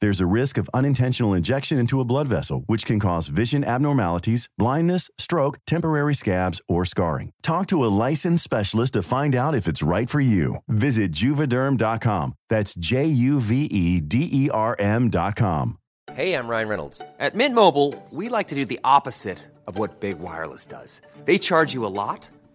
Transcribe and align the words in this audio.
There's 0.00 0.20
a 0.20 0.26
risk 0.26 0.58
of 0.58 0.70
unintentional 0.72 1.34
injection 1.34 1.78
into 1.78 2.00
a 2.00 2.04
blood 2.04 2.28
vessel, 2.28 2.62
which 2.66 2.84
can 2.84 3.00
cause 3.00 3.28
vision 3.28 3.64
abnormalities, 3.64 4.48
blindness, 4.58 5.10
stroke, 5.18 5.58
temporary 5.66 6.14
scabs, 6.14 6.60
or 6.68 6.84
scarring. 6.84 7.32
Talk 7.42 7.66
to 7.68 7.84
a 7.84 7.90
licensed 8.08 8.44
specialist 8.44 8.92
to 8.92 9.02
find 9.02 9.34
out 9.34 9.54
if 9.54 9.66
it's 9.66 9.82
right 9.82 10.08
for 10.10 10.20
you. 10.20 10.56
Visit 10.68 11.10
juvederm.com. 11.12 12.34
That's 12.48 12.74
J 12.74 13.06
U 13.06 13.40
V 13.40 13.64
E 13.64 14.00
D 14.00 14.28
E 14.30 14.50
R 14.50 14.76
M.com. 14.78 15.78
Hey, 16.12 16.34
I'm 16.34 16.48
Ryan 16.48 16.68
Reynolds. 16.68 17.02
At 17.18 17.34
Mint 17.34 17.54
Mobile, 17.54 17.94
we 18.10 18.28
like 18.28 18.48
to 18.48 18.54
do 18.54 18.64
the 18.64 18.80
opposite 18.84 19.38
of 19.66 19.78
what 19.78 20.00
Big 20.00 20.18
Wireless 20.18 20.64
does. 20.64 21.00
They 21.24 21.38
charge 21.38 21.74
you 21.74 21.84
a 21.84 21.92
lot, 21.92 22.28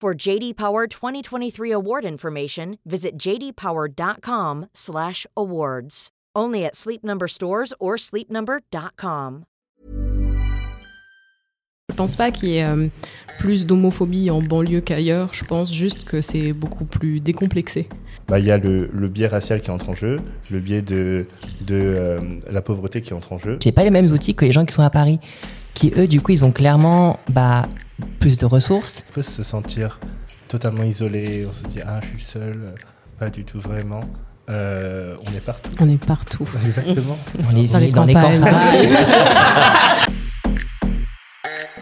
For 0.00 0.14
JD 0.14 0.54
Power 0.56 0.86
2023 0.86 1.72
award 1.72 2.04
information, 2.04 2.78
visit 2.84 3.16
jdpower.com/awards. 3.16 6.10
Only 6.36 6.64
at 6.64 6.74
Sleep 6.74 7.02
Number 7.02 7.28
stores 7.28 7.72
or 7.80 7.96
sleepnumber.com. 7.96 9.44
Je 11.90 11.96
pense 11.96 12.16
pas 12.16 12.32
qu'il 12.32 12.48
y 12.48 12.56
ait 12.56 12.64
euh, 12.64 12.88
plus 13.38 13.66
d'homophobie 13.66 14.30
en 14.30 14.42
banlieue 14.42 14.80
qu'ailleurs. 14.80 15.32
Je 15.32 15.44
pense 15.44 15.72
juste 15.72 16.04
que 16.04 16.20
c'est 16.20 16.52
beaucoup 16.52 16.86
plus 16.86 17.20
décomplexé. 17.20 17.88
Bah, 18.26 18.40
il 18.40 18.46
y 18.46 18.50
a 18.50 18.58
le, 18.58 18.90
le, 18.92 19.08
biais 19.08 19.28
racial 19.28 19.60
qui 19.60 19.70
entre 19.70 19.90
en 19.90 19.92
jeu, 19.92 20.18
le 20.50 20.58
biais 20.58 20.82
de, 20.82 21.26
de 21.60 21.74
euh, 21.74 22.20
la 22.50 22.62
pauvreté 22.62 23.00
qui 23.00 23.14
entre 23.14 23.32
en 23.32 23.38
jeu. 23.38 23.58
J'ai 23.62 23.70
pas 23.70 23.84
les 23.84 23.90
mêmes 23.90 24.10
outils 24.10 24.34
que 24.34 24.44
les 24.44 24.50
gens 24.50 24.64
qui 24.64 24.74
sont 24.74 24.82
à 24.82 24.90
Paris, 24.90 25.20
qui 25.74 25.92
eux, 25.96 26.06
du 26.08 26.20
coup, 26.20 26.32
ils 26.32 26.44
ont 26.44 26.52
clairement 26.52 27.18
bah, 27.28 27.68
plus 28.20 28.36
de 28.36 28.46
ressources. 28.46 29.02
On 29.10 29.14
peut 29.14 29.22
se 29.22 29.42
sentir 29.42 29.98
totalement 30.48 30.84
isolé, 30.84 31.46
on 31.48 31.52
se 31.52 31.64
dit 31.64 31.80
ah 31.86 32.00
je 32.02 32.08
suis 32.16 32.24
seul, 32.24 32.74
pas 33.18 33.28
du 33.30 33.44
tout 33.44 33.60
vraiment. 33.60 34.00
Euh, 34.50 35.16
on 35.26 35.30
est 35.36 35.40
partout. 35.44 35.70
On 35.80 35.88
est 35.88 36.04
partout. 36.04 36.46
Exactement. 36.66 37.16
on 37.50 37.56
est 37.56 37.66
dans 37.66 37.78
les 37.78 37.90
dans 37.90 38.06
campagnes. 38.06 38.40
les 38.40 38.50
campagnes. 38.50 38.88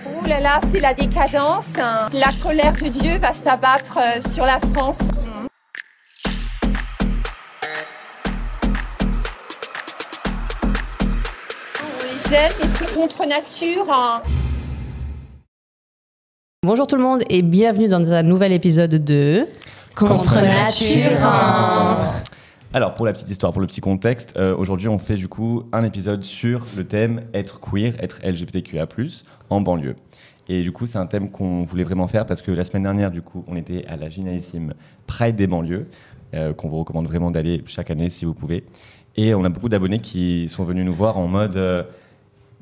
Ouh 0.06 0.24
là 0.28 0.40
là, 0.40 0.60
c'est 0.66 0.80
la 0.80 0.94
décadence. 0.94 1.72
hein. 1.80 2.08
La 2.12 2.30
colère 2.42 2.72
de 2.74 2.88
Dieu 2.88 3.16
va 3.18 3.32
s'abattre 3.32 3.98
euh, 3.98 4.20
sur 4.32 4.46
la 4.46 4.58
France. 4.74 4.98
Et 12.32 12.66
c'est 12.66 12.94
contre 12.94 13.26
nature. 13.26 13.84
hein. 13.90 14.22
Bonjour 16.64 16.86
tout 16.86 16.96
le 16.96 17.02
monde 17.02 17.22
et 17.28 17.42
bienvenue 17.42 17.88
dans 17.88 18.10
un 18.10 18.22
nouvel 18.22 18.52
épisode 18.52 19.04
de 19.04 19.46
Contre 19.94 20.36
nature. 20.36 21.18
Alors, 22.72 22.94
pour 22.94 23.04
la 23.04 23.12
petite 23.12 23.28
histoire, 23.28 23.52
pour 23.52 23.60
le 23.60 23.66
petit 23.66 23.82
contexte, 23.82 24.32
euh, 24.38 24.56
aujourd'hui, 24.56 24.88
on 24.88 24.96
fait 24.96 25.16
du 25.16 25.28
coup 25.28 25.64
un 25.72 25.84
épisode 25.84 26.24
sur 26.24 26.64
le 26.74 26.84
thème 26.86 27.24
être 27.34 27.60
queer, 27.60 27.92
être 28.02 28.20
LGBTQIA+, 28.24 28.86
en 29.50 29.60
banlieue. 29.60 29.96
Et 30.48 30.62
du 30.62 30.72
coup, 30.72 30.86
c'est 30.86 30.96
un 30.96 31.06
thème 31.06 31.30
qu'on 31.30 31.64
voulait 31.64 31.84
vraiment 31.84 32.08
faire 32.08 32.24
parce 32.24 32.40
que 32.40 32.50
la 32.50 32.64
semaine 32.64 32.84
dernière, 32.84 33.10
du 33.10 33.20
coup, 33.20 33.44
on 33.46 33.56
était 33.56 33.84
à 33.88 33.96
la 33.96 34.08
génialissime 34.08 34.72
Pride 35.06 35.36
des 35.36 35.46
banlieues, 35.46 35.86
euh, 36.32 36.54
qu'on 36.54 36.70
vous 36.70 36.78
recommande 36.78 37.06
vraiment 37.08 37.30
d'aller 37.30 37.62
chaque 37.66 37.90
année 37.90 38.08
si 38.08 38.24
vous 38.24 38.32
pouvez. 38.32 38.64
Et 39.16 39.34
on 39.34 39.44
a 39.44 39.50
beaucoup 39.50 39.68
d'abonnés 39.68 39.98
qui 39.98 40.48
sont 40.48 40.64
venus 40.64 40.86
nous 40.86 40.94
voir 40.94 41.18
en 41.18 41.28
mode 41.28 41.58
euh, 41.58 41.82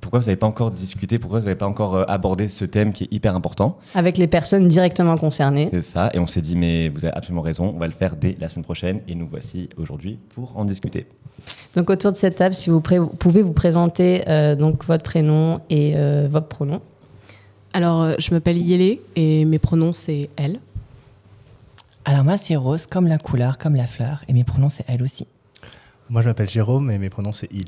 pourquoi 0.00 0.20
vous 0.20 0.26
n'avez 0.26 0.36
pas 0.36 0.46
encore 0.46 0.70
discuté, 0.70 1.18
pourquoi 1.18 1.40
vous 1.40 1.46
n'avez 1.46 1.58
pas 1.58 1.66
encore 1.66 1.94
euh, 1.94 2.04
abordé 2.08 2.48
ce 2.48 2.64
thème 2.64 2.92
qui 2.92 3.04
est 3.04 3.12
hyper 3.12 3.34
important 3.34 3.78
avec 3.94 4.16
les 4.16 4.26
personnes 4.26 4.68
directement 4.68 5.16
concernées. 5.16 5.68
C'est 5.70 5.82
ça, 5.82 6.10
et 6.14 6.18
on 6.18 6.26
s'est 6.26 6.40
dit, 6.40 6.56
mais 6.56 6.88
vous 6.88 7.04
avez 7.04 7.14
absolument 7.14 7.42
raison, 7.42 7.72
on 7.74 7.78
va 7.78 7.86
le 7.86 7.92
faire 7.92 8.16
dès 8.16 8.36
la 8.40 8.48
semaine 8.48 8.64
prochaine, 8.64 9.00
et 9.08 9.14
nous 9.14 9.28
voici 9.28 9.68
aujourd'hui 9.76 10.18
pour 10.34 10.56
en 10.56 10.64
discuter. 10.64 11.06
Donc 11.74 11.90
autour 11.90 12.12
de 12.12 12.16
cette 12.16 12.36
table, 12.36 12.54
si 12.54 12.70
vous, 12.70 12.80
pouvez 12.80 13.42
vous 13.42 13.52
présenter 13.52 14.28
euh, 14.28 14.56
donc 14.56 14.84
votre 14.84 15.04
prénom 15.04 15.60
et 15.70 15.94
euh, 15.96 16.28
votre 16.30 16.48
pronom. 16.48 16.80
Alors, 17.72 18.02
euh, 18.02 18.14
je 18.18 18.32
m'appelle 18.32 18.58
Yélé 18.58 19.00
et 19.16 19.44
mes 19.44 19.58
pronoms 19.58 19.92
c'est 19.92 20.30
elle. 20.36 20.58
Alors 22.04 22.24
moi, 22.24 22.36
c'est 22.36 22.56
rose 22.56 22.86
comme 22.86 23.06
la 23.06 23.18
couleur, 23.18 23.58
comme 23.58 23.76
la 23.76 23.86
fleur, 23.86 24.24
et 24.26 24.32
mes 24.32 24.44
pronoms, 24.44 24.70
c'est 24.70 24.84
elle 24.88 25.02
aussi. 25.02 25.26
Moi 26.08 26.22
je 26.22 26.28
m'appelle 26.28 26.48
Jérôme 26.48 26.90
et 26.90 26.98
mes 26.98 27.10
pronoms 27.10 27.32
c'est 27.32 27.48
il. 27.52 27.66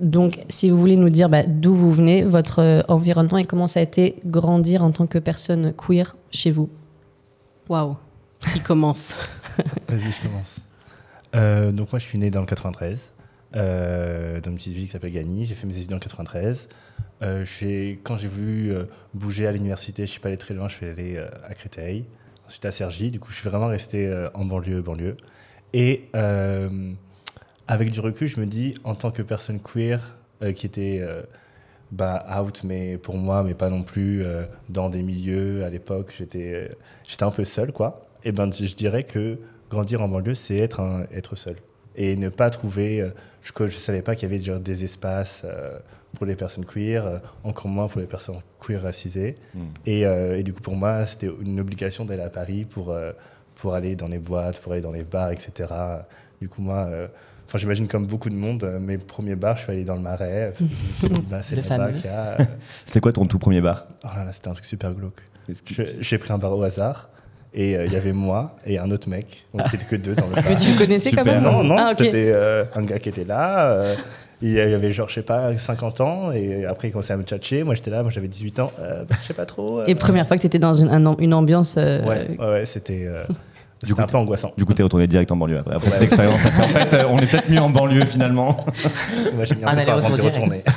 Donc 0.00 0.38
si 0.48 0.70
vous 0.70 0.76
voulez 0.78 0.96
nous 0.96 1.08
dire 1.10 1.28
bah, 1.28 1.42
d'où 1.46 1.74
vous 1.74 1.92
venez, 1.92 2.22
votre 2.24 2.60
euh, 2.60 2.82
environnement 2.88 3.38
et 3.38 3.46
comment 3.46 3.66
ça 3.66 3.80
a 3.80 3.82
été 3.82 4.16
grandir 4.24 4.84
en 4.84 4.92
tant 4.92 5.06
que 5.06 5.18
personne 5.18 5.72
queer 5.74 6.16
chez 6.30 6.50
vous? 6.50 6.68
Waouh, 7.68 7.96
qui 8.52 8.60
commence? 8.60 9.16
Vas-y, 9.88 10.10
je 10.12 10.22
commence. 10.22 10.56
Euh, 11.36 11.72
donc 11.72 11.92
moi 11.92 11.98
je 11.98 12.04
suis 12.04 12.18
né 12.18 12.30
dans 12.30 12.40
le 12.40 12.46
93, 12.46 13.12
euh, 13.56 14.40
dans 14.40 14.50
une 14.50 14.56
petite 14.56 14.72
ville 14.74 14.84
qui 14.86 14.92
s'appelle 14.92 15.12
Gagny. 15.12 15.46
J'ai 15.46 15.54
fait 15.54 15.66
mes 15.66 15.76
études 15.76 15.92
en 15.94 15.98
93. 15.98 16.68
Euh, 17.20 17.44
j'ai- 17.44 17.98
quand 18.04 18.16
j'ai 18.16 18.28
voulu 18.28 18.70
euh, 18.72 18.84
bouger 19.14 19.46
à 19.48 19.52
l'université, 19.52 20.06
je 20.06 20.10
suis 20.12 20.20
pas 20.20 20.28
allé 20.28 20.36
très 20.38 20.54
loin, 20.54 20.68
je 20.68 20.74
suis 20.76 20.86
allé 20.86 21.16
euh, 21.16 21.26
à 21.48 21.54
Créteil, 21.54 22.04
ensuite 22.46 22.64
à 22.64 22.70
Cergy. 22.70 23.10
Du 23.10 23.18
coup, 23.18 23.30
je 23.32 23.36
suis 23.40 23.48
vraiment 23.48 23.66
resté 23.66 24.06
euh, 24.06 24.28
en 24.34 24.44
banlieue, 24.44 24.80
banlieue. 24.80 25.16
Et 25.74 26.08
euh, 26.14 26.70
avec 27.68 27.90
du 27.90 28.00
recul, 28.00 28.26
je 28.26 28.40
me 28.40 28.46
dis, 28.46 28.74
en 28.82 28.94
tant 28.94 29.10
que 29.10 29.22
personne 29.22 29.60
queer 29.60 30.16
euh, 30.42 30.52
qui 30.52 30.64
était 30.64 31.00
euh, 31.02 31.22
bah, 31.92 32.24
out, 32.40 32.62
mais 32.64 32.96
pour 32.96 33.16
moi, 33.16 33.44
mais 33.44 33.54
pas 33.54 33.68
non 33.68 33.82
plus 33.82 34.24
euh, 34.24 34.44
dans 34.70 34.88
des 34.88 35.02
milieux 35.02 35.64
à 35.64 35.68
l'époque, 35.68 36.14
j'étais 36.16 36.70
j'étais 37.06 37.24
un 37.24 37.30
peu 37.30 37.44
seul, 37.44 37.70
quoi. 37.72 38.06
Et 38.24 38.32
ben, 38.32 38.50
je 38.50 38.74
dirais 38.74 39.04
que 39.04 39.38
grandir 39.70 40.00
en 40.00 40.08
banlieue, 40.08 40.34
c'est 40.34 40.56
être, 40.56 40.80
un- 40.80 41.04
être 41.12 41.36
seul. 41.36 41.56
Et 41.94 42.16
ne 42.16 42.30
pas 42.30 42.48
trouver. 42.48 43.06
je 43.42 43.62
ne 43.62 43.68
savais 43.70 44.02
pas 44.02 44.14
qu'il 44.14 44.30
y 44.30 44.32
avait 44.32 44.42
genre, 44.42 44.60
des 44.60 44.84
espaces 44.84 45.44
pour 46.14 46.26
les 46.26 46.36
personnes 46.36 46.64
queer, 46.64 47.20
encore 47.44 47.68
moins 47.68 47.88
pour 47.88 48.00
les 48.00 48.06
personnes 48.06 48.40
queer 48.58 48.82
racisées. 48.82 49.34
Mm. 49.54 49.60
Et, 49.84 50.00
et 50.02 50.42
du 50.44 50.52
coup, 50.52 50.60
pour 50.60 50.76
moi, 50.76 51.06
c'était 51.06 51.30
une 51.40 51.58
obligation 51.58 52.04
d'aller 52.04 52.22
à 52.22 52.30
Paris 52.30 52.64
pour, 52.64 52.96
pour 53.56 53.74
aller 53.74 53.96
dans 53.96 54.06
les 54.08 54.18
boîtes, 54.20 54.60
pour 54.60 54.72
aller 54.72 54.80
dans 54.80 54.92
les 54.92 55.02
bars, 55.02 55.32
etc. 55.32 55.74
Du 56.40 56.48
coup, 56.48 56.62
moi, 56.62 56.88
Enfin, 57.48 57.56
j'imagine 57.58 57.88
comme 57.88 58.04
beaucoup 58.06 58.28
de 58.28 58.34
monde, 58.34 58.62
euh, 58.64 58.78
mes 58.78 58.98
premiers 58.98 59.34
bars, 59.34 59.56
je 59.56 59.62
suis 59.62 59.72
allé 59.72 59.82
dans 59.84 59.94
le 59.94 60.02
marais. 60.02 60.52
bah, 61.30 61.38
c'est 61.40 61.56
Le 61.56 61.62
fameux. 61.62 61.94
a, 62.04 62.40
euh, 62.40 62.44
C'était 62.84 63.00
quoi 63.00 63.12
ton 63.12 63.24
tout 63.26 63.38
premier 63.38 63.62
bar? 63.62 63.86
Oh 64.04 64.08
là 64.16 64.24
là, 64.26 64.32
c'était 64.32 64.48
un 64.48 64.52
truc 64.52 64.66
super 64.66 64.92
glauque. 64.92 65.22
Est-ce 65.48 65.62
que- 65.62 65.72
Je- 65.74 65.92
J'ai 66.02 66.18
pris 66.18 66.30
un 66.32 66.36
bar 66.38 66.56
au 66.56 66.62
hasard 66.62 67.08
et 67.54 67.74
euh, 67.78 67.86
il 67.86 67.92
y 67.92 67.96
avait 67.96 68.12
moi 68.12 68.54
et 68.66 68.78
un 68.78 68.90
autre 68.90 69.08
mec. 69.08 69.46
On 69.54 69.60
était 69.60 69.78
que 69.78 69.96
deux 69.96 70.14
dans 70.14 70.26
le 70.26 70.34
bar. 70.34 70.44
Mais 70.46 70.56
tu 70.56 70.72
le 70.72 70.76
connaissais 70.78 71.10
quand 71.10 71.24
même? 71.24 71.42
Non, 71.42 71.64
non, 71.64 71.76
Ah, 71.78 71.92
c'était 71.96 72.32
euh, 72.34 72.64
un 72.74 72.82
gars 72.82 72.98
qui 72.98 73.08
était 73.08 73.24
là. 73.24 73.70
euh, 73.72 73.96
il 74.42 74.52
y 74.52 74.60
avait 74.60 74.92
genre, 74.92 75.08
je 75.08 75.14
sais 75.14 75.22
pas, 75.22 75.56
50 75.56 76.00
ans. 76.02 76.30
Et 76.32 76.66
après, 76.66 76.88
il 76.88 76.90
commençait 76.92 77.14
à 77.14 77.16
me 77.16 77.22
tchatcher. 77.24 77.64
Moi, 77.64 77.74
j'étais 77.74 77.90
là, 77.90 78.02
moi, 78.02 78.12
j'avais 78.12 78.28
18 78.28 78.60
ans. 78.60 78.70
Euh, 78.78 79.04
bah, 79.04 79.16
je 79.22 79.26
sais 79.26 79.34
pas 79.34 79.46
trop. 79.46 79.80
euh, 79.80 79.84
Et 79.86 79.94
première 79.94 80.28
fois 80.28 80.36
que 80.36 80.42
tu 80.42 80.46
étais 80.46 80.58
dans 80.60 80.74
une, 80.74 80.90
un- 80.90 81.16
une 81.16 81.32
ambiance. 81.34 81.76
euh, 81.78 82.04
Ouais, 82.06 82.28
ouais, 82.38 82.46
ouais, 82.50 82.66
c'était 82.66 83.04
euh, 83.06 83.24
c'était 83.80 83.92
coup, 83.94 84.00
un 84.02 84.06
peu 84.06 84.16
angoissant. 84.16 84.52
Du 84.56 84.64
coup, 84.64 84.74
t'es 84.74 84.82
retourné 84.82 85.06
direct 85.06 85.30
en 85.32 85.36
banlieue 85.36 85.58
après, 85.58 85.74
après 85.76 85.88
Ouais. 85.88 85.92
cette 85.94 86.02
expérience. 86.02 86.40
En 86.44 86.68
fait, 86.68 86.92
euh, 86.94 87.04
on 87.10 87.18
est 87.18 87.26
peut-être 87.26 87.48
mieux 87.50 87.60
en 87.60 87.70
banlieue 87.70 88.04
finalement. 88.04 88.64
Moi, 89.34 89.44
j'ai 89.44 89.54
mis 89.54 89.64
un 89.64 89.68
Un 89.68 89.74
peu 89.74 89.80
de 89.80 89.86
temps 89.86 89.92
avant 89.98 90.10
d'y 90.16 90.20
retourner. 90.20 90.62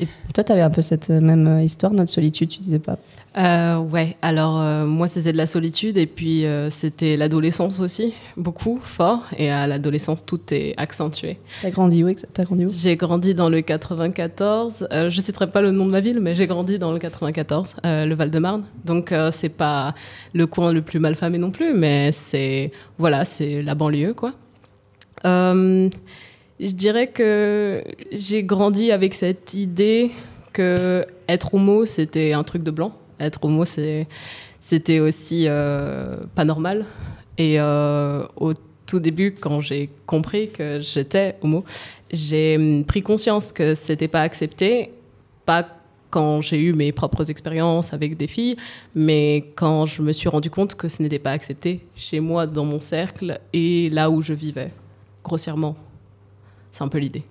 Et 0.00 0.08
toi, 0.34 0.42
tu 0.42 0.52
avais 0.52 0.62
un 0.62 0.70
peu 0.70 0.82
cette 0.82 1.10
même 1.10 1.46
euh, 1.46 1.62
histoire, 1.62 1.92
notre 1.92 2.10
solitude, 2.10 2.48
tu 2.48 2.60
disais 2.60 2.78
pas 2.78 2.96
Euh, 3.38 3.78
ouais, 3.78 4.16
alors 4.20 4.60
euh, 4.60 4.84
moi 4.84 5.08
c'était 5.08 5.32
de 5.32 5.38
la 5.38 5.46
solitude 5.46 5.96
et 5.96 6.06
puis 6.06 6.44
euh, 6.44 6.68
c'était 6.68 7.16
l'adolescence 7.16 7.80
aussi, 7.80 8.14
beaucoup, 8.36 8.78
fort. 8.82 9.22
Et 9.38 9.50
à 9.50 9.66
l'adolescence, 9.66 10.24
tout 10.24 10.40
est 10.50 10.74
accentué. 10.76 11.38
T'as 11.62 11.70
grandi 11.70 12.04
où 12.04 12.12
T'as 12.34 12.44
grandi 12.44 12.66
où? 12.66 12.70
J'ai 12.70 12.96
grandi 12.96 13.34
dans 13.34 13.48
le 13.48 13.62
94. 13.62 14.88
Euh, 14.92 15.08
je 15.08 15.20
citerai 15.20 15.46
pas 15.46 15.62
le 15.62 15.70
nom 15.70 15.86
de 15.86 15.90
ma 15.90 16.00
ville, 16.00 16.20
mais 16.20 16.34
j'ai 16.34 16.46
grandi 16.46 16.78
dans 16.78 16.92
le 16.92 16.98
94, 16.98 17.76
euh, 17.86 18.04
le 18.04 18.14
Val-de-Marne. 18.14 18.64
Donc 18.84 19.12
euh, 19.12 19.30
c'est 19.30 19.48
pas 19.48 19.94
le 20.34 20.46
coin 20.46 20.72
le 20.72 20.82
plus 20.82 20.98
malfamé 20.98 21.38
non 21.38 21.50
plus, 21.50 21.72
mais 21.72 22.12
c'est 22.12 22.70
voilà, 22.98 23.24
c'est 23.24 23.62
la 23.62 23.74
banlieue 23.74 24.12
quoi. 24.12 24.32
Euh, 25.24 25.88
je 26.60 26.72
dirais 26.72 27.06
que 27.06 27.82
j'ai 28.10 28.42
grandi 28.42 28.92
avec 28.92 29.14
cette 29.14 29.54
idée 29.54 30.10
que 30.52 31.06
être 31.28 31.54
homo 31.54 31.86
c'était 31.86 32.34
un 32.34 32.42
truc 32.42 32.62
de 32.62 32.70
blanc. 32.70 32.92
Être 33.22 33.44
homo 33.44 33.64
c'était 33.64 35.00
aussi 35.00 35.44
euh, 35.46 36.18
pas 36.34 36.44
normal. 36.44 36.84
Et 37.38 37.58
euh, 37.58 38.24
au 38.36 38.52
tout 38.86 39.00
début, 39.00 39.32
quand 39.32 39.60
j'ai 39.60 39.90
compris 40.06 40.50
que 40.50 40.78
j'étais 40.80 41.36
homo, 41.42 41.64
j'ai 42.10 42.56
hum, 42.56 42.84
pris 42.84 43.02
conscience 43.02 43.52
que 43.52 43.74
c'était 43.74 44.08
pas 44.08 44.22
accepté, 44.22 44.92
pas 45.44 45.66
quand 46.10 46.42
j'ai 46.42 46.60
eu 46.60 46.74
mes 46.74 46.92
propres 46.92 47.30
expériences 47.30 47.92
avec 47.94 48.16
des 48.16 48.26
filles, 48.26 48.56
mais 48.94 49.46
quand 49.56 49.86
je 49.86 50.02
me 50.02 50.12
suis 50.12 50.28
rendu 50.28 50.50
compte 50.50 50.74
que 50.74 50.86
ce 50.88 51.02
n'était 51.02 51.18
pas 51.18 51.32
accepté 51.32 51.80
chez 51.96 52.20
moi, 52.20 52.46
dans 52.46 52.66
mon 52.66 52.80
cercle 52.80 53.40
et 53.54 53.88
là 53.90 54.10
où 54.10 54.20
je 54.22 54.34
vivais, 54.34 54.70
grossièrement. 55.24 55.74
C'est 56.70 56.84
un 56.84 56.88
peu 56.88 56.98
l'idée. 56.98 57.22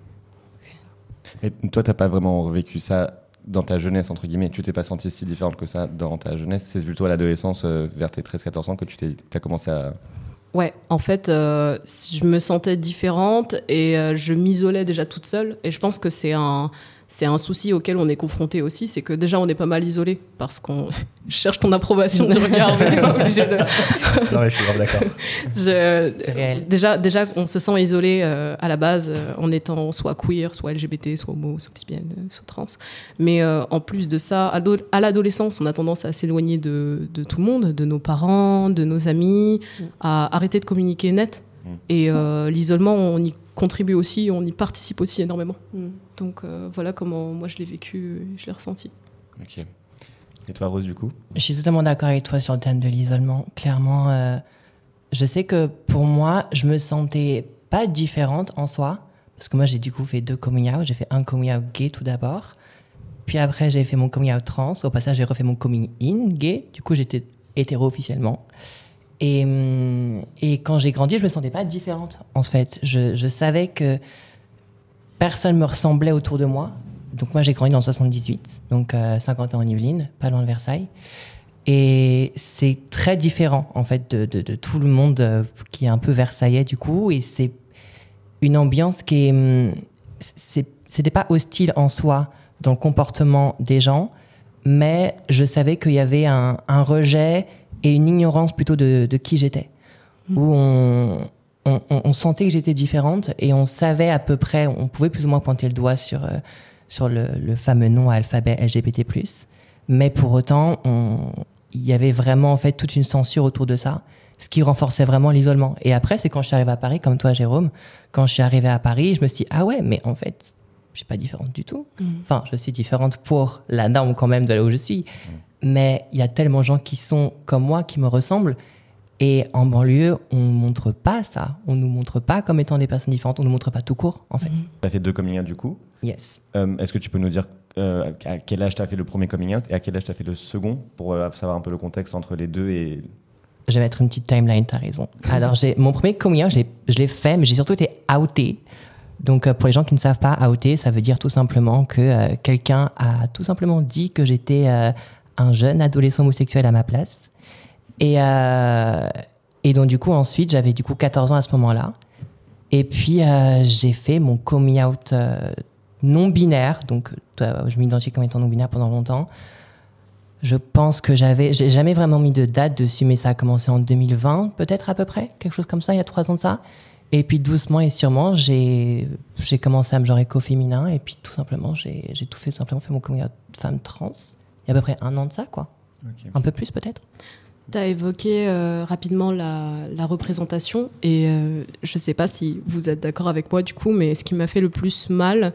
Et 1.42 1.50
toi, 1.68 1.82
t'as 1.82 1.94
pas 1.94 2.08
vraiment 2.08 2.48
vécu 2.48 2.78
ça 2.78 3.21
dans 3.46 3.62
ta 3.62 3.78
jeunesse, 3.78 4.10
entre 4.10 4.26
guillemets. 4.26 4.50
Tu 4.50 4.62
t'es 4.62 4.72
pas 4.72 4.84
sentie 4.84 5.10
si 5.10 5.24
différente 5.24 5.56
que 5.56 5.66
ça 5.66 5.86
dans 5.86 6.18
ta 6.18 6.36
jeunesse. 6.36 6.68
C'est 6.72 6.84
plutôt 6.84 7.04
à 7.04 7.08
l'adolescence, 7.08 7.62
euh, 7.64 7.88
vers 7.96 8.10
tes 8.10 8.22
13-14 8.22 8.70
ans, 8.70 8.76
que 8.76 8.84
tu 8.84 9.16
as 9.34 9.40
commencé 9.40 9.70
à. 9.70 9.94
Ouais, 10.54 10.74
en 10.90 10.98
fait, 10.98 11.28
euh, 11.28 11.78
je 11.84 12.24
me 12.24 12.38
sentais 12.38 12.76
différente 12.76 13.54
et 13.68 13.96
euh, 13.96 14.14
je 14.14 14.34
m'isolais 14.34 14.84
déjà 14.84 15.06
toute 15.06 15.26
seule. 15.26 15.56
Et 15.64 15.70
je 15.70 15.80
pense 15.80 15.98
que 15.98 16.10
c'est 16.10 16.34
un, 16.34 16.70
c'est 17.14 17.26
un 17.26 17.36
souci 17.36 17.74
auquel 17.74 17.98
on 17.98 18.08
est 18.08 18.16
confronté 18.16 18.62
aussi, 18.62 18.88
c'est 18.88 19.02
que 19.02 19.12
déjà 19.12 19.38
on 19.38 19.46
est 19.46 19.54
pas 19.54 19.66
mal 19.66 19.84
isolé 19.84 20.18
parce 20.38 20.58
qu'on 20.58 20.88
cherche 21.28 21.58
ton 21.58 21.70
approbation 21.72 22.26
du 22.26 22.38
regard. 22.38 22.78
mais 22.78 22.96
pas 22.96 23.14
obligé 23.14 23.42
de- 23.44 23.56
Non, 24.34 24.40
mais 24.40 24.48
je 24.50 24.56
suis 24.56 24.64
grave 24.64 24.78
d'accord. 24.78 25.00
Je- 25.54 26.12
C'est 26.24 26.32
réel. 26.32 26.66
Déjà, 26.68 26.96
déjà, 26.96 27.26
on 27.36 27.46
se 27.46 27.58
sent 27.58 27.82
isolé 27.82 28.20
euh, 28.24 28.56
à 28.60 28.68
la 28.68 28.78
base 28.78 29.10
euh, 29.10 29.34
en 29.36 29.50
étant 29.50 29.92
soit 29.92 30.14
queer, 30.14 30.54
soit 30.54 30.72
LGBT, 30.72 31.14
soit 31.16 31.34
homo, 31.34 31.58
soit 31.58 31.72
lesbienne, 31.74 32.08
euh, 32.16 32.22
soit 32.30 32.46
trans. 32.46 32.64
Mais 33.18 33.42
euh, 33.42 33.62
en 33.70 33.80
plus 33.80 34.08
de 34.08 34.16
ça, 34.16 34.48
à 34.92 35.00
l'adolescence, 35.00 35.60
on 35.60 35.66
a 35.66 35.72
tendance 35.74 36.06
à 36.06 36.12
s'éloigner 36.12 36.56
de, 36.56 37.08
de 37.12 37.24
tout 37.24 37.36
le 37.38 37.44
monde, 37.44 37.72
de 37.74 37.84
nos 37.84 37.98
parents, 37.98 38.70
de 38.70 38.84
nos 38.84 39.06
amis, 39.06 39.60
à 40.00 40.34
arrêter 40.34 40.60
de 40.60 40.64
communiquer 40.64 41.12
net. 41.12 41.42
Mm. 41.64 41.68
Et 41.90 42.10
euh, 42.10 42.50
l'isolement, 42.50 42.94
on 42.94 43.18
y 43.18 43.34
contribue 43.54 43.94
aussi, 43.94 44.30
on 44.32 44.44
y 44.44 44.52
participe 44.52 45.00
aussi 45.00 45.22
énormément. 45.22 45.56
Mm. 45.74 45.88
Donc 46.16 46.44
euh, 46.44 46.70
voilà 46.72 46.92
comment 46.92 47.32
moi 47.32 47.48
je 47.48 47.56
l'ai 47.58 47.64
vécu, 47.64 48.22
et 48.22 48.38
je 48.38 48.46
l'ai 48.46 48.52
ressenti. 48.52 48.90
Ok. 49.40 49.64
Et 50.48 50.52
toi, 50.52 50.66
Rose, 50.66 50.84
du 50.84 50.94
coup? 50.94 51.12
Je 51.36 51.40
suis 51.40 51.54
totalement 51.54 51.82
d'accord 51.82 52.08
avec 52.08 52.24
toi 52.24 52.40
sur 52.40 52.54
le 52.54 52.60
thème 52.60 52.80
de 52.80 52.88
l'isolement. 52.88 53.46
Clairement, 53.54 54.10
euh, 54.10 54.38
je 55.12 55.24
sais 55.24 55.44
que 55.44 55.66
pour 55.66 56.04
moi, 56.04 56.46
je 56.52 56.66
me 56.66 56.78
sentais 56.78 57.46
pas 57.70 57.86
différente 57.86 58.52
en 58.56 58.66
soi. 58.66 59.06
Parce 59.36 59.48
que 59.48 59.56
moi, 59.56 59.66
j'ai 59.66 59.78
du 59.78 59.92
coup 59.92 60.04
fait 60.04 60.20
deux 60.20 60.36
coming 60.36 60.72
out. 60.74 60.84
J'ai 60.84 60.94
fait 60.94 61.06
un 61.10 61.22
coming 61.22 61.52
out 61.52 61.64
gay 61.72 61.90
tout 61.90 62.04
d'abord. 62.04 62.52
Puis 63.26 63.38
après, 63.38 63.70
j'ai 63.70 63.84
fait 63.84 63.96
mon 63.96 64.08
coming 64.08 64.32
out 64.32 64.44
trans. 64.44 64.74
Au 64.82 64.90
passage, 64.90 65.16
j'ai 65.16 65.24
refait 65.24 65.44
mon 65.44 65.54
coming 65.54 65.90
in 66.02 66.28
gay. 66.28 66.66
Du 66.72 66.82
coup, 66.82 66.94
j'étais 66.94 67.24
hétéro 67.54 67.86
officiellement. 67.86 68.44
Et, 69.22 69.44
hum, 69.44 70.22
et 70.42 70.58
quand 70.58 70.78
j'ai 70.78 70.90
grandi, 70.90 71.16
je 71.16 71.22
me 71.22 71.28
sentais 71.28 71.50
pas 71.50 71.64
différente. 71.64 72.18
En 72.34 72.42
fait, 72.42 72.80
je, 72.82 73.28
savais 73.28 73.68
que 73.68 73.98
personne 75.20 75.56
me 75.56 75.64
ressemblait 75.64 76.10
autour 76.10 76.38
de 76.38 76.44
moi. 76.44 76.72
Donc 77.14 77.32
moi, 77.32 77.42
j'ai 77.42 77.52
grandi 77.52 77.70
dans 77.70 77.78
le 77.78 77.84
78, 77.84 78.62
donc 78.70 78.94
euh, 78.94 79.20
50 79.20 79.54
ans 79.54 79.58
en 79.58 79.66
Yvelines, 79.66 80.08
pas 80.18 80.28
loin 80.28 80.40
de 80.40 80.46
Versailles. 80.46 80.88
Et 81.66 82.32
c'est 82.34 82.78
très 82.90 83.16
différent, 83.16 83.70
en 83.74 83.84
fait, 83.84 84.10
de, 84.10 84.56
tout 84.56 84.80
le 84.80 84.88
monde 84.88 85.20
euh, 85.20 85.44
qui 85.70 85.84
est 85.84 85.88
un 85.88 85.98
peu 85.98 86.10
versaillais, 86.10 86.64
du 86.64 86.76
coup. 86.76 87.12
Et 87.12 87.20
c'est 87.20 87.52
une 88.40 88.56
ambiance 88.56 89.04
qui 89.04 89.28
est... 89.28 89.30
hum, 89.30 89.72
C'était 90.18 91.10
pas 91.10 91.26
hostile 91.28 91.72
en 91.76 91.88
soi 91.88 92.32
dans 92.60 92.72
le 92.72 92.76
comportement 92.76 93.54
des 93.60 93.80
gens, 93.80 94.10
mais 94.64 95.14
je 95.28 95.44
savais 95.44 95.76
qu'il 95.76 95.92
y 95.92 96.00
avait 96.00 96.26
un 96.26 96.82
rejet 96.82 97.46
et 97.82 97.94
une 97.94 98.08
ignorance 98.08 98.52
plutôt 98.52 98.76
de, 98.76 99.06
de 99.10 99.16
qui 99.16 99.36
j'étais. 99.36 99.68
Où 100.34 100.52
on, 100.54 101.18
on, 101.66 101.80
on- 101.90 102.00
on 102.04 102.12
sentait 102.12 102.44
que 102.44 102.50
j'étais 102.50 102.74
différente 102.74 103.32
et 103.38 103.52
on 103.52 103.66
savait 103.66 104.10
à 104.10 104.18
peu 104.18 104.36
près, 104.36 104.66
on 104.66 104.88
pouvait 104.88 105.10
plus 105.10 105.26
ou 105.26 105.28
moins 105.28 105.40
pointer 105.40 105.66
le 105.66 105.74
doigt 105.74 105.96
sur, 105.96 106.24
euh, 106.24 106.28
sur 106.88 107.08
le, 107.08 107.26
le 107.44 107.56
fameux 107.56 107.88
nom 107.88 108.08
à 108.10 108.14
alphabet 108.14 108.56
LGBT+. 108.60 109.04
Mais 109.88 110.10
pour 110.10 110.32
autant, 110.32 110.78
on- 110.84 111.32
il 111.72 111.82
y 111.84 111.92
avait 111.92 112.12
vraiment 112.12 112.52
en 112.52 112.56
fait 112.56 112.72
toute 112.72 112.94
une 112.96 113.02
censure 113.04 113.44
autour 113.44 113.66
de 113.66 113.76
ça, 113.76 114.02
ce 114.38 114.48
qui 114.48 114.62
renforçait 114.62 115.04
vraiment 115.04 115.30
l'isolement. 115.30 115.74
Et 115.82 115.92
après, 115.94 116.18
c'est 116.18 116.28
quand 116.28 116.42
je 116.42 116.48
suis 116.48 116.54
arrivée 116.54 116.72
à 116.72 116.76
Paris, 116.76 117.00
comme 117.00 117.16
toi, 117.18 117.32
Jérôme, 117.32 117.70
quand 118.12 118.26
je 118.26 118.34
suis 118.34 118.42
arrivée 118.42 118.68
à 118.68 118.78
Paris, 118.78 119.14
je 119.14 119.22
me 119.22 119.26
suis 119.26 119.38
dit, 119.44 119.46
ah 119.50 119.64
ouais, 119.64 119.80
mais 119.82 120.00
en 120.04 120.14
fait, 120.14 120.54
je 120.92 120.98
suis 120.98 121.06
pas 121.06 121.16
différente 121.16 121.52
du 121.52 121.64
tout. 121.64 121.86
Enfin, 122.22 122.44
je 122.50 122.56
suis 122.56 122.72
différente 122.72 123.16
pour 123.18 123.62
la 123.68 123.88
norme 123.88 124.14
quand 124.14 124.26
même 124.26 124.44
de 124.46 124.52
là 124.54 124.62
où 124.62 124.70
je 124.70 124.76
suis. 124.76 125.04
Mais 125.62 126.04
il 126.12 126.18
y 126.18 126.22
a 126.22 126.28
tellement 126.28 126.58
de 126.58 126.64
gens 126.64 126.78
qui 126.78 126.96
sont 126.96 127.32
comme 127.46 127.62
moi, 127.62 127.82
qui 127.82 128.00
me 128.00 128.06
ressemblent. 128.08 128.56
Et 129.20 129.46
en 129.52 129.66
banlieue, 129.66 130.18
on 130.32 130.36
montre 130.36 130.90
pas 130.90 131.22
ça. 131.22 131.58
On 131.68 131.76
nous 131.76 131.86
montre 131.86 132.18
pas 132.18 132.42
comme 132.42 132.58
étant 132.58 132.78
des 132.78 132.88
personnes 132.88 133.12
différentes. 133.12 133.38
On 133.38 133.44
nous 133.44 133.50
montre 133.50 133.70
pas 133.70 133.80
tout 133.82 133.94
court, 133.94 134.24
en 134.30 134.38
fait. 134.38 134.48
Tu 134.80 134.86
as 134.86 134.90
fait 134.90 134.98
deux 134.98 135.12
coming 135.12 135.38
out, 135.38 135.44
du 135.44 135.54
coup. 135.54 135.78
Yes. 136.02 136.40
Euh, 136.56 136.76
Est-ce 136.78 136.92
que 136.92 136.98
tu 136.98 137.08
peux 137.08 137.18
nous 137.18 137.28
dire 137.28 137.44
euh, 137.78 138.12
à 138.24 138.38
quel 138.38 138.62
âge 138.64 138.74
tu 138.74 138.82
as 138.82 138.86
fait 138.88 138.96
le 138.96 139.04
premier 139.04 139.28
coming 139.28 139.54
out 139.54 139.64
et 139.70 139.74
à 139.74 139.80
quel 139.80 139.96
âge 139.96 140.04
tu 140.04 140.10
as 140.10 140.14
fait 140.14 140.24
le 140.24 140.34
second 140.34 140.78
pour 140.96 141.12
euh, 141.12 141.30
savoir 141.30 141.56
un 141.56 141.60
peu 141.60 141.70
le 141.70 141.78
contexte 141.78 142.14
entre 142.16 142.34
les 142.34 142.48
deux 142.48 142.68
et 142.70 143.00
Je 143.68 143.74
vais 143.74 143.80
mettre 143.80 144.02
une 144.02 144.08
petite 144.08 144.26
timeline, 144.26 144.66
t'as 144.66 144.78
raison. 144.78 145.08
Alors, 145.30 145.54
mon 145.76 145.92
premier 145.92 146.14
coming 146.14 146.44
out, 146.44 146.50
je 146.50 146.56
l'ai- 146.56 146.66
je 146.88 146.96
l'ai 146.98 147.06
fait, 147.06 147.36
mais 147.36 147.44
j'ai 147.44 147.54
surtout 147.54 147.74
été 147.74 147.88
outé. 148.18 148.58
Donc, 149.20 149.46
euh, 149.46 149.54
pour 149.54 149.68
les 149.68 149.72
gens 149.72 149.84
qui 149.84 149.94
ne 149.94 150.00
savent 150.00 150.18
pas, 150.18 150.36
outé, 150.50 150.76
ça 150.76 150.90
veut 150.90 151.00
dire 151.00 151.20
tout 151.20 151.28
simplement 151.28 151.84
que 151.84 152.00
euh, 152.00 152.34
quelqu'un 152.42 152.90
a 152.96 153.28
tout 153.28 153.44
simplement 153.44 153.80
dit 153.80 154.10
que 154.10 154.24
j'étais 154.24 154.64
euh, 154.66 154.90
un 155.36 155.52
jeune 155.52 155.80
adolescent 155.80 156.22
homosexuel 156.22 156.66
à 156.66 156.72
ma 156.72 156.84
place. 156.84 157.30
Et, 158.00 158.20
euh, 158.20 159.08
et 159.64 159.72
donc, 159.72 159.86
du 159.86 159.98
coup, 159.98 160.12
ensuite, 160.12 160.50
j'avais 160.50 160.72
du 160.72 160.82
coup 160.82 160.94
14 160.94 161.32
ans 161.32 161.36
à 161.36 161.42
ce 161.42 161.50
moment-là. 161.52 161.92
Et 162.70 162.84
puis, 162.84 163.22
euh, 163.22 163.62
j'ai 163.64 163.92
fait 163.92 164.18
mon 164.18 164.36
coming 164.36 164.82
out 164.82 165.12
euh, 165.12 165.52
non 166.02 166.28
binaire. 166.28 166.80
Donc, 166.86 167.10
je 167.38 167.78
m'identifie 167.78 168.12
comme 168.12 168.24
étant 168.24 168.38
non 168.38 168.48
binaire 168.48 168.68
pendant 168.68 168.88
longtemps. 168.88 169.28
Je 170.42 170.56
pense 170.56 171.00
que 171.00 171.14
j'avais, 171.14 171.52
j'ai 171.52 171.70
jamais 171.70 171.94
vraiment 171.94 172.18
mis 172.18 172.32
de 172.32 172.44
date 172.46 172.76
dessus, 172.76 173.04
mais 173.04 173.14
ça 173.14 173.28
a 173.28 173.34
commencé 173.34 173.70
en 173.70 173.78
2020, 173.78 174.54
peut-être 174.56 174.90
à 174.90 174.94
peu 174.94 175.04
près, 175.04 175.30
quelque 175.38 175.52
chose 175.52 175.66
comme 175.66 175.80
ça, 175.80 175.94
il 175.94 175.98
y 175.98 176.00
a 176.00 176.04
trois 176.04 176.28
ans 176.32 176.34
de 176.34 176.40
ça. 176.40 176.60
Et 177.12 177.22
puis 177.22 177.38
doucement 177.38 177.78
et 177.78 177.90
sûrement, 177.90 178.34
j'ai, 178.34 179.06
commencé 179.62 179.94
à 179.94 180.00
me 180.00 180.04
genre 180.04 180.18
éco-féminin, 180.18 180.88
et 180.88 180.98
puis 180.98 181.16
tout 181.22 181.32
simplement, 181.32 181.74
j'ai, 181.74 182.12
tout 182.28 182.38
fait, 182.38 182.50
simplement 182.50 182.80
fait 182.80 182.92
mon 182.92 182.98
coming 182.98 183.22
out 183.22 183.30
femme 183.56 183.78
trans. 183.78 184.12
Il 184.64 184.70
y 184.70 184.74
a 184.74 184.76
à 184.76 184.80
peu 184.80 184.82
près 184.82 184.96
un 185.00 185.16
an 185.16 185.26
de 185.26 185.32
ça, 185.32 185.44
quoi. 185.44 185.68
Un 186.34 186.40
peu 186.40 186.50
plus 186.50 186.70
peut-être. 186.70 187.00
Tu 187.70 187.78
as 187.78 187.86
évoqué 187.86 188.48
euh, 188.48 188.84
rapidement 188.84 189.30
la, 189.30 189.88
la 189.94 190.04
représentation 190.04 190.90
et 191.02 191.28
euh, 191.28 191.62
je 191.82 191.96
ne 191.96 192.00
sais 192.00 192.12
pas 192.12 192.26
si 192.26 192.60
vous 192.66 192.90
êtes 192.90 193.00
d'accord 193.00 193.28
avec 193.28 193.52
moi 193.52 193.62
du 193.62 193.72
coup, 193.72 193.92
mais 193.92 194.16
ce 194.16 194.24
qui 194.24 194.34
m'a 194.34 194.48
fait 194.48 194.60
le 194.60 194.68
plus 194.68 195.08
mal 195.10 195.52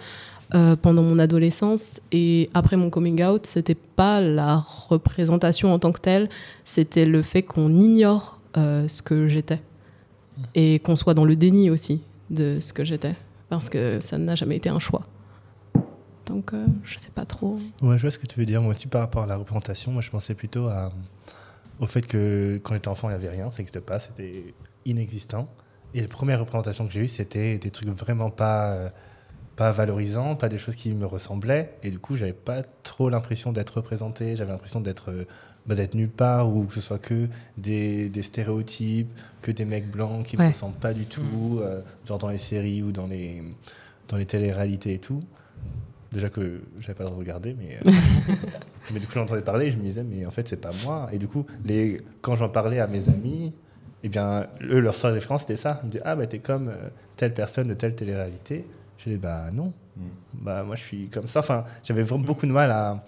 euh, 0.55 0.77
pendant 0.77 1.03
mon 1.03 1.19
adolescence 1.19 1.99
et 2.13 2.49
après 2.53 2.77
mon 2.77 2.89
coming 2.89 3.21
out, 3.21 3.45
c'était 3.45 3.75
pas 3.75 4.21
la 4.21 4.55
représentation 4.55 5.73
en 5.73 5.79
tant 5.79 5.91
que 5.91 5.99
telle, 5.99 6.29
c'était 6.63 7.05
le 7.05 7.21
fait 7.21 7.43
qu'on 7.43 7.77
ignore 7.77 8.39
euh, 8.55 8.87
ce 8.87 9.01
que 9.01 9.27
j'étais. 9.27 9.59
et 10.55 10.79
qu'on 10.79 10.95
soit 10.95 11.13
dans 11.13 11.25
le 11.25 11.35
déni 11.35 11.69
aussi 11.69 12.01
de 12.29 12.59
ce 12.61 12.71
que 12.71 12.85
j'étais, 12.85 13.15
parce 13.49 13.69
que 13.69 13.99
ça 13.99 14.17
n'a 14.17 14.35
jamais 14.35 14.55
été 14.55 14.69
un 14.69 14.79
choix. 14.79 15.03
Donc, 16.37 16.53
euh, 16.53 16.67
je 16.83 16.99
sais 16.99 17.09
pas 17.09 17.25
trop. 17.25 17.57
Ouais, 17.81 17.97
je 17.97 18.01
vois 18.03 18.11
ce 18.11 18.19
que 18.19 18.27
tu 18.27 18.39
veux 18.39 18.45
dire. 18.45 18.61
Moi 18.61 18.75
aussi, 18.75 18.87
par 18.87 19.01
rapport 19.01 19.23
à 19.23 19.25
la 19.25 19.37
représentation, 19.37 19.91
moi, 19.91 20.03
je 20.03 20.11
pensais 20.11 20.35
plutôt 20.35 20.67
à, 20.67 20.93
au 21.79 21.87
fait 21.87 22.03
que 22.05 22.59
quand 22.63 22.75
j'étais 22.75 22.89
enfant, 22.89 23.09
il 23.09 23.13
n'y 23.13 23.15
avait 23.25 23.29
rien, 23.35 23.49
ça 23.49 23.57
n'existait 23.57 23.81
pas, 23.81 23.97
c'était 23.97 24.53
inexistant. 24.85 25.49
Et 25.95 26.01
la 26.01 26.07
première 26.07 26.39
représentation 26.39 26.85
que 26.85 26.93
j'ai 26.93 26.99
eue, 27.01 27.07
c'était 27.07 27.57
des 27.57 27.71
trucs 27.71 27.89
vraiment 27.89 28.29
pas, 28.29 28.71
euh, 28.73 28.89
pas 29.55 29.71
valorisants, 29.71 30.35
pas 30.35 30.47
des 30.47 30.59
choses 30.59 30.75
qui 30.75 30.93
me 30.93 31.07
ressemblaient. 31.07 31.73
Et 31.81 31.89
du 31.89 31.97
coup, 31.97 32.17
j'avais 32.17 32.33
pas 32.33 32.61
trop 32.83 33.09
l'impression 33.09 33.51
d'être 33.51 33.71
représenté, 33.77 34.35
j'avais 34.35 34.51
l'impression 34.51 34.79
d'être 34.79 35.09
euh, 35.11 35.25
bah, 35.65 35.73
d'être 35.73 35.95
nulle 35.95 36.09
part 36.11 36.49
ou 36.55 36.65
que 36.65 36.73
ce 36.75 36.81
soit 36.81 36.99
que 36.99 37.27
des, 37.57 38.09
des 38.09 38.21
stéréotypes, 38.21 39.09
que 39.41 39.49
des 39.51 39.65
mecs 39.65 39.89
blancs 39.89 40.23
qui 40.25 40.35
ne 40.37 40.41
Ouais. 40.43 40.47
me 40.49 40.53
ressemblent 40.53 40.77
pas 40.77 40.93
du 40.93 41.05
tout, 41.07 41.57
euh, 41.61 41.81
genre 42.07 42.19
dans 42.19 42.29
les 42.29 42.37
séries 42.37 42.83
ou 42.83 42.91
dans 42.91 43.07
les, 43.07 43.41
dans 44.07 44.17
les 44.17 44.25
téléréalités 44.27 44.93
et 44.93 44.99
tout. 44.99 45.23
Déjà 46.11 46.29
que 46.29 46.61
j'avais 46.79 46.93
pas 46.93 47.03
le 47.03 47.09
droit 47.09 47.17
de 47.17 47.25
regarder, 47.25 47.53
mais, 47.53 47.77
euh, 47.85 47.91
mais 48.93 48.99
du 48.99 49.07
coup 49.07 49.13
j'entendais 49.13 49.41
parler 49.41 49.67
et 49.67 49.71
je 49.71 49.77
me 49.77 49.83
disais, 49.83 50.03
mais 50.03 50.25
en 50.25 50.31
fait 50.31 50.47
c'est 50.47 50.61
pas 50.61 50.71
moi. 50.83 51.09
Et 51.11 51.17
du 51.17 51.27
coup, 51.27 51.45
les, 51.65 52.01
quand 52.21 52.35
j'en 52.35 52.49
parlais 52.49 52.79
à 52.79 52.87
mes 52.87 53.09
amis, 53.09 53.53
eh 54.03 54.09
bien, 54.09 54.47
eux, 54.61 54.79
leur 54.79 54.93
seule 54.93 55.13
référence 55.13 55.41
c'était 55.41 55.57
ça. 55.57 55.79
Ils 55.83 55.87
me 55.87 55.91
disaient, 55.91 56.03
ah 56.05 56.15
bah 56.15 56.27
t'es 56.27 56.39
comme 56.39 56.69
euh, 56.69 56.89
telle 57.17 57.33
personne 57.33 57.67
de 57.67 57.73
telle 57.73 57.95
télé-réalité. 57.95 58.65
Je 58.97 59.09
dis, 59.11 59.17
bah 59.17 59.45
non, 59.51 59.73
bah 60.33 60.63
moi 60.63 60.75
je 60.75 60.83
suis 60.83 61.07
comme 61.09 61.27
ça. 61.27 61.39
Enfin, 61.39 61.65
j'avais 61.83 62.03
vraiment 62.03 62.23
beaucoup 62.23 62.45
de 62.45 62.51
mal 62.51 62.71
à, 62.71 63.03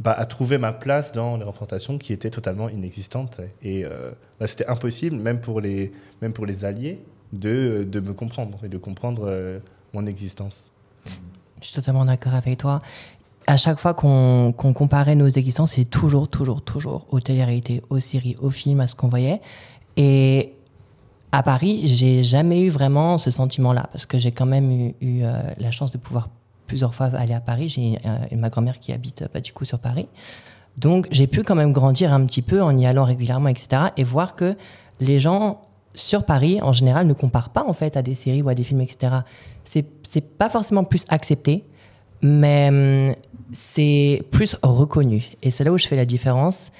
bah, 0.00 0.12
à 0.12 0.26
trouver 0.26 0.58
ma 0.58 0.72
place 0.72 1.12
dans 1.12 1.36
les 1.36 1.44
représentations 1.44 1.96
qui 1.98 2.12
étaient 2.12 2.30
totalement 2.30 2.68
inexistantes. 2.68 3.40
Et 3.62 3.84
euh, 3.84 4.10
bah, 4.38 4.46
c'était 4.46 4.66
impossible, 4.66 5.16
même 5.16 5.40
pour 5.40 5.60
les, 5.60 5.90
même 6.22 6.32
pour 6.32 6.46
les 6.46 6.64
alliés, 6.64 7.00
de, 7.32 7.86
de 7.88 8.00
me 8.00 8.12
comprendre 8.12 8.58
et 8.64 8.68
de 8.68 8.78
comprendre 8.78 9.24
euh, 9.26 9.58
mon 9.94 10.06
existence. 10.06 10.70
Je 11.66 11.72
suis 11.72 11.80
totalement 11.80 12.04
d'accord 12.04 12.34
avec 12.34 12.58
toi. 12.58 12.80
À 13.48 13.56
chaque 13.56 13.80
fois 13.80 13.92
qu'on 13.92 14.52
comparait 14.52 15.16
nos 15.16 15.26
existences, 15.26 15.72
c'est 15.72 15.84
toujours, 15.84 16.28
toujours, 16.28 16.62
toujours 16.62 17.06
aux 17.10 17.18
télé-réalités, 17.18 17.82
aux 17.90 17.98
séries, 17.98 18.36
aux 18.40 18.50
films, 18.50 18.78
à 18.78 18.86
ce 18.86 18.94
qu'on 18.94 19.08
voyait. 19.08 19.40
Et 19.96 20.52
à 21.32 21.42
Paris, 21.42 21.88
j'ai 21.88 22.22
jamais 22.22 22.62
eu 22.62 22.68
vraiment 22.68 23.18
ce 23.18 23.32
sentiment-là, 23.32 23.88
parce 23.90 24.06
que 24.06 24.16
j'ai 24.16 24.30
quand 24.30 24.46
même 24.46 24.70
eu, 24.70 24.94
eu, 25.00 25.24
euh, 25.24 25.42
la 25.58 25.72
chance 25.72 25.90
de 25.90 25.98
pouvoir 25.98 26.28
plusieurs 26.68 26.94
fois 26.94 27.06
aller 27.06 27.34
à 27.34 27.40
Paris. 27.40 27.68
J'ai 27.68 27.98
euh, 28.06 28.36
ma 28.36 28.48
grand-mère 28.48 28.78
qui 28.78 28.92
habite 28.92 29.22
euh, 29.22 29.28
pas 29.28 29.40
du 29.40 29.52
coup 29.52 29.64
sur 29.64 29.80
Paris. 29.80 30.06
Donc 30.76 31.08
j'ai 31.10 31.26
pu 31.26 31.42
quand 31.42 31.56
même 31.56 31.72
grandir 31.72 32.12
un 32.12 32.24
petit 32.26 32.42
peu 32.42 32.62
en 32.62 32.78
y 32.78 32.86
allant 32.86 33.04
régulièrement, 33.04 33.48
etc. 33.48 33.86
Et 33.96 34.04
voir 34.04 34.36
que 34.36 34.56
les 35.00 35.18
gens 35.18 35.62
sur 35.94 36.24
Paris, 36.26 36.60
en 36.62 36.70
général, 36.70 37.08
ne 37.08 37.12
comparent 37.12 37.50
pas 37.50 37.64
en 37.66 37.72
fait 37.72 37.96
à 37.96 38.02
des 38.02 38.14
séries 38.14 38.42
ou 38.42 38.48
à 38.48 38.54
des 38.54 38.62
films, 38.62 38.82
etc. 38.82 39.16
C'est 39.66 39.84
c'est 40.08 40.24
pas 40.24 40.48
forcément 40.48 40.84
plus 40.84 41.04
accepté, 41.08 41.64
mais 42.22 42.68
hum, 42.68 43.14
c'est 43.52 44.22
plus 44.30 44.56
reconnu. 44.62 45.32
Et 45.42 45.50
c'est 45.50 45.64
là 45.64 45.72
où 45.72 45.78
je 45.78 45.86
fais 45.86 45.96
la 45.96 46.06
différence. 46.06 46.70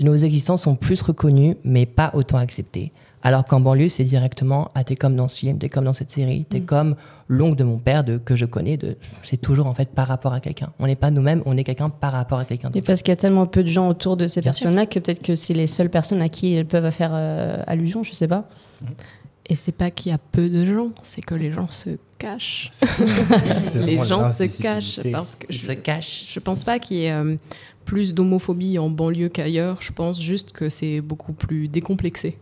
Nos 0.00 0.16
existences 0.16 0.62
sont 0.62 0.74
plus 0.74 1.00
reconnues, 1.02 1.56
mais 1.64 1.86
pas 1.86 2.10
autant 2.14 2.36
acceptées. 2.38 2.92
Alors 3.26 3.46
qu'en 3.46 3.58
banlieue, 3.60 3.88
c'est 3.88 4.04
directement 4.04 4.70
ah 4.74 4.84
t'es 4.84 4.96
comme 4.96 5.16
dans 5.16 5.28
ce 5.28 5.38
film, 5.38 5.56
t'es 5.58 5.70
comme 5.70 5.84
dans 5.84 5.94
cette 5.94 6.10
série, 6.10 6.44
t'es 6.46 6.60
Mm. 6.60 6.66
comme 6.66 6.96
l'oncle 7.28 7.56
de 7.56 7.64
mon 7.64 7.78
père 7.78 8.04
de, 8.04 8.18
que 8.18 8.36
je 8.36 8.44
connais. 8.44 8.76
De, 8.76 8.98
c'est 9.22 9.38
toujours 9.38 9.66
en 9.66 9.72
fait 9.72 9.88
par 9.88 10.08
rapport 10.08 10.34
à 10.34 10.40
quelqu'un. 10.40 10.72
On 10.78 10.86
n'est 10.86 10.94
pas 10.96 11.10
nous-mêmes, 11.10 11.42
on 11.46 11.56
est 11.56 11.64
quelqu'un 11.64 11.88
par 11.88 12.12
rapport 12.12 12.38
à 12.40 12.44
quelqu'un. 12.44 12.68
Et 12.68 12.72
d'autre. 12.72 12.86
parce 12.86 13.00
qu'il 13.02 13.12
y 13.12 13.14
a 13.14 13.16
tellement 13.16 13.46
peu 13.46 13.62
de 13.62 13.68
gens 13.68 13.88
autour 13.88 14.18
de 14.18 14.26
ces 14.26 14.42
personnes-là 14.42 14.84
que 14.84 14.98
peut-être 14.98 15.22
que 15.22 15.36
c'est 15.36 15.54
les 15.54 15.66
seules 15.68 15.88
personnes 15.88 16.20
à 16.20 16.28
qui 16.28 16.52
elles 16.54 16.66
peuvent 16.66 16.90
faire 16.90 17.12
euh, 17.14 17.62
allusion, 17.66 18.02
je 18.02 18.12
sais 18.12 18.28
pas. 18.28 18.46
Et 19.46 19.54
c'est 19.54 19.72
pas 19.72 19.90
qu'il 19.90 20.10
y 20.10 20.14
a 20.14 20.18
peu 20.18 20.48
de 20.48 20.64
gens, 20.64 20.90
c'est 21.02 21.20
que 21.20 21.34
les 21.34 21.52
gens 21.52 21.70
se 21.70 21.90
cachent. 22.18 22.72
les 23.74 24.02
gens 24.04 24.32
se 24.32 24.44
cachent 24.62 25.00
parce 25.12 25.36
que 25.36 25.46
Ils 25.50 25.58
je, 25.58 25.66
se 25.66 25.72
cachent. 25.72 26.32
je 26.32 26.40
pense 26.40 26.64
pas 26.64 26.78
qu'il 26.78 26.96
y 26.96 27.04
ait 27.04 27.12
euh, 27.12 27.36
plus 27.84 28.14
d'homophobie 28.14 28.78
en 28.78 28.88
banlieue 28.88 29.28
qu'ailleurs. 29.28 29.82
Je 29.82 29.92
pense 29.92 30.20
juste 30.20 30.52
que 30.52 30.70
c'est 30.70 31.02
beaucoup 31.02 31.34
plus 31.34 31.68
décomplexé 31.68 32.38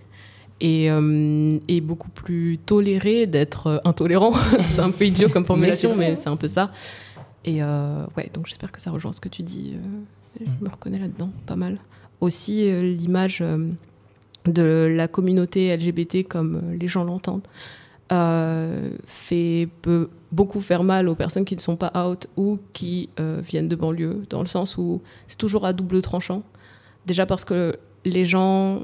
et, 0.60 0.90
euh, 0.90 1.58
et 1.66 1.80
beaucoup 1.80 2.10
plus 2.10 2.58
toléré 2.64 3.26
d'être 3.26 3.66
euh, 3.66 3.78
intolérant. 3.84 4.32
c'est 4.76 4.80
un 4.80 4.90
peu 4.92 5.04
idiot 5.06 5.28
comme 5.28 5.44
formulation, 5.52 5.96
mais 5.96 6.14
c'est 6.14 6.28
un 6.28 6.36
peu 6.36 6.48
ça. 6.48 6.70
Et 7.44 7.62
euh, 7.62 8.04
ouais, 8.16 8.30
donc 8.32 8.46
j'espère 8.46 8.70
que 8.70 8.80
ça 8.80 8.92
rejoint 8.92 9.12
ce 9.12 9.20
que 9.20 9.28
tu 9.28 9.42
dis. 9.42 9.74
je 10.40 10.64
me 10.64 10.70
reconnais 10.70 11.00
là-dedans, 11.00 11.30
pas 11.46 11.56
mal. 11.56 11.78
Aussi 12.20 12.68
euh, 12.68 12.82
l'image 12.82 13.38
euh, 13.40 13.72
de 14.46 14.92
la 14.94 15.08
communauté 15.08 15.74
LGBT 15.76 16.26
comme 16.26 16.56
euh, 16.56 16.76
les 16.76 16.88
gens 16.88 17.04
l'entendent 17.04 17.46
euh, 18.10 18.90
fait 19.06 19.68
peut 19.82 20.10
beaucoup 20.32 20.60
faire 20.60 20.82
mal 20.82 21.08
aux 21.08 21.14
personnes 21.14 21.44
qui 21.44 21.54
ne 21.54 21.60
sont 21.60 21.76
pas 21.76 21.92
out 21.96 22.26
ou 22.36 22.58
qui 22.72 23.08
euh, 23.20 23.40
viennent 23.42 23.68
de 23.68 23.76
banlieue, 23.76 24.22
dans 24.28 24.40
le 24.40 24.46
sens 24.46 24.76
où 24.76 25.00
c'est 25.26 25.38
toujours 25.38 25.64
à 25.64 25.72
double 25.72 26.02
tranchant. 26.02 26.42
Déjà 27.06 27.26
parce 27.26 27.44
que 27.44 27.76
les 28.04 28.24
gens 28.24 28.82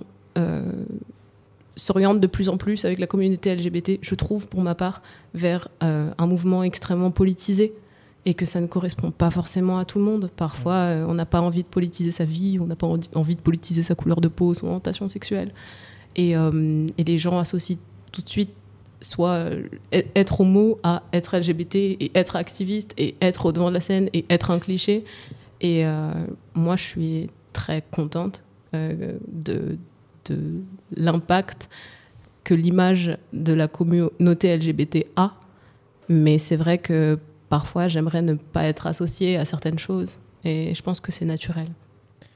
s'orientent 1.74 2.20
de 2.20 2.26
plus 2.28 2.48
en 2.48 2.56
plus 2.56 2.84
avec 2.84 3.00
la 3.00 3.08
communauté 3.08 3.52
LGBT, 3.52 3.98
je 4.02 4.14
trouve 4.14 4.46
pour 4.46 4.62
ma 4.62 4.76
part, 4.76 5.02
vers 5.34 5.66
un 5.80 6.26
mouvement 6.26 6.62
extrêmement 6.62 7.10
politisé 7.10 7.74
et 8.28 8.35
que 8.35 8.44
ça 8.44 8.61
ne 8.61 8.66
correspond 8.66 9.11
pas 9.11 9.30
forcément 9.30 9.78
à 9.78 9.87
tout 9.87 9.99
le 9.99 10.04
monde. 10.04 10.30
Parfois, 10.37 10.75
euh, 10.75 11.06
on 11.08 11.14
n'a 11.14 11.25
pas 11.25 11.40
envie 11.40 11.62
de 11.62 11.68
politiser 11.68 12.11
sa 12.11 12.25
vie, 12.25 12.58
on 12.61 12.66
n'a 12.66 12.76
pas 12.76 12.87
envie- 12.87 13.35
de 13.37 13.40
politiser 13.40 13.82
sa 13.82 13.94
couleur 13.94 14.20
de 14.20 14.28
peau, 14.28 14.52
son 14.52 14.66
orientation 14.66 15.08
sexuelle. 15.08 15.50
Et, 16.14 16.37
euh, 16.37 16.87
et 16.99 17.04
les 17.04 17.16
gens 17.16 17.38
associent 17.38 17.78
tout 18.12 18.20
de 18.20 18.28
suite 18.28 18.50
soit 19.00 19.30
euh, 19.30 19.62
e- 19.94 20.02
être 20.14 20.40
homo 20.42 20.78
à 20.82 21.04
être 21.14 21.37
LGBT 21.38 21.76
et 22.00 22.11
être 22.14 22.37
activiste 22.37 22.92
et 22.99 23.14
être 23.23 23.47
au 23.47 23.52
devant 23.52 23.70
de 23.70 23.75
la 23.75 23.80
scène 23.80 24.11
et 24.12 24.26
être 24.28 24.50
un 24.50 24.58
cliché. 24.58 25.04
Et 25.62 25.87
euh, 25.87 26.12
moi, 26.54 26.76
je 26.76 26.82
suis 26.82 27.30
très 27.54 27.82
contente 27.90 28.44
de, 28.75 29.78
de 30.26 30.38
l'impact 30.97 31.70
que 32.44 32.52
l'image 32.54 33.16
de 33.32 33.54
la 33.54 33.68
communauté 33.68 34.54
LGBT 34.54 35.06
a. 35.16 35.32
Mais 36.11 36.37
c'est 36.38 36.56
vrai 36.56 36.76
que 36.78 37.18
parfois, 37.48 37.88
j'aimerais 37.88 38.22
ne 38.22 38.34
pas 38.34 38.64
être 38.64 38.86
associée 38.86 39.36
à 39.36 39.44
certaines 39.44 39.78
choses. 39.78 40.18
Et 40.44 40.74
je 40.74 40.82
pense 40.82 41.00
que 41.00 41.12
c'est 41.12 41.24
naturel. 41.24 41.68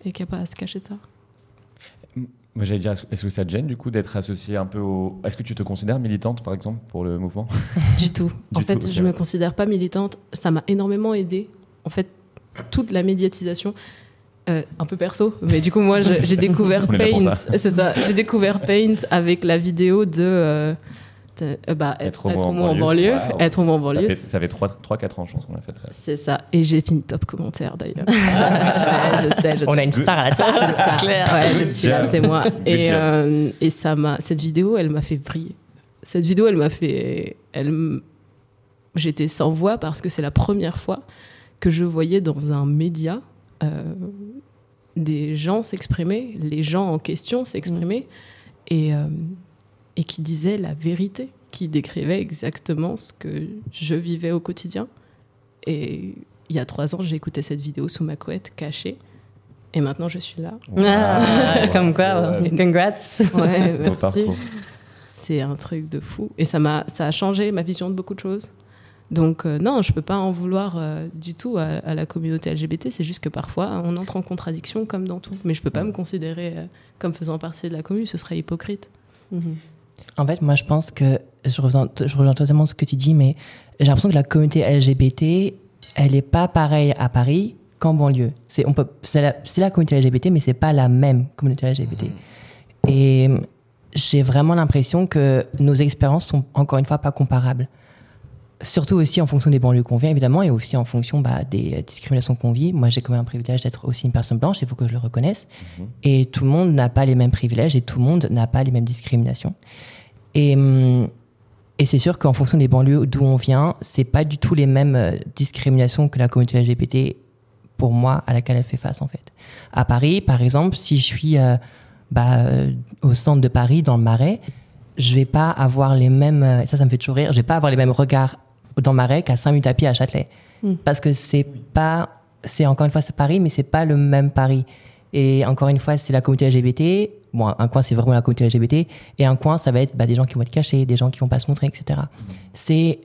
Et 0.04 0.12
qu'il 0.12 0.24
n'y 0.24 0.28
a 0.28 0.36
pas 0.36 0.42
à 0.42 0.46
se 0.46 0.54
cacher 0.56 0.80
de 0.80 0.84
ça. 0.84 0.94
Moi, 2.54 2.66
j'allais 2.66 2.80
dire, 2.80 2.92
est-ce 2.92 3.22
que 3.22 3.30
ça 3.30 3.44
te 3.46 3.50
gêne 3.50 3.66
du 3.66 3.78
coup 3.78 3.90
d'être 3.90 4.14
associé 4.14 4.58
un 4.58 4.66
peu 4.66 4.78
au. 4.78 5.18
Est-ce 5.24 5.38
que 5.38 5.42
tu 5.42 5.54
te 5.54 5.62
considères 5.62 5.98
militante 5.98 6.42
par 6.42 6.52
exemple 6.52 6.80
pour 6.88 7.02
le 7.04 7.18
mouvement? 7.18 7.48
Du 7.98 8.12
tout. 8.12 8.30
en 8.54 8.60
fait, 8.60 8.76
tout, 8.76 8.88
je 8.90 9.00
me 9.00 9.06
ouais. 9.06 9.12
considère 9.14 9.54
pas 9.54 9.64
militante. 9.64 10.18
Ça 10.34 10.50
m'a 10.50 10.62
énormément 10.68 11.14
aidé. 11.14 11.48
En 11.84 11.90
fait, 11.90 12.08
toute 12.70 12.90
la 12.90 13.02
médiatisation, 13.02 13.72
euh, 14.50 14.62
un 14.78 14.84
peu 14.84 14.98
perso, 14.98 15.34
mais 15.40 15.62
du 15.62 15.72
coup, 15.72 15.80
moi, 15.80 16.02
j'ai 16.02 16.36
découvert 16.48 16.88
Paint. 16.88 17.34
C'est 17.56 17.70
ça. 17.70 17.94
J'ai 18.02 18.12
découvert 18.12 18.60
Paint 18.60 18.96
avec 19.10 19.44
la 19.44 19.56
vidéo 19.56 20.04
de. 20.04 20.20
euh, 20.20 20.74
euh, 21.42 21.74
bah, 21.74 21.96
être, 22.00 22.28
être 22.30 22.46
homo 22.46 22.64
en 22.64 22.74
banlieue. 22.74 23.14
Être 23.38 23.58
en 23.60 23.66
Ça 23.66 23.78
banlieue. 23.78 24.08
fait, 24.08 24.14
ça 24.16 24.40
fait 24.40 24.46
3-4 24.52 25.20
ans, 25.20 25.26
je 25.26 25.32
pense 25.32 25.44
qu'on 25.44 25.54
a 25.54 25.60
fait 25.60 25.76
ça. 25.76 25.88
C'est 26.04 26.16
ça. 26.16 26.42
Et 26.52 26.62
j'ai 26.64 26.80
fini 26.80 27.02
top 27.02 27.24
commentaire 27.24 27.76
d'ailleurs. 27.76 28.06
Ouais, 28.08 29.28
je 29.28 29.42
sais, 29.42 29.56
je 29.56 29.64
On 29.66 29.74
sais. 29.74 29.80
a 29.80 29.84
une 29.84 29.92
star 29.92 30.18
à 30.18 30.30
la 30.30 30.34
table, 30.36 30.58
C'est 30.70 30.72
ça. 30.72 30.96
Ouais, 31.04 31.54
je 31.58 31.64
suis 31.64 31.88
là, 31.88 32.08
c'est 32.08 32.20
moi. 32.20 32.44
Et, 32.66 32.88
euh, 32.92 33.50
et 33.60 33.70
ça 33.70 33.94
m'a, 33.96 34.16
cette 34.20 34.40
vidéo, 34.40 34.76
elle 34.76 34.90
m'a 34.90 35.02
fait 35.02 35.16
briller. 35.18 35.54
Cette 36.02 36.24
vidéo, 36.24 36.46
elle 36.46 36.56
m'a 36.56 36.70
fait, 36.70 37.36
elle, 37.52 38.00
j'étais 38.94 39.28
sans 39.28 39.50
voix 39.50 39.78
parce 39.78 40.00
que 40.00 40.08
c'est 40.08 40.22
la 40.22 40.30
première 40.30 40.78
fois 40.78 41.00
que 41.60 41.70
je 41.70 41.84
voyais 41.84 42.20
dans 42.20 42.52
un 42.52 42.66
média 42.66 43.20
euh, 43.62 43.84
des 44.96 45.34
gens 45.36 45.62
s'exprimer, 45.62 46.36
les 46.40 46.62
gens 46.62 46.88
en 46.88 46.98
question 46.98 47.44
s'exprimer, 47.44 48.08
et, 48.68 48.94
euh, 48.94 49.06
et 49.96 50.04
qui 50.04 50.22
disaient 50.22 50.58
la 50.58 50.74
vérité, 50.74 51.28
qui 51.50 51.68
décrivaient 51.68 52.20
exactement 52.20 52.96
ce 52.96 53.12
que 53.12 53.46
je 53.70 53.94
vivais 53.94 54.30
au 54.30 54.40
quotidien. 54.40 54.88
Et 55.66 56.14
il 56.48 56.56
y 56.56 56.58
a 56.58 56.64
trois 56.64 56.94
ans, 56.94 57.02
j'ai 57.02 57.16
écouté 57.16 57.42
cette 57.42 57.60
vidéo 57.60 57.88
sous 57.88 58.04
ma 58.04 58.16
couette, 58.16 58.52
cachée. 58.56 58.96
Et 59.74 59.80
maintenant, 59.80 60.08
je 60.08 60.18
suis 60.18 60.40
là. 60.42 60.54
Ah, 60.76 61.66
comme 61.72 61.94
quoi, 61.94 62.40
Ouais. 62.40 62.50
congrats. 62.50 62.90
Ouais, 63.34 63.78
merci. 63.78 64.26
C'est 65.08 65.40
un 65.40 65.54
truc 65.54 65.88
de 65.88 66.00
fou. 66.00 66.30
Et 66.36 66.44
ça 66.44 66.58
m'a, 66.58 66.84
ça 66.92 67.06
a 67.06 67.10
changé 67.10 67.52
ma 67.52 67.62
vision 67.62 67.88
de 67.88 67.94
beaucoup 67.94 68.14
de 68.14 68.20
choses. 68.20 68.50
Donc 69.10 69.44
euh, 69.44 69.58
non, 69.58 69.82
je 69.82 69.92
peux 69.92 70.02
pas 70.02 70.16
en 70.16 70.30
vouloir 70.32 70.76
euh, 70.78 71.06
du 71.14 71.34
tout 71.34 71.58
à, 71.58 71.64
à 71.64 71.94
la 71.94 72.06
communauté 72.06 72.50
LGBT. 72.52 72.88
C'est 72.90 73.04
juste 73.04 73.20
que 73.20 73.28
parfois 73.28 73.82
on 73.84 73.96
entre 73.98 74.16
en 74.16 74.22
contradiction 74.22 74.84
comme 74.86 75.06
dans 75.06 75.20
tout. 75.20 75.34
Mais 75.44 75.52
je 75.54 75.60
peux 75.62 75.70
pas 75.70 75.84
me 75.84 75.92
considérer 75.92 76.54
euh, 76.56 76.64
comme 76.98 77.12
faisant 77.12 77.38
partie 77.38 77.68
de 77.68 77.74
la 77.74 77.82
commune. 77.82 78.06
Ce 78.06 78.16
serait 78.18 78.38
hypocrite. 78.38 78.88
Mhm. 79.30 79.56
En 80.18 80.26
fait, 80.26 80.42
moi, 80.42 80.54
je 80.54 80.64
pense 80.64 80.90
que 80.90 81.18
je 81.44 81.60
rejoins, 81.60 81.88
je 81.96 82.16
rejoins 82.16 82.34
totalement 82.34 82.66
ce 82.66 82.74
que 82.74 82.84
tu 82.84 82.96
dis, 82.96 83.14
mais 83.14 83.36
j'ai 83.80 83.86
l'impression 83.86 84.10
que 84.10 84.14
la 84.14 84.22
communauté 84.22 84.60
LGBT, 84.60 85.54
elle 85.94 86.12
n'est 86.12 86.22
pas 86.22 86.48
pareille 86.48 86.94
à 86.98 87.08
Paris 87.08 87.56
qu'en 87.78 87.94
banlieue. 87.94 88.32
C'est, 88.48 88.64
la, 89.20 89.34
la 89.56 89.70
communauté 89.70 90.00
LGBT, 90.00 90.26
mais 90.26 90.40
c'est 90.40 90.54
pas 90.54 90.72
la 90.72 90.88
même 90.88 91.26
communauté 91.36 91.70
LGBT. 91.70 92.04
Et 92.88 93.28
j'ai 93.94 94.22
vraiment 94.22 94.54
l'impression 94.54 95.06
que 95.06 95.46
nos 95.58 95.74
expériences 95.74 96.26
sont 96.26 96.44
encore 96.54 96.78
une 96.78 96.86
fois 96.86 96.98
pas 96.98 97.12
comparables. 97.12 97.68
Surtout 98.62 98.96
aussi 98.96 99.20
en 99.20 99.26
fonction 99.26 99.50
des 99.50 99.58
banlieues 99.58 99.82
qu'on 99.82 99.96
vient, 99.96 100.10
évidemment, 100.10 100.42
et 100.42 100.50
aussi 100.50 100.76
en 100.76 100.84
fonction 100.84 101.20
bah, 101.20 101.42
des 101.48 101.82
discriminations 101.86 102.34
qu'on 102.34 102.52
vit. 102.52 102.72
Moi, 102.72 102.88
j'ai 102.88 103.02
quand 103.02 103.12
même 103.12 103.22
un 103.22 103.24
privilège 103.24 103.62
d'être 103.62 103.86
aussi 103.86 104.06
une 104.06 104.12
personne 104.12 104.38
blanche, 104.38 104.62
il 104.62 104.68
faut 104.68 104.74
que 104.74 104.86
je 104.86 104.92
le 104.92 104.98
reconnaisse. 104.98 105.48
Et 106.02 106.26
tout 106.26 106.44
le 106.44 106.50
monde 106.50 106.72
n'a 106.72 106.88
pas 106.88 107.04
les 107.04 107.14
mêmes 107.14 107.30
privilèges 107.30 107.74
et 107.74 107.80
tout 107.80 107.98
le 107.98 108.04
monde 108.04 108.28
n'a 108.30 108.46
pas 108.46 108.62
les 108.62 108.70
mêmes 108.70 108.84
discriminations. 108.84 109.54
Et, 110.34 110.54
hum, 110.54 111.08
et 111.78 111.86
c'est 111.86 111.98
sûr 111.98 112.18
qu'en 112.18 112.32
fonction 112.32 112.58
des 112.58 112.68
banlieues 112.68 113.06
d'où 113.06 113.24
on 113.24 113.36
vient, 113.36 113.74
c'est 113.80 114.04
pas 114.04 114.24
du 114.24 114.38
tout 114.38 114.54
les 114.54 114.66
mêmes 114.66 114.94
euh, 114.94 115.16
discriminations 115.34 116.08
que 116.08 116.18
la 116.18 116.28
communauté 116.28 116.62
LGBT, 116.62 117.16
pour 117.76 117.92
moi, 117.92 118.22
à 118.26 118.32
laquelle 118.32 118.56
elle 118.56 118.62
fait 118.62 118.76
face, 118.76 119.02
en 119.02 119.08
fait. 119.08 119.32
À 119.72 119.84
Paris, 119.84 120.20
par 120.20 120.40
exemple, 120.42 120.76
si 120.76 120.96
je 120.96 121.02
suis 121.02 121.38
euh, 121.38 121.56
bah, 122.12 122.44
euh, 122.44 122.70
au 123.00 123.14
centre 123.14 123.40
de 123.40 123.48
Paris, 123.48 123.82
dans 123.82 123.96
le 123.96 124.02
Marais, 124.02 124.40
je 124.98 125.14
vais 125.14 125.24
pas 125.24 125.50
avoir 125.50 125.96
les 125.96 126.10
mêmes, 126.10 126.42
euh, 126.42 126.66
ça, 126.66 126.76
ça 126.76 126.84
me 126.84 126.90
fait 126.90 126.98
toujours 126.98 127.16
rire, 127.16 127.32
je 127.32 127.36
vais 127.36 127.42
pas 127.42 127.56
avoir 127.56 127.70
les 127.70 127.76
mêmes 127.76 127.90
regards 127.90 128.36
dans 128.80 128.92
Marais 128.92 129.22
qu'à 129.22 129.36
5 129.36 129.50
minutes 129.50 129.66
à 129.66 129.74
pied 129.74 129.88
à 129.88 129.94
Châtelet. 129.94 130.28
Mm. 130.62 130.74
Parce 130.84 131.00
que 131.00 131.12
c'est 131.12 131.44
pas, 131.44 132.08
c'est 132.44 132.66
encore 132.66 132.84
une 132.84 132.92
fois, 132.92 133.02
c'est 133.02 133.16
Paris, 133.16 133.40
mais 133.40 133.48
c'est 133.48 133.62
pas 133.62 133.84
le 133.84 133.96
même 133.96 134.30
Paris. 134.30 134.64
Et 135.12 135.44
encore 135.46 135.68
une 135.68 135.78
fois, 135.78 135.98
c'est 135.98 136.12
la 136.12 136.20
communauté 136.20 136.50
LGBT. 136.50 137.10
Bon, 137.34 137.52
un 137.58 137.68
coin, 137.68 137.82
c'est 137.82 137.94
vraiment 137.94 138.12
la 138.12 138.22
communauté 138.22 138.46
LGBT. 138.46 138.86
Et 139.18 139.26
un 139.26 139.36
coin, 139.36 139.58
ça 139.58 139.70
va 139.70 139.80
être 139.80 139.96
bah, 139.96 140.06
des 140.06 140.14
gens 140.14 140.24
qui 140.24 140.34
vont 140.34 140.42
être 140.42 140.50
cachés, 140.50 140.86
des 140.86 140.96
gens 140.96 141.10
qui 141.10 141.18
vont 141.20 141.28
pas 141.28 141.38
se 141.38 141.50
montrer, 141.50 141.66
etc. 141.66 142.00
C'est, 142.52 143.00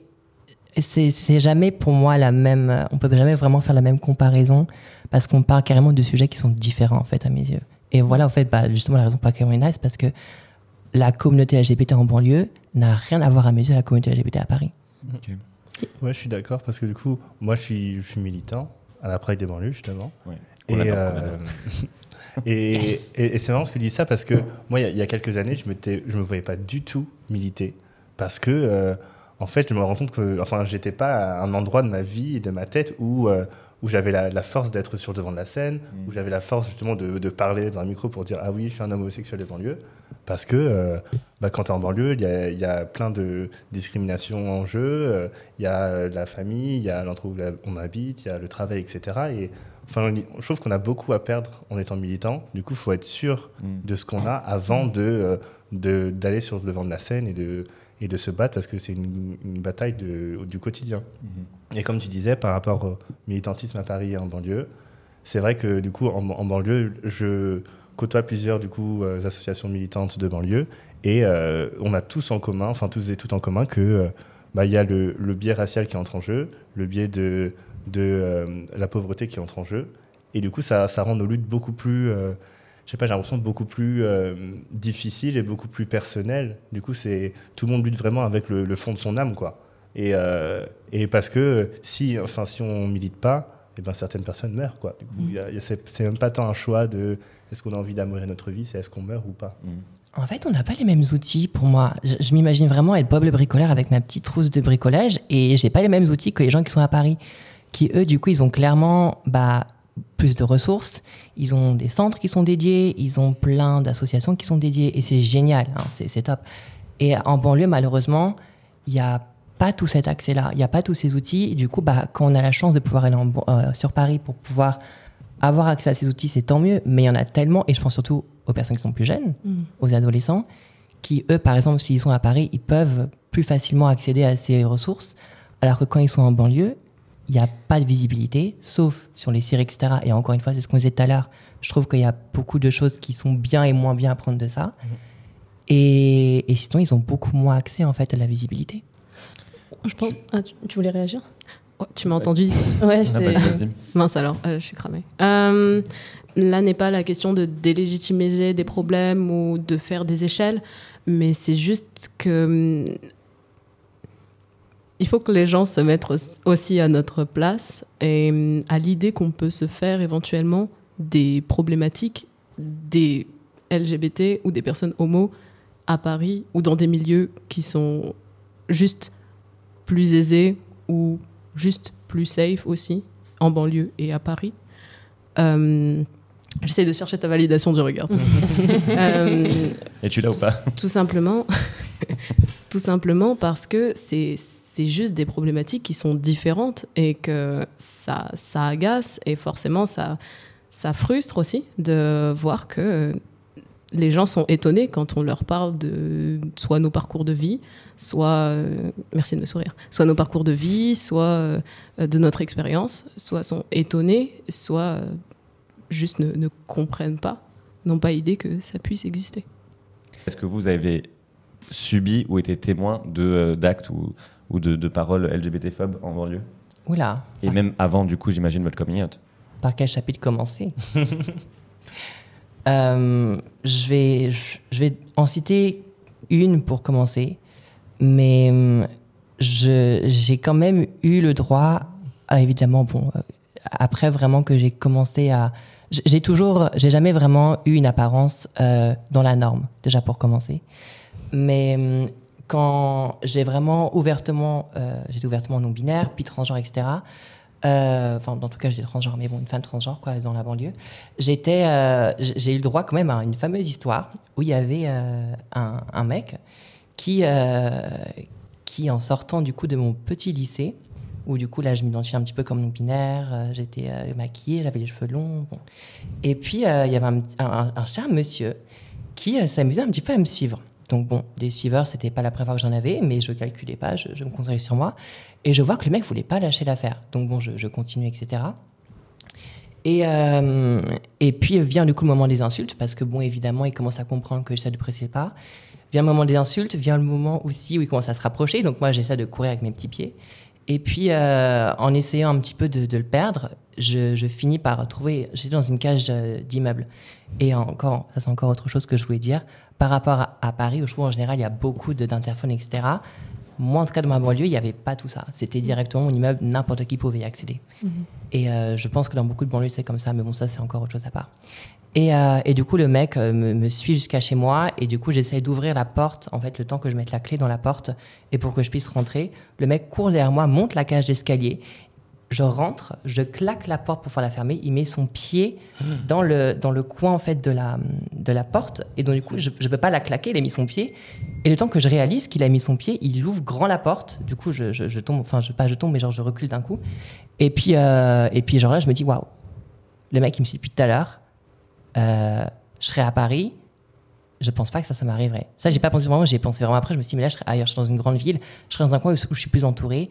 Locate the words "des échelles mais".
160.04-161.32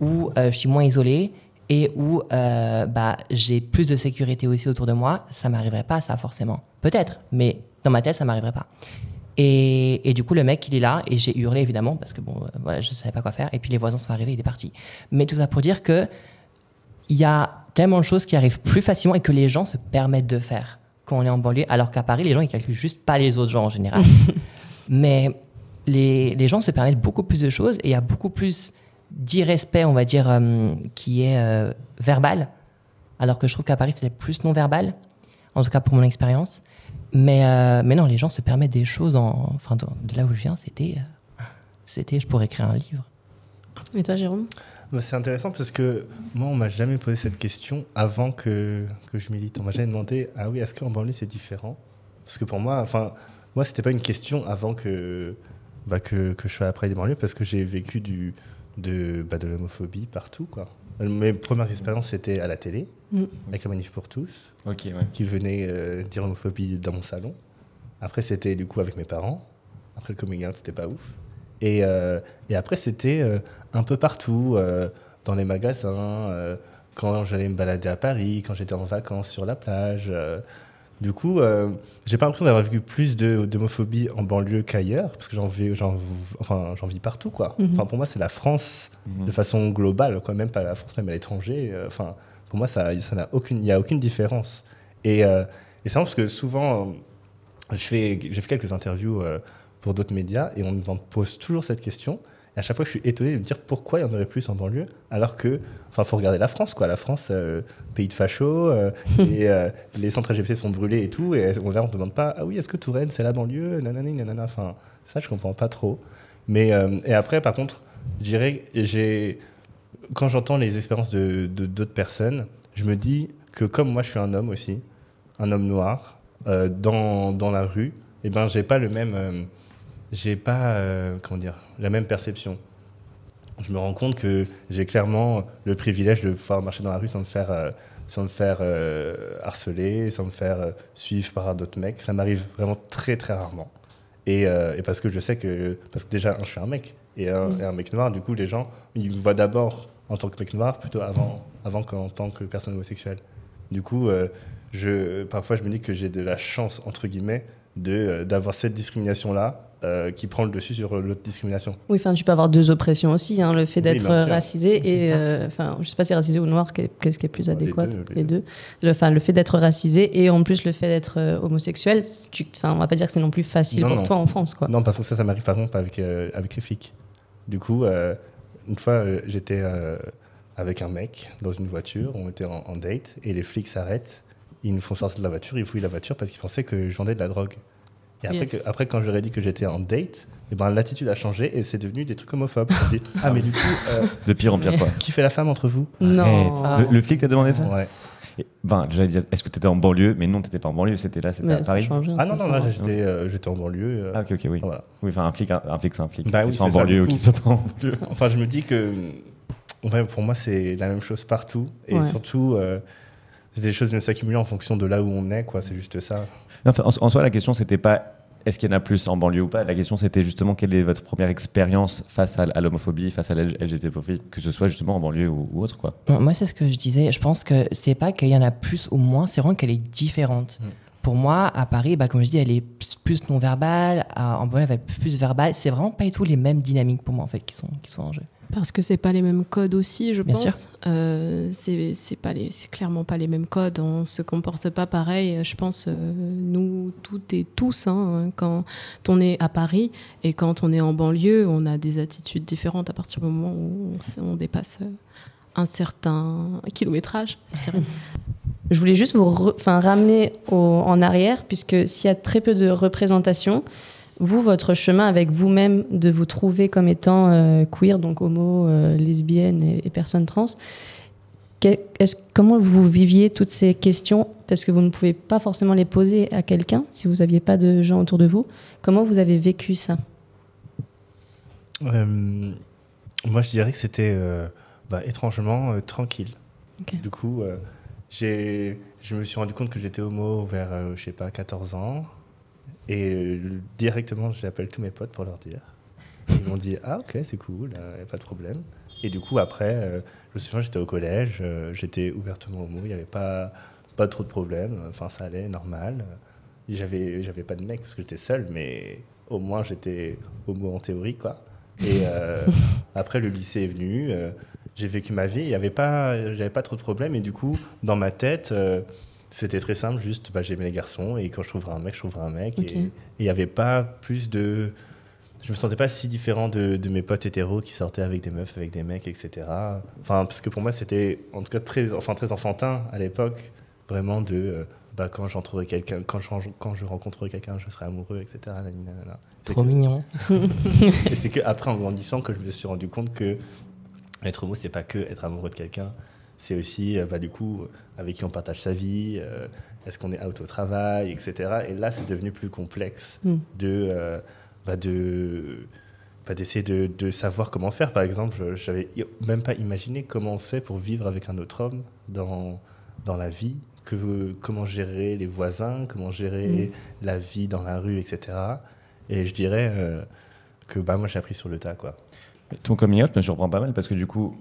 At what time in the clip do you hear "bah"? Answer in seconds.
2.86-3.16, 44.92-45.00, 55.86-56.00, 59.28-59.38, 206.30-206.44, 231.96-232.08, 284.88-285.02, 320.32-320.42, 334.96-335.08, 347.06-347.18, 354.66-354.76, 356.26-356.34, 370.78-370.96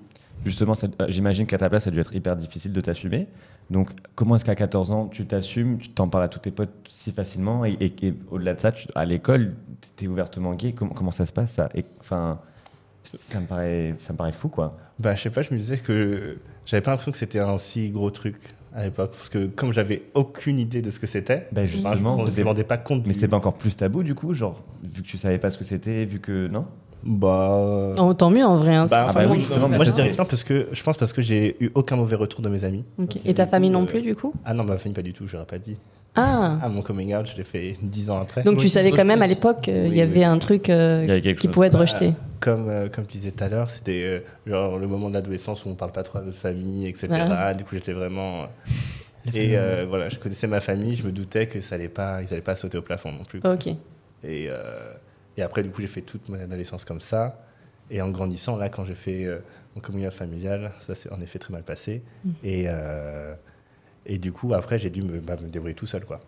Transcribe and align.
justement, 0.46 0.74
euh, 0.84 1.06
j'imagine 1.10 1.46
qu'à 1.46 1.58
ta 1.58 1.70
place, 1.70 1.84
ça 1.84 1.90
a 1.90 1.94
dû 1.94 2.00
être 2.00 2.14
hyper 2.16 2.36
difficile 2.36 2.74
de 2.74 2.82
t'assumer. 2.82 3.28
Donc, 3.70 3.90
comment 4.16 4.36
est-ce 4.38 4.46
qu'à 4.46 4.56
14 4.56 4.92
ans, 4.92 5.08
tu 5.08 5.26
t'assumes, 5.26 5.78
tu 5.78 5.90
t'en 5.90 6.08
parles 6.08 6.24
à 6.24 6.28
tous 6.30 6.40
tes 6.40 6.52
potes 6.52 6.72
si 6.88 7.12
facilement 7.12 7.66
et, 7.66 7.74
et- 7.82 7.94
et 8.08 8.14
au-delà 8.32 8.54
de 8.54 8.60
ça, 8.62 8.72
tu- 8.72 8.88
à 8.96 9.04
l'école, 9.06 9.56
tu 9.98 10.06
es 10.06 10.08
ouvertement 10.08 10.54
gay? 10.54 10.72
Comment, 10.74 10.94
comment 10.94 11.12
ça 11.12 11.26
se 11.26 11.34
passe 11.34 11.52
ça? 11.52 11.70
Enfin, 12.00 12.40
ça 13.04 13.40
me, 13.40 13.46
paraît, 13.46 13.96
ça 14.00 14.14
me 14.14 14.18
paraît 14.18 14.32
fou, 14.32 14.48
quoi. 14.50 14.78
Bah, 15.00 15.16
je 15.16 15.22
sais 15.24 15.30
pas, 15.30 15.42
je 15.42 15.54
me 15.54 15.60
disais 15.60 15.78
que 15.78 16.38
j'avais 16.66 16.82
pas 16.82 16.92
l'impression 16.92 17.12
que 17.12 17.18
c'était 17.18 17.40
un 17.40 17.58
si 17.58 17.90
gros 17.90 18.10
truc 18.12 18.36
à 18.74 18.84
l'époque. 18.86 19.12
Parce 19.12 19.30
que 19.30 19.48
comme 19.48 19.72
j'avais 19.74 20.04
aucune 20.14 20.60
idée 20.60 20.82
de 20.82 20.92
ce 20.92 21.00
que 21.00 21.08
c'était, 21.08 21.48
Bah, 21.52 21.62
enfin, 21.64 21.66
je 21.66 21.68
justement, 21.98 22.18
me 22.18 22.42
rendais 22.44 22.64
pas 22.64 22.78
compte. 22.78 23.02
Mais 23.06 23.10
du- 23.14 23.16
c'était 23.16 23.28
pas 23.30 23.38
encore 23.38 23.58
plus 23.58 23.76
tabou, 23.76 24.04
du 24.04 24.16
coup, 24.16 24.34
genre, 24.34 24.62
vu 24.84 25.02
que 25.02 25.08
tu 25.08 25.18
savais 25.18 25.40
pas 25.40 25.52
ce 25.52 25.58
que 25.58 25.64
c'était, 25.66 26.06
vu 26.06 26.20
que. 26.20 26.48
Non? 26.48 26.68
Bah. 27.04 27.94
Oh, 28.00 28.14
Tant 28.14 28.30
mieux 28.30 28.46
en 28.46 28.56
vrai. 28.56 28.76
hein, 28.76 28.86
Bah, 28.90 29.06
enfin, 29.10 29.26
bah 29.26 29.32
oui, 29.32 29.40
justement, 29.40 29.70
moi 29.70 29.86
je 29.86 29.92
dirais 29.92 30.14
non 30.18 30.26
parce 30.26 30.44
que 30.44 30.68
je 30.72 30.84
pense 30.84 30.98
parce 30.98 31.14
que 31.14 31.22
j'ai 31.22 31.56
eu 31.64 31.72
aucun 31.76 31.96
mauvais 31.96 32.16
retour 32.16 32.42
de 32.42 32.50
mes 32.50 32.64
amis. 32.64 32.86
Et 33.26 33.34
ta 33.34 33.48
famille 33.48 33.70
coup, 33.70 33.78
non 33.78 33.84
euh, 33.84 33.88
plus, 33.88 34.02
du 34.02 34.16
coup? 34.16 34.34
Ah 34.46 34.54
non, 34.54 34.64
ma 34.64 34.78
famille 34.78 34.94
pas 34.96 35.02
du 35.02 35.14
tout, 35.14 35.28
j'aurais 35.28 35.46
pas 35.46 35.58
dit. 35.60 35.78
Ah 36.16 36.58
Ah, 36.64 36.70
mon 36.70 36.82
coming 36.82 37.16
out, 37.16 37.28
je 37.28 37.38
l'ai 37.38 37.44
fait 37.44 37.78
dix 37.82 38.10
ans 38.10 38.20
après. 38.20 38.44
Donc 38.44 38.56
Moi, 38.56 38.62
tu 38.64 38.70
savais 38.70 38.92
quand 38.92 39.06
même 39.06 39.22
à 39.22 39.28
l'époque 39.28 39.62
qu'il 39.62 39.74
Oui, 39.90 39.96
y 39.98 40.02
avait 40.02 40.20
oui. 40.20 40.24
un 40.24 40.38
truc 40.40 40.70
euh, 40.70 41.06
y 41.08 41.12
avait 41.12 41.22
quelque 41.22 41.40
qui 41.40 41.48
chose. 41.48 41.54
pouvait 41.54 41.68
être 41.68 41.74
Bah, 41.74 41.80
rejeté. 41.82 42.14
Comme, 42.40 42.68
euh, 42.70 42.90
comme 42.90 43.06
tu 43.06 43.18
disais 43.18 43.32
tout 43.32 43.44
à 43.44 43.50
l'heure, 43.50 43.70
c'était 43.70 44.04
euh, 44.04 44.20
genre 44.48 44.78
le 44.80 44.88
moment 44.88 45.10
de 45.10 45.14
l'adolescence 45.14 45.64
où 45.66 45.70
on 45.70 45.76
parle 45.76 45.92
pas 45.92 46.04
trop 46.04 46.18
à 46.18 46.22
notre 46.24 46.38
famille, 46.38 46.88
etc. 46.88 47.08
Du 47.58 47.64
coup, 47.64 47.76
j'étais 47.76 47.94
vraiment. 47.94 48.48
Le 49.26 49.36
Et 49.36 49.58
euh, 49.58 49.86
voilà, 49.88 50.10
je 50.10 50.18
connaissais 50.18 50.48
ma 50.48 50.60
famille, 50.60 50.96
je 50.96 51.04
me 51.04 51.12
doutais 51.12 51.48
que 51.48 51.62
ça 51.62 51.76
allait 51.76 51.88
pas, 51.90 52.22
ils 52.24 52.32
allaient 52.34 52.42
pas 52.42 52.56
sauter 52.56 52.78
au 52.78 52.82
plafond 52.82 53.12
non 53.12 53.24
plus. 53.24 53.40
Ok. 53.44 53.68
Et, 53.68 54.48
euh, 54.50 54.54
et 55.38 55.44
après, 55.44 55.64
du 55.64 55.70
coup, 55.70 55.82
j'ai 55.82 55.88
fait 55.88 56.02
toute 56.02 56.28
mon 56.30 56.40
adolescence 56.40 56.84
comme 56.84 57.02
ça. 57.02 57.40
Et 57.90 58.02
en 58.02 58.10
grandissant, 58.10 58.58
là, 58.58 58.70
quand 58.70 58.84
j'ai 58.84 58.96
fait 58.96 59.26
euh, 59.26 59.40
mon 59.76 59.82
communion 59.82 60.10
familial, 60.10 60.72
ça 60.80 60.96
s'est 60.96 61.12
en 61.12 61.22
effet 61.22 61.38
très 61.38 61.54
mal 61.54 61.64
passé. 61.64 62.02
Et, 62.44 62.66
euh, 62.68 63.36
et 64.06 64.18
du 64.18 64.32
coup, 64.32 64.54
après, 64.54 64.80
j'ai 64.80 64.90
dû 64.90 65.04
me, 65.04 65.20
bah, 65.20 65.36
me 65.42 65.48
débrouiller 65.48 65.76
tout 65.76 65.86
seul, 65.86 66.04
quoi. 66.04 66.20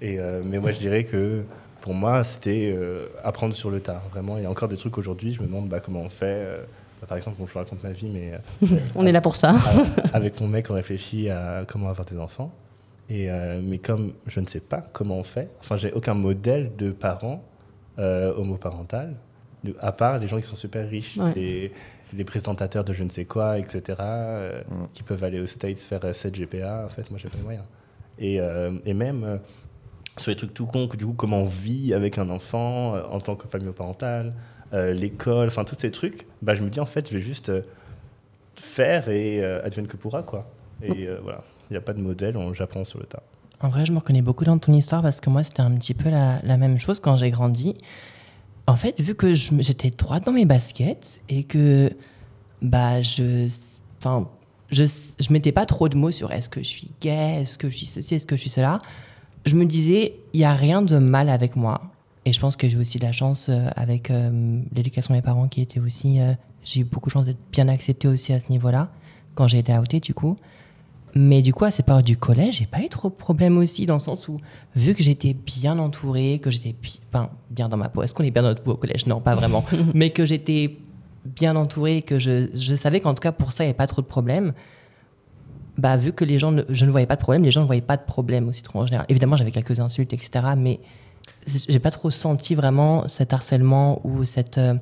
Et, 0.00 0.18
euh, 0.18 0.42
mais 0.44 0.60
moi, 0.60 0.70
je 0.70 0.78
dirais 0.78 1.02
que 1.02 1.42
pour 1.80 1.92
moi, 1.92 2.22
c'était 2.22 2.72
euh, 2.74 3.06
apprendre 3.24 3.52
sur 3.52 3.70
le 3.70 3.80
tas. 3.80 4.02
Vraiment, 4.10 4.38
il 4.38 4.44
y 4.44 4.46
a 4.46 4.50
encore 4.50 4.68
des 4.68 4.76
trucs 4.76 4.96
aujourd'hui, 4.96 5.34
je 5.34 5.42
me 5.42 5.46
demande 5.46 5.68
bah, 5.68 5.80
comment 5.80 6.02
on 6.02 6.08
fait. 6.08 6.46
bah, 7.00 7.08
par 7.08 7.16
exemple, 7.16 7.36
bon, 7.38 7.46
je 7.48 7.52
vous 7.52 7.58
raconte 7.58 7.82
ma 7.82 7.90
vie, 7.90 8.08
mais 8.08 8.32
On 8.94 9.04
est 9.04 9.12
là 9.12 9.20
pour 9.20 9.34
ça. 9.34 9.56
avec 10.12 10.40
mon 10.40 10.46
mec, 10.46 10.70
on 10.70 10.74
réfléchit 10.74 11.28
à 11.28 11.64
comment 11.66 11.88
avoir 11.88 12.06
des 12.06 12.18
enfants. 12.18 12.52
Et, 13.10 13.28
mais 13.62 13.76
comme 13.78 14.14
je 14.26 14.40
ne 14.40 14.46
sais 14.46 14.60
pas 14.60 14.82
comment 14.94 15.18
on 15.18 15.24
fait, 15.24 15.50
enfin, 15.60 15.76
j'ai 15.76 15.92
aucun 15.92 16.14
modèle 16.14 16.74
de 16.78 16.90
parents 16.90 17.44
euh, 17.98 18.34
homoparental, 18.34 19.14
de- 19.64 19.74
à 19.80 19.92
part 19.92 20.18
les 20.18 20.28
gens 20.28 20.38
qui 20.40 20.46
sont 20.46 20.56
super 20.56 20.88
riches, 20.88 21.16
Ouais. 21.16 21.32
les, 21.34 21.72
les 22.12 22.24
présentateurs 22.24 22.84
de 22.84 22.92
je 22.92 23.02
ne 23.04 23.10
sais 23.10 23.24
quoi, 23.24 23.58
etc., 23.58 23.82
euh, 24.00 24.62
Mm. 24.68 24.86
qui 24.92 25.02
peuvent 25.02 25.24
aller 25.24 25.40
aux 25.40 25.46
States 25.46 25.78
faire 25.78 26.04
euh, 26.04 26.12
7 26.12 26.34
GPA. 26.34 26.84
En 26.86 26.88
fait, 26.88 27.10
moi, 27.10 27.18
j'ai 27.22 27.28
pas 27.28 27.36
les 27.38 27.42
moyens. 27.44 27.64
Et, 28.18 28.40
euh, 28.40 28.72
et 28.84 28.94
même 28.94 29.24
euh, 29.24 29.36
sur 30.16 30.30
les 30.30 30.36
trucs 30.36 30.54
tout 30.54 30.66
cons, 30.66 30.86
que, 30.88 30.96
du 30.96 31.04
coup, 31.06 31.14
comment 31.14 31.38
on 31.42 31.46
vit 31.46 31.92
avec 31.94 32.18
un 32.18 32.28
enfant 32.30 32.94
euh, 32.94 33.02
en 33.10 33.18
tant 33.20 33.34
que 33.36 33.48
famille 33.48 33.66
homoparentale, 33.68 34.32
euh, 34.72 34.92
l'école, 34.92 35.48
enfin, 35.48 35.64
tous 35.64 35.76
ces 35.78 35.90
trucs, 35.90 36.26
bah, 36.42 36.54
je 36.54 36.62
me 36.62 36.68
dis, 36.70 36.80
en 36.80 36.86
fait, 36.86 37.08
je 37.08 37.14
vais 37.16 37.22
juste. 37.22 37.48
euh, 37.48 37.62
faire 38.56 39.08
et 39.08 39.42
euh, 39.44 39.60
advienne 39.64 39.88
que 39.88 39.96
pourra 39.96 40.22
quoi. 40.22 40.48
Et 40.82 41.08
euh, 41.08 41.18
voilà. 41.22 41.42
Il 41.70 41.72
n'y 41.72 41.76
a 41.76 41.80
pas 41.80 41.92
de 41.92 42.00
modèle, 42.00 42.36
on- 42.36 42.52
j'apprends 42.52 42.84
sur 42.84 43.00
le 43.00 43.04
tas. 43.06 43.22
En 43.64 43.70
vrai, 43.70 43.86
je 43.86 43.92
me 43.92 43.96
reconnais 43.96 44.20
beaucoup 44.20 44.44
dans 44.44 44.58
ton 44.58 44.74
histoire 44.74 45.00
parce 45.00 45.22
que 45.22 45.30
moi, 45.30 45.42
c'était 45.42 45.62
un 45.62 45.70
petit 45.70 45.94
peu 45.94 46.10
la, 46.10 46.56
même 46.58 46.78
chose 46.78 47.00
quand 47.00 47.16
j'ai 47.16 47.30
grandi. 47.30 47.74
En 48.66 48.76
fait, 48.76 49.00
vu 49.00 49.14
que 49.14 49.32
j'étais 49.32 49.88
droite 49.88 50.26
dans 50.26 50.32
mes 50.32 50.44
baskets 50.44 51.22
et 51.30 51.44
que 51.44 51.90
bah 52.60 53.00
je, 53.00 53.48
enfin, 53.96 54.28
je, 54.70 54.84
je 54.84 55.32
mettais 55.32 55.50
pas 55.50 55.64
trop 55.64 55.88
de 55.88 55.96
mots 55.96 56.10
sur 56.10 56.30
est-ce 56.30 56.50
que 56.50 56.62
je 56.62 56.68
suis 56.68 56.90
gay, 57.00 57.40
est-ce 57.40 57.56
que 57.56 57.70
je 57.70 57.76
suis 57.78 57.86
ceci, 57.86 58.16
est-ce 58.16 58.26
que 58.26 58.36
je 58.36 58.42
suis 58.42 58.50
cela. 58.50 58.80
Je 59.46 59.54
me 59.54 59.64
disais, 59.64 60.16
il 60.34 60.40
y 60.40 60.44
a 60.44 60.52
rien 60.52 60.82
de 60.82 60.98
mal 60.98 61.30
avec 61.30 61.56
moi. 61.56 61.80
Et 62.26 62.34
je 62.34 62.40
pense 62.40 62.56
que 62.56 62.68
j'ai 62.68 62.76
aussi 62.76 62.98
de 62.98 63.04
la 63.04 63.12
chance 63.12 63.48
euh, 63.48 63.66
avec 63.76 64.10
euh, 64.10 64.60
l'éducation 64.74 65.14
de 65.14 65.18
mes 65.20 65.22
parents 65.22 65.48
qui 65.48 65.62
était 65.62 65.80
aussi. 65.80 66.20
euh, 66.20 66.34
j'ai 66.64 66.80
eu 66.80 66.84
beaucoup 66.84 67.08
de 67.08 67.14
chance 67.14 67.24
d'être 67.24 67.40
bien 67.50 67.68
acceptée 67.68 68.08
aussi 68.08 68.34
à 68.34 68.40
ce 68.40 68.50
niveau-là 68.50 68.90
quand 69.34 69.48
j'ai 69.48 69.60
été 69.60 69.72
outée 69.72 70.00
du 70.00 70.12
coup. 70.12 70.36
Mais 71.16 71.42
du 71.42 71.54
coup, 71.54 71.64
à 71.64 71.70
cette 71.70 71.86
période 71.86 72.04
du 72.04 72.16
collège, 72.16 72.56
j'ai 72.58 72.66
pas 72.66 72.80
eu 72.80 72.88
trop 72.88 73.08
de 73.08 73.14
problème 73.14 73.56
aussi, 73.58 73.86
dans 73.86 73.94
le 73.94 74.00
sens 74.00 74.26
où, 74.28 74.36
vu 74.74 74.94
que 74.94 75.02
j'étais 75.02 75.32
bien 75.34 75.78
entourée, 75.78 76.40
que 76.42 76.50
j'étais 76.50 76.74
bi- 76.80 77.00
enfin, 77.12 77.30
bien 77.50 77.68
dans 77.68 77.76
ma 77.76 77.88
peau, 77.88 78.02
est-ce 78.02 78.12
qu'on 78.14 78.24
est 78.24 78.32
bien 78.32 78.42
dans 78.42 78.48
notre 78.48 78.62
peau 78.62 78.72
au 78.72 78.76
collège? 78.76 79.06
Non, 79.06 79.20
pas 79.20 79.34
vraiment. 79.36 79.64
Mais 79.94 80.10
que 80.10 80.24
j'étais 80.24 80.76
bien 81.24 81.54
entourée, 81.56 82.02
que 82.02 82.18
je, 82.18 82.48
je 82.52 82.74
savais 82.74 83.00
qu'en 83.00 83.14
tout 83.14 83.20
cas, 83.20 83.30
pour 83.32 83.52
ça, 83.52 83.62
il 83.62 83.68
n'y 83.68 83.70
avait 83.70 83.76
pas 83.76 83.86
trop 83.86 84.02
de 84.02 84.06
problème. 84.06 84.52
Bah, 85.78 85.96
vu 85.96 86.12
que 86.12 86.24
les 86.24 86.38
gens, 86.38 86.52
ne- 86.52 86.62
je 86.68 86.84
ne 86.84 86.90
voyais 86.90 87.06
pas 87.06 87.16
de 87.16 87.20
problème, 87.20 87.42
les 87.44 87.50
gens 87.50 87.60
ne 87.62 87.66
voyaient 87.66 87.80
pas 87.80 87.96
de 87.96 88.04
problème 88.04 88.48
aussi 88.48 88.62
trop 88.62 88.80
en 88.80 88.86
général. 88.86 89.06
Évidemment, 89.08 89.36
j'avais 89.36 89.50
quelques 89.52 89.80
insultes, 89.80 90.12
etc. 90.12 90.30
Mais 90.56 90.80
j'ai 91.46 91.78
pas 91.78 91.90
trop 91.90 92.10
senti 92.10 92.54
vraiment 92.54 93.08
cet 93.08 93.32
harcèlement 93.32 94.00
ou 94.04 94.24
cette, 94.24 94.58
euh, 94.58 94.74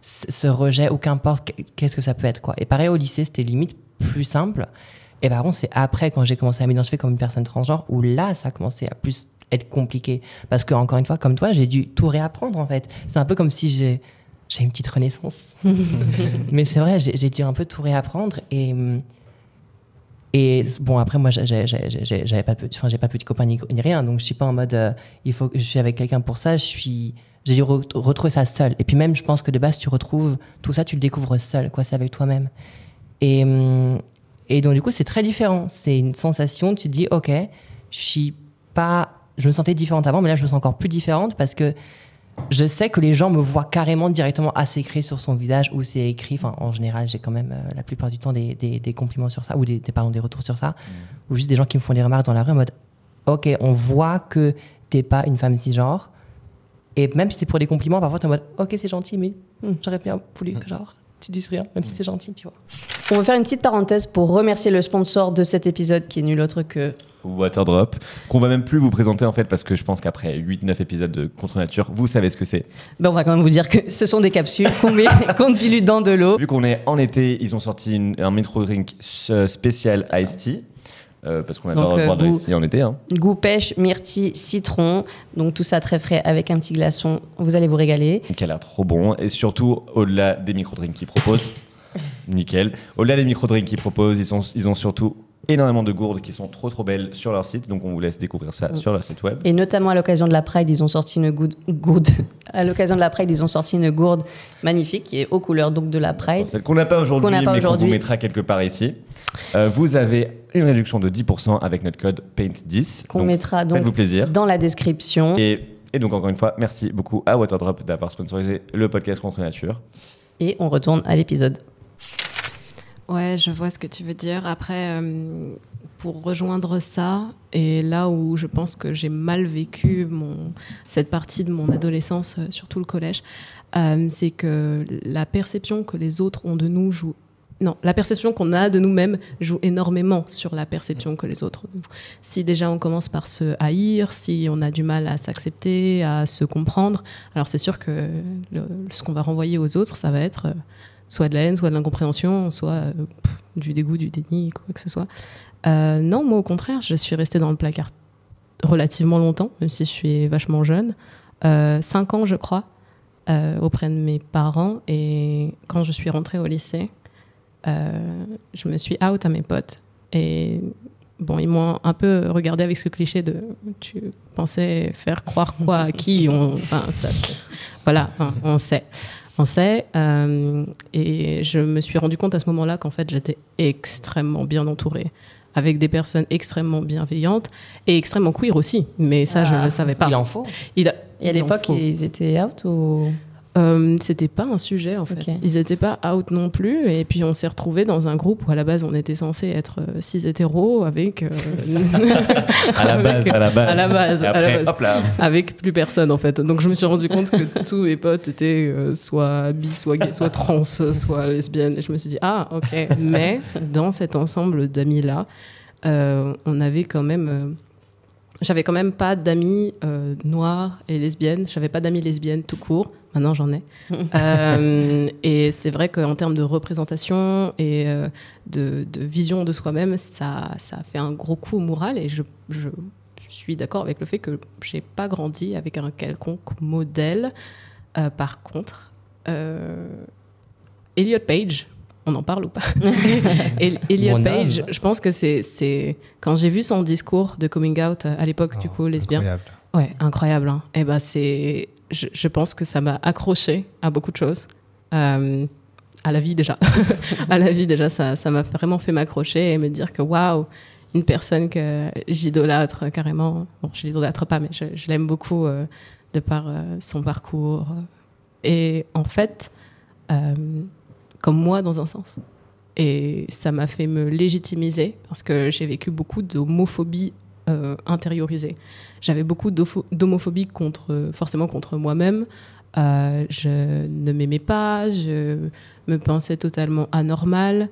ce 0.00 0.26
ce 0.30 0.46
rejet, 0.46 0.90
ou 0.90 0.96
qu'importe 0.98 1.52
qu'est-ce 1.76 1.96
que 1.96 2.02
ça 2.02 2.14
peut 2.14 2.26
être. 2.26 2.40
Quoi. 2.40 2.54
Et 2.58 2.64
pareil, 2.66 2.88
au 2.88 2.96
lycée, 2.96 3.24
c'était 3.24 3.42
limite 3.42 3.76
plus 3.98 4.24
simple. 4.24 4.66
Et 5.24 5.28
par 5.30 5.42
contre, 5.42 5.56
c'est 5.56 5.70
après, 5.72 6.10
quand 6.10 6.22
j'ai 6.24 6.36
commencé 6.36 6.62
à 6.62 6.66
m'identifier 6.66 6.98
comme 6.98 7.12
une 7.12 7.18
personne 7.18 7.44
transgenre, 7.44 7.84
où 7.88 8.02
là, 8.02 8.34
ça 8.34 8.48
a 8.48 8.50
commencé 8.52 8.86
à 8.90 8.94
plus 8.94 9.26
être 9.50 9.70
compliqué. 9.70 10.20
Parce 10.50 10.64
que, 10.64 10.74
encore 10.74 10.98
une 10.98 11.06
fois, 11.06 11.16
comme 11.16 11.34
toi, 11.34 11.52
j'ai 11.54 11.66
dû 11.66 11.88
tout 11.88 12.08
réapprendre, 12.08 12.58
en 12.58 12.66
fait. 12.66 12.88
C'est 13.06 13.18
un 13.18 13.24
peu 13.24 13.34
comme 13.34 13.50
si 13.50 13.68
j'ai 13.70 14.00
j'ai 14.50 14.62
une 14.62 14.70
petite 14.70 14.86
renaissance. 14.88 15.56
Mais 16.52 16.66
c'est 16.66 16.78
vrai, 16.78 16.98
j'ai 16.98 17.30
dû 17.30 17.42
un 17.42 17.54
peu 17.54 17.64
tout 17.64 17.80
réapprendre. 17.80 18.38
Et, 18.50 18.74
et 20.34 20.64
bon, 20.80 20.98
après, 20.98 21.18
moi, 21.18 21.30
j'avais 21.30 22.42
pas 22.42 22.54
de 22.54 22.68
enfin, 22.74 22.88
j'ai 22.88 22.98
pas 22.98 23.06
de 23.06 23.12
petit 23.12 23.24
copain 23.24 23.46
ni, 23.46 23.58
ni 23.72 23.80
rien. 23.80 24.02
Donc, 24.02 24.20
je 24.20 24.24
suis 24.24 24.34
pas 24.34 24.44
en 24.44 24.52
mode, 24.52 24.74
euh, 24.74 24.92
il 25.24 25.32
faut 25.32 25.48
que 25.48 25.58
je 25.58 25.64
suis 25.64 25.78
avec 25.78 25.96
quelqu'un 25.96 26.20
pour 26.20 26.36
ça. 26.36 26.56
Je 26.58 26.64
suis, 26.64 27.14
j'ai 27.44 27.54
dû 27.54 27.62
re- 27.62 27.86
retrouver 27.94 28.30
ça 28.30 28.44
seul. 28.44 28.74
Et 28.78 28.84
puis 28.84 28.96
même, 28.96 29.16
je 29.16 29.22
pense 29.22 29.40
que 29.42 29.50
de 29.50 29.58
base, 29.58 29.78
tu 29.78 29.88
retrouves 29.88 30.36
tout 30.60 30.72
ça, 30.74 30.84
tu 30.84 30.96
le 30.96 31.00
découvres 31.00 31.38
seul. 31.40 31.70
Quoi, 31.70 31.82
c'est 31.84 31.94
avec 31.94 32.10
toi-même. 32.10 32.50
Et, 33.22 33.44
hum, 33.44 34.00
et 34.48 34.60
donc, 34.60 34.74
du 34.74 34.82
coup, 34.82 34.90
c'est 34.90 35.04
très 35.04 35.22
différent. 35.22 35.66
C'est 35.68 35.98
une 35.98 36.14
sensation, 36.14 36.74
tu 36.74 36.88
te 36.88 36.92
dis, 36.92 37.06
OK, 37.10 37.30
je 37.90 37.98
suis 37.98 38.34
pas. 38.74 39.10
Je 39.38 39.46
me 39.48 39.52
sentais 39.52 39.74
différente 39.74 40.06
avant, 40.06 40.20
mais 40.22 40.28
là, 40.28 40.36
je 40.36 40.42
me 40.42 40.46
sens 40.46 40.56
encore 40.56 40.76
plus 40.78 40.88
différente 40.88 41.34
parce 41.36 41.54
que 41.54 41.74
je 42.50 42.66
sais 42.66 42.88
que 42.90 43.00
les 43.00 43.14
gens 43.14 43.30
me 43.30 43.40
voient 43.40 43.64
carrément 43.64 44.10
directement 44.10 44.52
c'est 44.66 44.80
écrit 44.80 45.02
sur 45.02 45.18
son 45.20 45.34
visage 45.34 45.70
ou 45.72 45.82
c'est 45.82 46.08
écrit. 46.08 46.34
Enfin, 46.36 46.54
en 46.58 46.72
général, 46.72 47.08
j'ai 47.08 47.18
quand 47.18 47.30
même 47.30 47.52
euh, 47.52 47.68
la 47.76 47.82
plupart 47.82 48.10
du 48.10 48.18
temps 48.18 48.32
des, 48.32 48.54
des- 48.54 48.78
des 48.80 48.92
compliments 48.92 49.28
sur 49.28 49.44
ça 49.44 49.56
ou 49.56 49.64
des, 49.64 49.78
des, 49.78 49.92
pardon, 49.92 50.10
des 50.10 50.20
retours 50.20 50.42
sur 50.42 50.56
ça. 50.56 50.74
Ou 51.30 51.34
juste 51.36 51.48
des 51.48 51.56
gens 51.56 51.64
qui 51.64 51.76
me 51.76 51.82
font 51.82 51.94
des 51.94 52.02
remarques 52.02 52.26
dans 52.26 52.32
la 52.32 52.42
rue 52.42 52.52
en 52.52 52.56
mode 52.56 52.70
Ok, 53.26 53.48
on 53.60 53.72
voit 53.72 54.18
que 54.20 54.54
t'es 54.90 55.02
pas 55.02 55.24
une 55.26 55.36
femme 55.36 55.56
cisgenre. 55.56 56.10
Et 56.96 57.08
même 57.16 57.30
si 57.30 57.38
c'est 57.38 57.46
pour 57.46 57.58
des 57.58 57.66
compliments, 57.66 58.00
parfois 58.00 58.18
t'es 58.20 58.26
en 58.26 58.30
mode 58.30 58.42
Ok, 58.58 58.74
c'est 58.78 58.88
gentil, 58.88 59.16
mais 59.16 59.32
hmm, 59.62 59.72
j'aurais 59.82 59.98
bien 59.98 60.20
voulu 60.38 60.52
que 60.52 60.68
genre 60.68 60.94
tu 61.24 61.32
dises 61.32 61.48
rien, 61.48 61.64
même 61.74 61.84
si 61.84 61.92
c'est 61.96 62.04
gentil, 62.04 62.32
tu 62.34 62.44
vois. 62.48 62.54
On 63.10 63.16
va 63.16 63.24
faire 63.24 63.36
une 63.36 63.42
petite 63.42 63.62
parenthèse 63.62 64.06
pour 64.06 64.30
remercier 64.30 64.70
le 64.70 64.82
sponsor 64.82 65.32
de 65.32 65.42
cet 65.42 65.66
épisode 65.66 66.06
qui 66.08 66.20
est 66.20 66.22
nul 66.22 66.40
autre 66.40 66.62
que 66.62 66.92
Waterdrop, 67.24 67.96
qu'on 68.28 68.38
va 68.38 68.48
même 68.48 68.64
plus 68.64 68.76
vous 68.78 68.90
présenter 68.90 69.24
en 69.24 69.32
fait 69.32 69.44
parce 69.44 69.64
que 69.64 69.76
je 69.76 69.82
pense 69.82 70.00
qu'après 70.02 70.38
8-9 70.38 70.82
épisodes 70.82 71.10
de 71.10 71.26
Contre 71.26 71.56
Nature, 71.56 71.88
vous 71.90 72.06
savez 72.06 72.28
ce 72.28 72.36
que 72.36 72.44
c'est. 72.44 72.66
Ben, 73.00 73.08
on 73.08 73.12
va 73.14 73.24
quand 73.24 73.30
même 73.32 73.40
vous 73.42 73.48
dire 73.50 73.68
que 73.70 73.90
ce 73.90 74.04
sont 74.04 74.20
des 74.20 74.30
capsules 74.30 74.68
qu'on 74.82 74.92
met, 74.92 75.06
qu'on 75.38 75.50
dilue 75.50 75.80
dans 75.80 76.02
de 76.02 76.10
l'eau. 76.10 76.36
Vu 76.36 76.46
qu'on 76.46 76.62
est 76.64 76.82
en 76.84 76.98
été, 76.98 77.42
ils 77.42 77.54
ont 77.54 77.60
sorti 77.60 77.94
une- 77.96 78.14
un 78.18 78.30
micro 78.30 78.62
drink 78.64 78.90
euh, 79.30 79.46
spécial 79.46 80.06
iced 80.12 80.36
tea. 80.36 80.64
Euh, 81.26 81.42
parce 81.42 81.58
qu'on 81.58 81.70
adore 81.70 81.90
Donc, 81.90 81.98
euh, 82.00 82.06
boire 82.06 82.16
de 82.16 82.28
goût- 82.28 82.38
tea 82.38 82.54
en 82.54 82.62
été. 82.62 82.80
Hein. 82.82 82.96
Goût 83.12 83.34
pêche, 83.34 83.74
myrtille, 83.76 84.34
citron. 84.36 85.04
Donc 85.36 85.54
tout 85.54 85.62
ça 85.62 85.80
très 85.80 85.98
frais 85.98 86.20
avec 86.24 86.50
un 86.50 86.58
petit 86.58 86.72
glaçon. 86.74 87.20
Vous 87.38 87.56
allez 87.56 87.68
vous 87.68 87.76
régaler. 87.76 88.20
qui 88.36 88.44
a 88.44 88.46
l'air 88.46 88.60
trop 88.60 88.84
bon. 88.84 89.14
Et 89.16 89.28
surtout, 89.28 89.82
au-delà 89.94 90.34
des 90.34 90.54
micro-drinks 90.54 90.92
qu'ils 90.94 91.06
proposent, 91.08 91.48
nickel. 92.28 92.72
Au-delà 92.96 93.16
des 93.16 93.24
micro-drinks 93.24 93.64
qu'ils 93.64 93.78
proposent, 93.80 94.18
ils, 94.18 94.26
sont, 94.26 94.40
ils 94.54 94.68
ont 94.68 94.74
surtout 94.74 95.16
énormément 95.48 95.82
de 95.82 95.92
gourdes 95.92 96.20
qui 96.20 96.32
sont 96.32 96.48
trop 96.48 96.70
trop 96.70 96.84
belles 96.84 97.10
sur 97.12 97.32
leur 97.32 97.44
site. 97.44 97.68
Donc 97.68 97.84
on 97.84 97.90
vous 97.90 98.00
laisse 98.00 98.18
découvrir 98.18 98.52
ça 98.54 98.74
sur 98.74 98.92
leur 98.92 99.02
site 99.02 99.22
web. 99.22 99.38
Et 99.44 99.52
notamment 99.52 99.90
à 99.90 99.94
l'occasion 99.94 100.26
de 100.26 100.32
la 100.32 100.42
Pride, 100.42 100.68
ils 100.70 100.82
ont 100.82 100.88
sorti 100.88 101.18
une 101.18 101.30
gourde. 101.30 101.54
gourde. 101.68 102.08
À 102.52 102.62
l'occasion 102.62 102.94
de 102.94 103.00
la 103.00 103.10
Pride, 103.10 103.28
ils 103.30 103.42
ont 103.42 103.48
sorti 103.48 103.76
une 103.76 103.90
gourde 103.90 104.22
magnifique 104.62 105.02
qui 105.02 105.20
est 105.20 105.28
aux 105.32 105.40
couleurs 105.40 105.72
donc 105.72 105.90
de 105.90 105.98
la 105.98 106.14
Pride. 106.14 106.46
Celle 106.46 106.62
qu'on 106.62 106.74
n'a 106.74 106.86
pas 106.86 107.00
aujourd'hui, 107.00 107.28
mais 107.28 107.60
qu'on 107.60 107.76
vous 107.76 107.86
mettra 107.86 108.16
quelque 108.16 108.40
part 108.40 108.62
ici. 108.62 108.94
Euh, 109.56 109.68
vous 109.68 109.96
avez 109.96 110.38
une 110.54 110.62
réduction 110.62 111.00
de 111.00 111.08
10% 111.08 111.58
avec 111.60 111.82
notre 111.82 111.98
code 111.98 112.20
PAINT10. 112.36 113.08
Qu'on 113.08 113.24
mettra 113.24 113.64
donc 113.64 113.92
plaisir. 113.92 114.28
dans 114.28 114.46
la 114.46 114.56
description. 114.56 115.34
Et, 115.36 115.64
et 115.92 115.98
donc 115.98 116.12
encore 116.12 116.28
une 116.28 116.36
fois, 116.36 116.54
merci 116.58 116.92
beaucoup 116.92 117.24
à 117.26 117.36
Waterdrop 117.36 117.82
d'avoir 117.84 118.12
sponsorisé 118.12 118.62
le 118.72 118.88
podcast 118.88 119.20
Contre 119.20 119.40
Nature. 119.40 119.80
Et 120.38 120.56
on 120.60 120.68
retourne 120.68 121.02
à 121.04 121.16
l'épisode. 121.16 121.58
Ouais, 123.08 123.36
je 123.36 123.50
vois 123.50 123.70
ce 123.70 123.78
que 123.78 123.86
tu 123.86 124.02
veux 124.02 124.14
dire. 124.14 124.46
Après, 124.46 124.98
euh, 124.98 125.54
pour 125.98 126.22
rejoindre 126.22 126.78
ça, 126.78 127.26
et 127.52 127.82
là 127.82 128.08
où 128.08 128.36
je 128.36 128.46
pense 128.46 128.76
que 128.76 128.94
j'ai 128.94 129.10
mal 129.10 129.44
vécu 129.44 130.08
cette 130.88 131.10
partie 131.10 131.44
de 131.44 131.52
mon 131.52 131.68
adolescence, 131.70 132.36
euh, 132.38 132.46
surtout 132.50 132.78
le 132.78 132.86
collège, 132.86 133.22
euh, 133.76 134.06
c'est 134.08 134.30
que 134.30 134.84
la 135.02 135.26
perception 135.26 135.84
que 135.84 135.96
les 135.98 136.20
autres 136.20 136.46
ont 136.46 136.56
de 136.56 136.66
nous 136.66 136.92
joue. 136.92 137.14
Non, 137.60 137.76
la 137.82 137.94
perception 137.94 138.32
qu'on 138.32 138.52
a 138.52 138.68
de 138.68 138.78
nous-mêmes 138.78 139.18
joue 139.40 139.58
énormément 139.62 140.24
sur 140.26 140.54
la 140.54 140.66
perception 140.66 141.14
que 141.14 141.26
les 141.26 141.42
autres. 141.42 141.66
Si 142.20 142.42
déjà 142.42 142.70
on 142.70 142.78
commence 142.78 143.08
par 143.08 143.26
se 143.26 143.54
haïr, 143.60 144.12
si 144.12 144.48
on 144.50 144.60
a 144.60 144.70
du 144.70 144.82
mal 144.82 145.06
à 145.06 145.16
s'accepter, 145.18 146.02
à 146.02 146.26
se 146.26 146.44
comprendre, 146.44 147.04
alors 147.34 147.46
c'est 147.46 147.58
sûr 147.58 147.78
que 147.78 148.08
ce 148.90 149.02
qu'on 149.02 149.12
va 149.12 149.22
renvoyer 149.22 149.56
aux 149.56 149.76
autres, 149.76 149.96
ça 149.96 150.10
va 150.10 150.20
être 150.20 150.48
soit 151.08 151.28
de 151.28 151.34
la 151.34 151.42
haine, 151.42 151.56
soit 151.56 151.70
de 151.70 151.74
l'incompréhension, 151.74 152.50
soit 152.50 152.72
euh, 152.72 152.92
du 153.56 153.72
dégoût, 153.72 153.96
du 153.96 154.10
déni, 154.10 154.50
quoi 154.50 154.64
que 154.74 154.80
ce 154.80 154.88
soit. 154.88 155.06
Euh, 155.66 156.00
non, 156.00 156.24
moi 156.24 156.38
au 156.38 156.42
contraire, 156.42 156.80
je 156.80 156.94
suis 156.94 157.16
restée 157.16 157.38
dans 157.38 157.50
le 157.50 157.56
placard 157.56 157.90
relativement 158.62 159.18
longtemps, 159.18 159.50
même 159.60 159.70
si 159.70 159.84
je 159.84 159.90
suis 159.90 160.28
vachement 160.28 160.64
jeune. 160.64 160.94
Euh, 161.44 161.82
cinq 161.82 162.14
ans, 162.14 162.24
je 162.24 162.36
crois, 162.36 162.64
auprès 163.60 163.88
de 163.88 163.94
mes 163.94 164.18
parents. 164.18 164.80
Et 164.86 165.54
quand 165.66 165.82
je 165.82 165.92
suis 165.92 166.10
rentrée 166.10 166.38
au 166.38 166.46
lycée, 166.46 166.90
je 167.64 168.68
me 168.68 168.76
suis 168.76 168.96
out 169.02 169.24
à 169.24 169.28
mes 169.28 169.42
potes. 169.42 169.80
Et 170.12 170.60
bon, 171.20 171.38
ils 171.38 171.48
m'ont 171.48 171.78
un 171.82 171.92
peu 171.94 172.30
regardé 172.30 172.64
avec 172.64 172.76
ce 172.76 172.88
cliché 172.88 173.22
de 173.22 173.36
tu 173.80 174.12
pensais 174.34 174.90
faire 174.92 175.24
croire 175.24 175.54
quoi 175.56 175.78
à 175.78 175.92
qui? 175.92 176.28
On, 176.28 176.58
ça, 176.90 177.08
Voilà, 177.84 178.10
on 178.42 178.58
sait. 178.58 178.84
Euh, 179.96 180.64
et 180.92 181.42
je 181.42 181.58
me 181.58 181.80
suis 181.80 181.98
rendu 181.98 182.16
compte 182.16 182.34
à 182.34 182.38
ce 182.40 182.48
moment-là 182.50 182.76
qu'en 182.78 182.90
fait, 182.90 183.10
j'étais 183.10 183.36
extrêmement 183.58 184.44
bien 184.44 184.66
entourée. 184.66 185.06
Avec 185.56 185.78
des 185.78 185.86
personnes 185.88 186.26
extrêmement 186.30 186.80
bienveillantes 186.80 187.46
et 187.86 187.96
extrêmement 187.96 188.32
queer 188.32 188.56
aussi. 188.56 188.86
Mais 188.98 189.24
ça, 189.24 189.44
je 189.44 189.52
ne 189.52 189.58
Ah, 189.58 189.64
le 189.64 189.70
savais 189.70 189.94
pas. 189.94 190.08
Il 190.08 190.14
en 190.16 190.24
faut. 190.24 190.44
Il 190.74 190.88
a- 190.88 190.94
Et 191.20 191.28
à 191.28 191.32
l'époque, 191.32 191.68
ils 191.68 192.02
étaient 192.02 192.40
out 192.42 192.64
ou 192.64 193.12
Euh, 193.56 193.96
c'était 194.00 194.26
pas 194.26 194.42
un 194.44 194.58
sujet 194.58 194.96
en 194.96 195.06
fait. 195.06 195.14
Ils 195.42 195.56
étaient 195.56 195.76
pas 195.76 196.00
out 196.04 196.32
non 196.32 196.50
plus. 196.50 196.90
Et 196.90 197.04
puis 197.04 197.22
on 197.22 197.32
s'est 197.34 197.46
retrouvés 197.46 197.84
dans 197.84 198.08
un 198.08 198.16
groupe 198.16 198.42
où 198.48 198.50
à 198.50 198.56
la 198.56 198.64
base 198.64 198.82
on 198.82 198.92
était 198.94 199.14
censé 199.14 199.46
être 199.48 199.78
euh, 199.78 200.00
six 200.00 200.26
hétéros 200.26 200.82
avec. 200.84 201.22
euh, 201.22 201.28
À 202.76 202.84
la 202.84 203.02
base, 203.02 203.28
à 203.28 203.38
la 203.38 203.50
base. 203.50 203.68
À 203.68 203.74
la 203.74 203.88
base, 203.88 204.24
à 204.24 204.30
après, 204.30 204.50
la 204.52 204.58
base. 204.58 204.68
hop 204.68 204.80
là. 204.80 205.02
avec 205.20 205.56
plus 205.56 205.72
personne 205.72 206.10
en 206.10 206.16
fait. 206.18 206.40
Donc 206.40 206.60
je 206.60 206.68
me 206.68 206.74
suis 206.74 206.86
rendu 206.86 207.08
compte 207.08 207.30
que 207.30 207.62
tous 207.68 207.82
mes 207.82 207.96
potes 207.96 208.26
étaient 208.28 208.72
euh, 208.76 208.94
soit 208.94 209.52
bi, 209.52 209.70
soit 209.70 209.96
gay, 209.98 210.12
soit 210.12 210.30
trans, 210.30 210.64
soit 210.64 211.26
lesbiennes. 211.28 211.78
Et 211.78 211.80
je 211.80 211.92
me 211.92 211.96
suis 211.98 212.10
dit 212.10 212.18
ah 212.22 212.48
ok. 212.50 212.88
Mais 212.98 213.40
dans 213.72 213.92
cet 213.92 214.16
ensemble 214.16 214.68
d'amis 214.68 215.02
là, 215.02 215.26
on 215.84 216.60
avait 216.60 216.84
quand 216.84 217.02
même. 217.04 217.28
euh, 217.28 217.50
j'avais 218.42 218.64
quand 218.64 218.72
même 218.72 218.90
pas 218.92 219.14
d'amis 219.14 219.74
euh, 219.84 220.16
noirs 220.24 220.80
et 220.88 220.98
lesbiennes. 220.98 221.46
J'avais 221.48 221.68
pas 221.68 221.80
d'amis 221.80 222.00
lesbiennes 222.00 222.42
tout 222.42 222.56
court. 222.56 222.90
Maintenant, 223.14 223.34
j'en 223.34 223.52
ai. 223.52 223.62
Euh, 224.14 225.08
et 225.22 225.52
c'est 225.52 225.70
vrai 225.70 225.88
qu'en 225.88 226.14
termes 226.14 226.34
de 226.34 226.42
représentation 226.42 227.52
et 227.58 227.84
euh, 227.86 228.08
de, 228.46 228.86
de 228.90 229.02
vision 229.04 229.44
de 229.44 229.52
soi-même, 229.52 229.96
ça, 229.96 230.52
ça 230.58 230.76
a 230.78 230.82
fait 230.82 230.98
un 230.98 231.12
gros 231.12 231.36
coup 231.36 231.56
au 231.56 231.60
moral. 231.60 231.98
Et 231.98 232.08
je, 232.08 232.22
je 232.48 232.68
suis 233.28 233.56
d'accord 233.56 233.82
avec 233.82 234.00
le 234.00 234.06
fait 234.06 234.18
que 234.18 234.38
j'ai 234.62 234.80
pas 234.80 235.08
grandi 235.08 235.56
avec 235.56 235.76
un 235.78 235.90
quelconque 235.90 236.60
modèle. 236.60 237.32
Euh, 237.98 238.10
par 238.10 238.42
contre, 238.42 238.92
euh, 239.28 239.86
Elliot 240.96 241.18
Page, 241.26 241.66
on 242.06 242.14
en 242.14 242.22
parle 242.22 242.44
ou 242.46 242.48
pas? 242.48 242.62
Et 243.60 243.74
Elliot 243.88 244.18
Mon 244.18 244.24
Page, 244.24 244.60
âme. 244.60 244.66
je 244.70 244.80
pense 244.80 245.00
que 245.00 245.10
c'est 245.10 245.42
c'est 245.42 245.96
quand 246.20 246.36
j'ai 246.36 246.48
vu 246.50 246.62
son 246.62 246.82
discours 246.82 247.36
de 247.38 247.46
coming 247.48 247.80
out 247.82 248.06
à 248.06 248.24
l'époque 248.26 248.58
du 248.58 248.68
Oh, 248.70 248.74
coup 248.74 248.86
lesbien. 248.88 249.20
Incroyable. 249.20 249.42
Ouais, 249.74 249.90
incroyable. 249.98 250.48
Hein. 250.48 250.62
Et 250.74 250.84
ben 250.84 250.98
c'est, 251.00 251.68
je, 251.90 252.28
pense 252.28 252.54
que 252.54 252.64
ça 252.64 252.80
m'a 252.80 252.98
accroché 253.02 253.66
à 253.82 253.90
beaucoup 253.90 254.10
de 254.10 254.16
choses, 254.16 254.46
Euh, 254.92 255.46
à 256.04 256.12
la 256.12 256.20
vie 256.20 256.34
déjà, 256.34 256.58
à 257.30 257.38
la 257.38 257.50
vie 257.50 257.66
déjà, 257.66 257.88
ça, 257.88 258.30
m'a 258.30 258.42
vraiment 258.42 258.78
fait 258.78 258.92
m'accrocher 258.92 259.52
et 259.52 259.58
me 259.58 259.68
dire 259.68 259.92
que 259.92 260.02
waouh, 260.02 260.46
une 260.94 261.02
personne 261.02 261.48
que 261.48 261.90
j'idolâtre 262.06 262.90
carrément. 262.90 263.46
Bon, 263.62 263.70
je 263.72 263.86
l'idolâtre 263.86 264.26
pas, 264.26 264.38
mais 264.38 264.50
je, 264.52 264.86
l'aime 264.88 265.06
beaucoup 265.06 265.46
euh, 265.46 265.66
de 266.12 266.20
par 266.20 266.44
euh, 266.46 266.76
son 266.80 267.02
parcours. 267.02 267.66
Et 268.44 268.86
en 268.94 269.04
fait, 269.04 269.50
comme 271.22 271.38
moi 271.38 271.62
dans 271.62 271.80
un 271.80 271.86
sens. 271.86 272.18
Et 272.76 273.26
ça 273.30 273.50
m'a 273.50 273.66
fait 273.66 273.86
me 273.86 274.08
légitimiser 274.08 274.96
parce 275.08 275.22
que 275.22 275.50
j'ai 275.50 275.64
vécu 275.66 275.90
beaucoup 275.90 276.22
d'homophobie 276.22 277.12
euh, 277.48 277.76
intériorisée. 277.86 278.56
J'avais 279.00 279.22
beaucoup 279.22 279.50
d'homophobie 279.50 280.46
contre, 280.46 281.10
forcément 281.12 281.46
contre 281.46 281.76
moi-même. 281.76 282.26
Euh, 282.76 283.24
je 283.30 283.86
ne 283.86 284.12
m'aimais 284.12 284.38
pas, 284.38 284.90
je 284.90 285.48
me 285.86 285.98
pensais 285.98 286.36
totalement 286.36 286.88
anormale. 286.92 287.68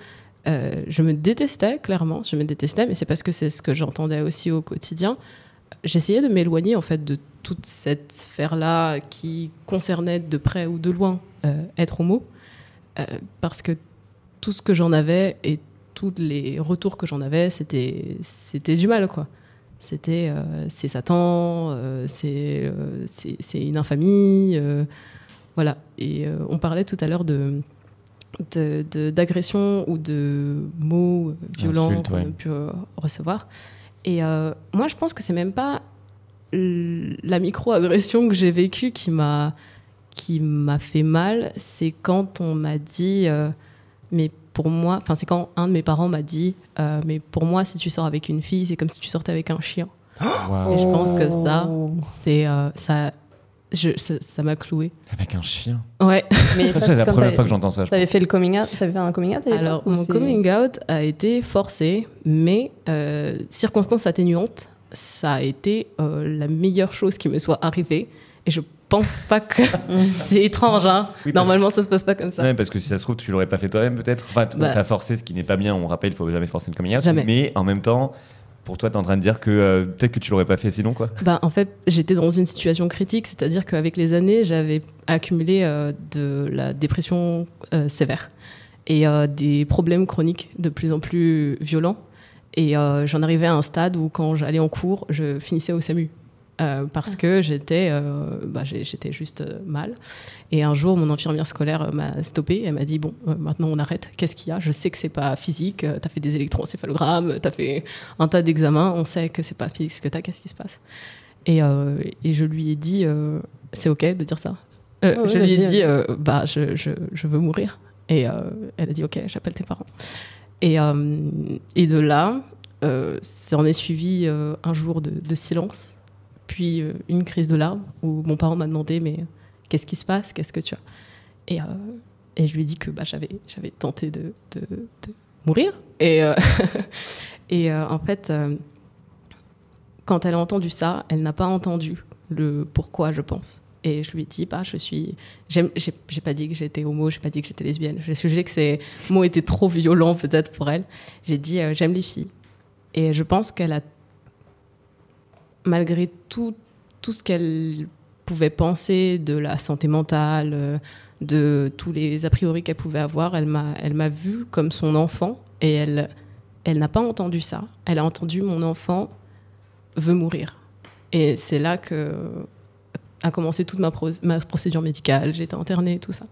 Euh, 0.46 0.82
je 0.88 1.02
me 1.02 1.12
détestais, 1.12 1.78
clairement, 1.78 2.22
je 2.22 2.36
me 2.36 2.44
détestais, 2.44 2.86
mais 2.86 2.94
c'est 2.94 3.04
parce 3.04 3.22
que 3.22 3.32
c'est 3.32 3.50
ce 3.50 3.62
que 3.62 3.74
j'entendais 3.74 4.20
aussi 4.20 4.50
au 4.50 4.62
quotidien. 4.62 5.16
J'essayais 5.84 6.20
de 6.20 6.28
m'éloigner 6.28 6.76
en 6.76 6.80
fait 6.80 7.04
de 7.04 7.18
toute 7.42 7.66
cette 7.66 8.12
sphère-là 8.12 9.00
qui 9.00 9.50
concernait 9.66 10.20
de 10.20 10.36
près 10.36 10.66
ou 10.66 10.78
de 10.78 10.90
loin 10.90 11.20
euh, 11.44 11.64
être 11.78 12.00
homo, 12.00 12.24
parce 13.40 13.62
que 13.62 13.72
tout 14.40 14.52
ce 14.52 14.60
que 14.60 14.74
j'en 14.74 14.92
avais 14.92 15.36
et 15.42 15.58
tous 15.94 16.12
les 16.18 16.60
retours 16.60 16.96
que 16.96 17.06
j'en 17.06 17.20
avais, 17.20 17.48
c'était 17.48 18.18
c'était 18.20 18.76
du 18.76 18.86
mal 18.86 19.08
quoi. 19.08 19.28
C'était 19.82 20.28
euh, 20.30 20.68
c'est 20.68 20.86
Satan, 20.86 21.72
euh, 21.72 22.06
c'est 22.08 22.62
euh, 22.62 23.04
une 23.54 23.76
infamie, 23.76 24.52
euh, 24.54 24.84
voilà. 25.56 25.76
Et 25.98 26.24
on 26.48 26.58
parlait 26.58 26.84
tout 26.84 26.96
à 27.00 27.08
l'heure 27.08 27.24
de 27.24 27.60
d'agression 29.10 29.84
ou 29.90 29.98
de 29.98 30.64
mots 30.80 31.34
violents 31.58 32.02
qu'on 32.02 32.14
ouais. 32.14 32.22
a 32.22 32.30
pu 32.30 32.48
recevoir. 32.96 33.48
Et 34.04 34.20
moi, 34.72 34.86
je 34.88 34.94
pense 34.94 35.12
que 35.12 35.22
c'est 35.22 35.34
même 35.34 35.52
pas 35.52 35.82
la 36.52 37.38
micro-agression 37.38 38.28
que 38.28 38.34
j'ai 38.34 38.50
vécue 38.50 38.92
qui 38.92 39.10
m'a 39.10 39.52
qui 40.14 40.40
m'a 40.40 40.78
fait 40.78 41.02
mal, 41.02 41.52
c'est 41.56 41.90
quand 41.90 42.40
on 42.40 42.54
m'a 42.54 42.78
dit, 42.78 43.24
euh, 43.26 43.50
mais 44.10 44.30
pour 44.52 44.68
moi, 44.68 44.98
enfin 45.00 45.14
c'est 45.14 45.26
quand 45.26 45.50
un 45.56 45.68
de 45.68 45.72
mes 45.72 45.82
parents 45.82 46.08
m'a 46.08 46.22
dit, 46.22 46.54
euh, 46.78 47.00
mais 47.06 47.20
pour 47.20 47.44
moi, 47.44 47.64
si 47.64 47.78
tu 47.78 47.90
sors 47.90 48.04
avec 48.04 48.28
une 48.28 48.42
fille, 48.42 48.66
c'est 48.66 48.76
comme 48.76 48.88
si 48.88 49.00
tu 49.00 49.08
sortais 49.08 49.32
avec 49.32 49.50
un 49.50 49.60
chien. 49.60 49.88
Waouh. 50.20 50.74
Et 50.74 50.78
je 50.78 50.84
pense 50.84 51.12
que 51.14 51.28
ça, 51.30 51.66
Oh. 51.68 51.90
c'est 52.22 52.46
euh, 52.46 52.70
ça, 52.74 53.12
je- 53.72 53.96
ça 53.96 54.14
ça 54.20 54.42
m'a 54.42 54.56
cloué. 54.56 54.92
Avec 55.10 55.34
un 55.34 55.42
chien. 55.42 55.80
Ouais. 56.00 56.24
Mais 56.56 56.72
c'est 56.72 56.94
la 56.94 57.06
première 57.06 57.34
fois 57.34 57.44
que 57.44 57.50
j'entends 57.50 57.70
ça. 57.70 57.84
je 57.84 57.90
T'avais 57.90 58.06
fait 58.06 58.20
le 58.20 58.26
coming 58.26 58.58
out 58.60 58.68
T'avais 58.78 58.92
fait 58.92 58.98
un 58.98 59.12
coming 59.12 59.36
out 59.36 59.46
Alors, 59.46 59.82
mon 59.86 60.04
coming 60.04 60.48
out 60.50 60.78
a 60.88 61.02
été 61.02 61.40
forcé, 61.42 62.06
mais 62.24 62.70
euh, 62.88 63.38
circonstance 63.50 64.06
atténuante, 64.06 64.68
ça 64.92 65.32
a 65.34 65.40
été 65.42 65.86
euh, 66.00 66.38
la 66.38 66.48
meilleure 66.48 66.92
chose 66.92 67.16
qui 67.16 67.28
me 67.30 67.38
soit 67.38 67.58
arrivée. 67.62 68.08
Et 68.44 68.50
je 68.50 68.60
pense 68.92 69.24
pas 69.26 69.40
que 69.40 69.62
c'est 70.22 70.44
étrange. 70.44 70.84
Hein 70.84 71.08
Oui, 71.24 71.32
Normalement, 71.34 71.70
ça 71.70 71.82
se 71.82 71.88
passe 71.88 72.02
pas 72.02 72.14
comme 72.14 72.30
ça. 72.30 72.42
Ouais, 72.42 72.52
parce 72.52 72.68
que 72.68 72.78
si 72.78 72.88
ça 72.88 72.98
se 72.98 73.02
trouve, 73.02 73.16
tu 73.16 73.30
l'aurais 73.32 73.46
pas 73.46 73.56
fait 73.56 73.70
toi-même, 73.70 73.94
peut-être. 73.96 74.24
Enfin, 74.28 74.46
tu 74.46 74.58
Bah. 74.58 74.68
as 74.70 74.84
forcé, 74.84 75.16
ce 75.16 75.24
qui 75.24 75.32
n'est 75.32 75.42
pas 75.42 75.56
bien. 75.56 75.74
On 75.74 75.86
rappelle, 75.86 76.12
il 76.12 76.16
faut 76.16 76.30
jamais 76.30 76.46
forcer 76.46 76.70
le 76.70 76.76
coming 76.76 76.96
out. 76.96 77.02
Jamais. 77.02 77.24
Mais 77.24 77.52
en 77.54 77.64
même 77.64 77.80
temps, 77.80 78.12
pour 78.64 78.76
toi, 78.76 78.90
tu 78.90 78.94
es 78.94 78.98
en 78.98 79.02
train 79.02 79.16
de 79.16 79.22
dire 79.22 79.40
que 79.40 79.50
euh, 79.50 79.84
peut-être 79.86 80.12
que 80.12 80.18
tu 80.20 80.30
l'aurais 80.30 80.44
pas 80.44 80.58
fait 80.58 80.70
sinon, 80.70 80.92
quoi. 80.92 81.08
Ben, 81.22 81.38
en 81.40 81.48
fait, 81.48 81.74
j'étais 81.86 82.14
dans 82.14 82.28
une 82.28 82.44
situation 82.44 82.86
critique, 82.88 83.26
c'est-à-dire 83.26 83.64
qu'avec 83.64 83.96
les 83.96 84.12
années, 84.12 84.44
j'avais 84.44 84.82
accumulé 85.06 85.62
euh, 85.62 85.92
de 86.10 86.48
la 86.52 86.74
dépression 86.74 87.46
euh, 87.72 87.88
sévère 87.88 88.30
et 88.88 89.04
des 89.28 89.64
problèmes 89.64 90.06
chroniques 90.08 90.50
de 90.58 90.68
plus 90.68 90.92
en 90.92 90.98
plus 90.98 91.56
violents. 91.60 91.96
Et 92.54 92.74
j'en 92.74 93.22
arrivais 93.22 93.46
à 93.46 93.54
un 93.54 93.62
stade 93.62 93.96
où, 93.96 94.08
quand 94.08 94.34
j'allais 94.34 94.58
en 94.58 94.68
cours, 94.68 95.06
je 95.08 95.38
finissais 95.38 95.72
au 95.72 95.80
SAMU. 95.80 96.10
Euh, 96.62 96.86
parce 96.86 97.16
que 97.16 97.42
j'étais 97.42 97.88
euh, 97.90 98.38
bah, 98.44 98.62
j'étais 98.64 99.12
juste 99.12 99.40
euh, 99.40 99.58
mal. 99.66 99.94
Et 100.50 100.62
un 100.62 100.74
jour, 100.74 100.96
mon 100.96 101.10
infirmière 101.10 101.46
scolaire 101.46 101.92
m'a 101.92 102.22
stoppé. 102.22 102.62
Elle 102.64 102.74
m'a 102.74 102.84
dit 102.84 102.98
Bon, 102.98 103.12
maintenant 103.38 103.68
on 103.68 103.78
arrête. 103.78 104.10
Qu'est-ce 104.16 104.36
qu'il 104.36 104.48
y 104.48 104.52
a? 104.52 104.60
Je 104.60 104.72
sais 104.72 104.90
que 104.90 104.98
c'est 104.98 105.08
pas 105.08 105.34
physique. 105.36 105.78
Tu 105.78 105.86
as 105.86 106.08
fait 106.08 106.20
des 106.20 106.36
électroencéphalogrammes, 106.36 107.40
tu 107.40 107.48
as 107.48 107.50
fait 107.50 107.84
un 108.18 108.28
tas 108.28 108.42
d'examens. 108.42 108.92
On 108.96 109.04
sait 109.04 109.28
que 109.28 109.42
c'est 109.42 109.56
pas 109.56 109.68
physique 109.68 109.92
ce 109.92 110.00
que 110.00 110.08
tu 110.08 110.16
as. 110.16 110.22
Qu'est-ce 110.22 110.40
qui 110.40 110.48
se 110.48 110.54
passe? 110.54 110.80
Et, 111.46 111.58
et 111.58 112.34
je 112.34 112.44
lui 112.44 112.70
ai 112.70 112.76
dit 112.76 113.04
C'est 113.72 113.88
OK 113.88 114.04
de 114.04 114.24
dire 114.24 114.38
ça 114.38 114.54
Ah 115.02 115.14
Je 115.26 115.38
lui 115.38 115.52
ai 115.52 115.66
dit 115.66 115.82
Bah, 116.18 116.44
je, 116.46 116.76
je, 116.76 116.90
je 117.12 117.26
veux 117.26 117.38
mourir. 117.38 117.80
Et 118.08 118.22
elle 118.76 118.90
a 118.90 118.92
dit 118.92 119.04
Ok, 119.04 119.20
j'appelle 119.26 119.54
tes 119.54 119.64
parents. 119.64 119.86
Et, 120.60 120.76
et 121.74 121.86
de 121.88 121.98
là, 121.98 122.42
euh, 122.84 123.18
s'en 123.22 123.64
est 123.64 123.74
suivi 123.74 124.26
euh, 124.26 124.56
un 124.64 124.74
jour 124.74 125.00
de, 125.00 125.10
de 125.10 125.34
silence, 125.36 125.96
puis 126.52 126.82
euh, 126.82 126.92
une 127.08 127.24
crise 127.24 127.48
de 127.48 127.56
larmes 127.56 127.82
où 128.02 128.22
mon 128.26 128.36
parent 128.36 128.56
m'a 128.56 128.66
demandé 128.66 129.00
Mais 129.00 129.20
euh, 129.20 129.24
qu'est-ce 129.70 129.86
qui 129.86 129.96
se 129.96 130.04
passe? 130.04 130.34
Qu'est-ce 130.34 130.52
que 130.52 130.60
tu 130.60 130.74
as? 130.74 130.80
Et, 131.48 131.62
euh, 131.62 131.64
et 132.36 132.46
je 132.46 132.54
lui 132.54 132.60
ai 132.60 132.64
dit 132.64 132.76
que 132.76 132.90
bah, 132.90 133.04
j'avais, 133.04 133.30
j'avais 133.46 133.70
tenté 133.70 134.10
de, 134.10 134.34
de, 134.50 134.66
mourir. 135.46 135.72
Et, 135.98 136.20
et 137.50 137.72
en 137.72 137.98
fait, 137.98 138.30
quand 140.04 140.26
elle 140.26 140.34
a 140.34 140.38
entendu 140.38 140.68
ça, 140.68 141.06
elle 141.08 141.22
n'a 141.22 141.32
pas 141.32 141.46
entendu 141.46 142.04
le 142.28 142.66
pourquoi, 142.70 143.12
je 143.12 143.22
pense. 143.22 143.62
Et 143.82 144.02
je 144.02 144.12
lui 144.12 144.22
ai 144.22 144.26
dit, 144.26 144.46
bah, 144.46 144.62
je 144.62 144.76
suis. 144.76 145.16
J'ai, 145.48 145.62
pas 146.22 146.34
dit 146.34 146.48
que 146.48 146.54
j'étais 146.54 146.84
homo, 146.84 147.10
j'ai 147.10 147.18
pas 147.18 147.30
dit 147.30 147.42
que 147.42 147.48
j'étais 147.48 147.64
lesbienne. 147.64 147.98
J'ai 148.04 148.14
jugé 148.14 148.44
que 148.44 148.50
ces 148.50 148.78
mots 149.10 149.24
étaient 149.24 149.42
trop 149.42 149.68
violents, 149.68 150.14
peut-être, 150.14 150.52
pour 150.52 150.70
elle. 150.70 150.84
J'ai 151.24 151.38
dit, 151.38 151.60
j'aime 151.72 151.92
les 151.92 152.02
filles. 152.02 152.28
Et 152.94 153.12
je 153.12 153.22
pense 153.22 153.50
qu'elle 153.52 153.72
a, 153.72 153.80
malgré 155.64 156.10
tout, 156.28 156.54
tout 157.00 157.12
ce 157.12 157.22
qu'elle 157.22 157.88
pouvait 158.24 158.50
penser 158.50 159.18
de 159.18 159.36
la 159.36 159.58
santé 159.58 159.88
mentale, 159.88 160.50
euh, 160.54 160.78
de 161.20 161.72
tous 161.76 161.92
les 161.92 162.24
a 162.24 162.30
priori 162.30 162.62
qu'elle 162.62 162.76
pouvait 162.76 162.98
avoir, 162.98 163.36
elle 163.36 163.46
m'a, 163.46 164.08
vue 164.08 164.44
comme 164.50 164.72
son 164.72 164.94
enfant 164.94 165.38
et 165.60 165.74
elle, 165.74 166.08
n'a 166.66 166.88
pas 166.88 167.00
entendu 167.00 167.40
ça. 167.40 167.64
Elle 167.84 167.98
a 167.98 168.04
entendu 168.04 168.42
mon 168.42 168.62
enfant 168.62 169.10
veut 169.96 170.14
mourir. 170.14 170.56
Et 171.12 171.36
c'est 171.36 171.58
là 171.58 171.78
que 171.78 172.12
a 173.22 173.30
commencé 173.30 173.64
toute 173.64 173.78
ma 173.78 173.90
procédure 174.40 174.82
médicale. 174.82 175.32
J'ai 175.32 175.44
été 175.44 175.54
internée, 175.54 176.00
tout 176.00 176.12
ça. 176.12 176.26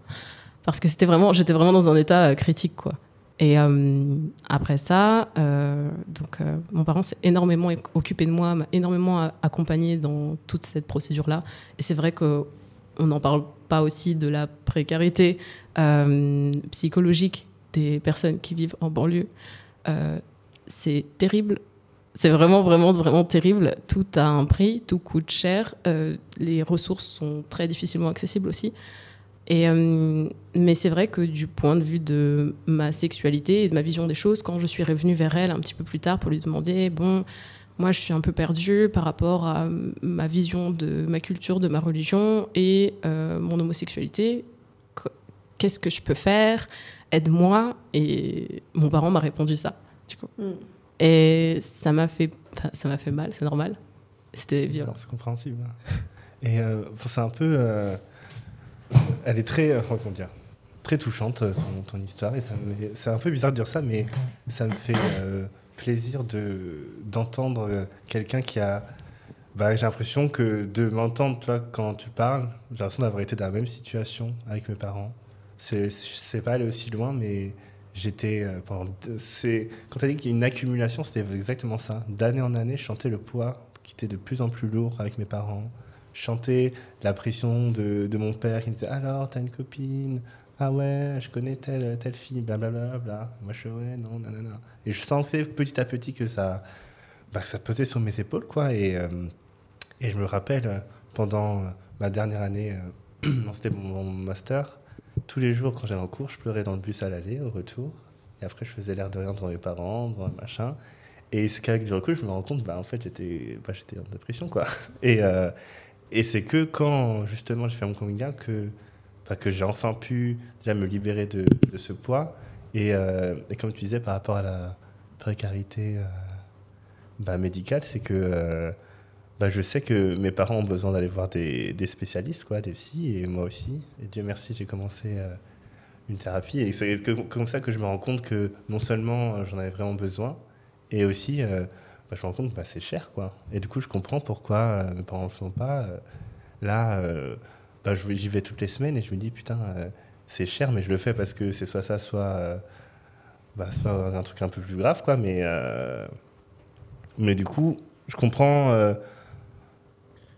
Parce 0.63 0.79
que 0.79 0.87
c'était 0.87 1.05
vraiment, 1.05 1.33
j'étais 1.33 1.53
vraiment 1.53 1.73
dans 1.73 1.89
un 1.89 1.95
état 1.95 2.27
euh, 2.27 2.35
critique, 2.35 2.75
quoi. 2.75 2.93
Et 3.41 3.57
euh, 3.57 4.17
après 4.47 4.77
ça, 4.77 5.29
euh, 5.39 5.89
donc 6.07 6.39
euh, 6.39 6.57
mon 6.71 6.83
parent 6.83 7.01
s'est 7.01 7.17
énormément 7.23 7.71
occupé 7.95 8.25
de 8.25 8.31
moi, 8.31 8.53
m'a 8.53 8.67
énormément 8.71 9.31
accompagné 9.41 9.97
dans 9.97 10.37
toute 10.45 10.63
cette 10.63 10.85
procédure-là. 10.85 11.41
Et 11.79 11.81
c'est 11.81 11.95
vrai 11.95 12.11
que 12.11 12.45
on 12.99 13.07
n'en 13.07 13.19
parle 13.19 13.43
pas 13.67 13.81
aussi 13.81 14.13
de 14.13 14.27
la 14.27 14.45
précarité 14.45 15.39
psychologique 16.69 17.47
des 17.73 17.99
personnes 17.99 18.39
qui 18.39 18.53
vivent 18.53 18.75
en 18.79 18.91
banlieue. 18.91 19.27
C'est 20.67 21.05
terrible. 21.17 21.59
C'est 22.13 22.29
vraiment, 22.29 22.61
vraiment, 22.61 22.91
vraiment 22.91 23.23
terrible. 23.23 23.75
Tout 23.87 24.05
a 24.15 24.25
un 24.25 24.45
prix, 24.45 24.83
tout 24.85 24.99
coûte 24.99 25.31
cher. 25.31 25.73
les 26.37 26.61
ressources 26.61 27.05
sont 27.05 27.43
très 27.49 27.67
difficilement 27.67 28.09
accessibles 28.09 28.49
aussi. 28.49 28.73
Et, 29.47 29.67
euh, 29.67 30.29
mais 30.55 30.75
c'est 30.75 30.89
vrai 30.89 31.07
que 31.07 31.21
du 31.21 31.47
point 31.47 31.75
de 31.75 31.81
vue 31.81 31.99
de 31.99 32.55
ma 32.67 32.91
sexualité 32.91 33.63
et 33.63 33.69
de 33.69 33.73
ma 33.73 33.81
vision 33.81 34.07
des 34.07 34.13
choses, 34.13 34.41
quand 34.43 34.59
je 34.59 34.67
suis 34.67 34.83
revenue 34.83 35.13
vers 35.13 35.35
elle 35.35 35.51
un 35.51 35.59
petit 35.59 35.73
peu 35.73 35.83
plus 35.83 35.99
tard 35.99 36.19
pour 36.19 36.31
lui 36.31 36.39
demander, 36.39 36.89
bon, 36.89 37.25
moi 37.77 37.91
je 37.91 37.99
suis 37.99 38.13
un 38.13 38.21
peu 38.21 38.31
perdue 38.31 38.87
par 38.93 39.03
rapport 39.03 39.47
à 39.47 39.67
ma 40.01 40.27
vision 40.27 40.71
de 40.71 41.05
ma 41.07 41.19
culture, 41.19 41.59
de 41.59 41.67
ma 41.67 41.79
religion 41.79 42.47
et 42.55 42.93
euh, 43.05 43.39
mon 43.39 43.59
homosexualité, 43.59 44.45
qu- 44.95 45.09
qu'est-ce 45.57 45.79
que 45.79 45.89
je 45.89 46.01
peux 46.01 46.13
faire? 46.13 46.67
Aide-moi? 47.11 47.75
Et 47.93 48.63
mon 48.73 48.89
parent 48.89 49.11
m'a 49.11 49.19
répondu 49.19 49.57
ça, 49.57 49.75
du 50.07 50.15
coup. 50.15 50.29
Mm. 50.37 50.51
Et 50.99 51.59
ça 51.81 51.91
m'a 51.91 52.07
fait, 52.07 52.31
ça 52.73 52.87
m'a 52.87 52.97
fait 52.97 53.11
mal, 53.11 53.31
c'est 53.33 53.43
normal. 53.43 53.75
C'était 54.33 54.65
violent. 54.67 54.93
C'est 54.95 55.09
compréhensible. 55.09 55.57
Et 56.41 56.59
euh, 56.59 56.83
c'est 57.05 57.19
un 57.19 57.29
peu. 57.29 57.97
Elle 59.25 59.39
est 59.39 59.47
très. 59.47 59.71
euh, 59.71 59.81
comment 59.87 60.11
dire 60.11 60.29
Très 60.83 60.97
touchante, 60.97 61.43
euh, 61.43 61.53
son, 61.53 61.81
ton 61.85 61.99
histoire. 61.99 62.35
Et 62.35 62.41
c'est 62.95 63.09
un 63.09 63.17
peu 63.17 63.29
bizarre 63.31 63.51
de 63.51 63.55
dire 63.55 63.67
ça, 63.67 63.81
mais 63.81 64.05
ça 64.49 64.67
me 64.67 64.73
fait 64.73 64.95
euh, 65.19 65.45
plaisir 65.77 66.23
de, 66.23 66.97
d'entendre 67.05 67.87
quelqu'un 68.07 68.41
qui 68.41 68.59
a. 68.59 68.83
Bah, 69.55 69.75
j'ai 69.75 69.85
l'impression 69.85 70.29
que 70.29 70.63
de 70.63 70.89
m'entendre, 70.89 71.39
toi, 71.39 71.59
quand 71.59 71.93
tu 71.95 72.09
parles, 72.09 72.47
j'ai 72.71 72.79
l'impression 72.79 73.03
d'avoir 73.03 73.21
été 73.21 73.35
dans 73.35 73.45
la 73.45 73.51
même 73.51 73.67
situation 73.67 74.33
avec 74.49 74.69
mes 74.69 74.75
parents. 74.75 75.13
C'est, 75.57 75.89
c'est 75.91 76.41
pas 76.41 76.53
aller 76.53 76.65
aussi 76.65 76.89
loin, 76.89 77.11
mais 77.11 77.53
j'étais 77.93 78.47
quand 78.65 78.85
tu 79.99 80.05
as 80.05 80.07
dit 80.07 80.15
qu'il 80.15 80.31
y 80.31 80.33
a 80.33 80.37
une 80.37 80.43
accumulation, 80.43 81.03
c'était 81.03 81.25
exactement 81.35 81.77
ça. 81.77 82.05
D'année 82.07 82.41
en 82.41 82.55
année, 82.55 82.77
je 82.77 83.09
le 83.09 83.17
poids 83.17 83.67
qui 83.83 83.93
était 83.93 84.07
de 84.07 84.15
plus 84.15 84.41
en 84.41 84.49
plus 84.49 84.69
lourd 84.69 84.95
avec 84.99 85.17
mes 85.17 85.25
parents. 85.25 85.69
Je 86.13 86.21
chantais 86.21 86.73
la 87.03 87.13
pression 87.13 87.71
de, 87.71 88.07
de 88.07 88.17
mon 88.17 88.33
père 88.33 88.61
qui 88.61 88.69
me 88.69 88.75
disait 88.75 88.87
alors 88.87 89.29
t'as 89.29 89.39
une 89.39 89.49
copine. 89.49 90.21
Ah 90.63 90.71
ouais, 90.71 91.17
je 91.19 91.27
connais 91.27 91.55
telle, 91.55 91.97
telle 91.97 92.13
fille, 92.13 92.41
blablabla. 92.41 92.99
Bla, 92.99 93.35
Moi, 93.41 93.51
je 93.51 93.67
ouais, 93.67 93.97
non, 93.97 94.19
nanana. 94.19 94.61
Et 94.85 94.91
je 94.91 95.01
sentais 95.01 95.43
petit 95.43 95.79
à 95.79 95.85
petit 95.85 96.13
que 96.13 96.27
ça, 96.27 96.61
bah, 97.33 97.41
ça 97.41 97.57
pesait 97.57 97.83
sur 97.83 97.99
mes 97.99 98.19
épaules, 98.19 98.45
quoi. 98.45 98.71
Et, 98.71 98.95
euh, 98.95 99.07
et 99.99 100.11
je 100.11 100.17
me 100.17 100.25
rappelle, 100.25 100.83
pendant 101.15 101.63
ma 101.99 102.11
dernière 102.11 102.43
année, 102.43 102.77
euh, 103.25 103.29
c'était 103.53 103.71
mon, 103.71 104.03
master, 104.03 104.79
tous 105.25 105.39
les 105.39 105.51
jours, 105.51 105.73
quand 105.73 105.87
j'allais 105.87 106.01
en 106.01 106.07
cours, 106.07 106.29
je 106.29 106.37
pleurais 106.37 106.61
dans 106.61 106.73
le 106.73 106.79
bus 106.79 107.01
à 107.01 107.09
l'aller, 107.09 107.39
au 107.39 107.49
retour. 107.49 107.91
Et 108.41 108.45
après, 108.45 108.65
je 108.65 108.71
faisais 108.71 108.93
l'air 108.93 109.09
de 109.09 109.17
rien 109.17 109.33
devant 109.33 109.47
mes 109.47 109.57
parents, 109.57 110.09
devant 110.09 110.29
machin. 110.39 110.75
Et 111.31 111.47
c'est 111.47 111.61
qu'avec 111.61 111.85
du 111.85 111.93
recul, 111.93 112.15
je 112.15 112.23
me 112.23 112.29
rends 112.29 112.41
compte, 112.43 112.63
bah, 112.63 112.77
en 112.77 112.83
fait, 112.83 113.01
j'étais 113.01 113.57
bah, 113.65 113.73
en 113.97 114.11
dépression, 114.11 114.47
quoi. 114.47 114.65
Et, 115.01 115.23
euh, 115.23 115.49
et 116.11 116.23
c'est 116.23 116.43
que 116.43 116.63
quand, 116.63 117.25
justement, 117.25 117.67
j'ai 117.69 117.77
fait 117.77 117.85
mon 117.85 117.93
coming 117.93 118.23
out 118.23 118.35
que, 118.35 118.67
bah, 119.29 119.35
que 119.35 119.49
j'ai 119.49 119.63
enfin 119.63 119.93
pu 119.93 120.37
déjà 120.59 120.73
me 120.73 120.85
libérer 120.85 121.25
de, 121.25 121.45
ce 121.77 121.93
poids. 121.93 122.35
Et, 122.73 122.93
euh, 122.93 123.35
et 123.49 123.55
comme 123.55 123.71
tu 123.71 123.81
disais, 123.81 123.99
par 123.99 124.13
rapport 124.13 124.35
à 124.35 124.41
la 124.41 124.77
précarité 125.19 125.97
euh, 125.97 126.03
bah, 127.19 127.37
médicale, 127.37 127.83
c'est 127.85 127.99
que 127.99 128.13
euh, 128.13 128.71
bah, 129.39 129.49
je 129.49 129.61
sais 129.61 129.79
que 129.81 130.15
mes 130.17 130.31
parents 130.31 130.57
ont 130.57 130.63
besoin 130.63 130.91
d'aller 130.91 131.07
voir 131.07 131.29
des, 131.29 131.87
spécialistes, 131.87 132.43
quoi, 132.43 132.59
des 132.59 132.71
psys, 132.71 133.19
et 133.19 133.27
moi 133.27 133.45
aussi. 133.45 133.81
Et 134.03 134.07
Dieu 134.07 134.23
merci, 134.23 134.53
j'ai 134.53 134.65
commencé 134.65 135.17
une 136.09 136.17
thérapie. 136.17 136.59
Et 136.59 136.73
c'est 136.73 137.01
comme 137.29 137.47
ça 137.47 137.61
que 137.61 137.71
je 137.71 137.79
me 137.79 137.85
rends 137.85 137.97
compte 137.97 138.21
que 138.21 138.51
non 138.67 138.79
seulement 138.79 139.43
j'en 139.45 139.57
avais 139.57 139.69
vraiment 139.69 139.95
besoin, 139.95 140.37
et 140.91 141.05
aussi, 141.05 141.41
je 142.15 142.21
me 142.21 142.27
rends 142.27 142.33
compte 142.33 142.51
que 142.51 142.55
bah, 142.55 142.63
c'est 142.63 142.79
cher, 142.79 143.11
quoi. 143.13 143.35
Et 143.51 143.59
du 143.59 143.67
coup, 143.67 143.81
je 143.81 143.87
comprends 143.87 144.19
pourquoi 144.19 144.57
euh, 144.57 144.93
mes 144.93 145.03
parents 145.03 145.23
ne 145.23 145.27
le 145.27 145.33
font 145.33 145.49
pas. 145.49 145.83
Euh, 145.83 145.97
là, 146.61 146.99
euh, 146.99 147.35
bah, 147.83 147.93
j'y 147.95 148.27
vais 148.27 148.41
toutes 148.41 148.61
les 148.61 148.67
semaines 148.67 148.97
et 148.97 149.01
je 149.01 149.11
me 149.11 149.17
dis, 149.17 149.31
putain, 149.31 149.57
c'est 150.27 150.45
cher, 150.45 150.71
mais 150.71 150.81
je 150.81 150.89
le 150.89 150.97
fais 150.97 151.13
parce 151.13 151.33
que 151.33 151.51
c'est 151.51 151.65
soit 151.65 151.83
ça, 151.83 151.99
soit, 151.99 152.61
bah, 153.55 153.69
un 153.85 154.23
truc 154.23 154.41
un 154.41 154.49
peu 154.49 154.61
plus 154.61 154.75
grave, 154.75 155.03
quoi. 155.03 155.17
Mais, 155.17 155.43
mais 157.17 157.35
du 157.35 157.45
coup, 157.45 157.77
je 158.07 158.15
comprends. 158.15 158.93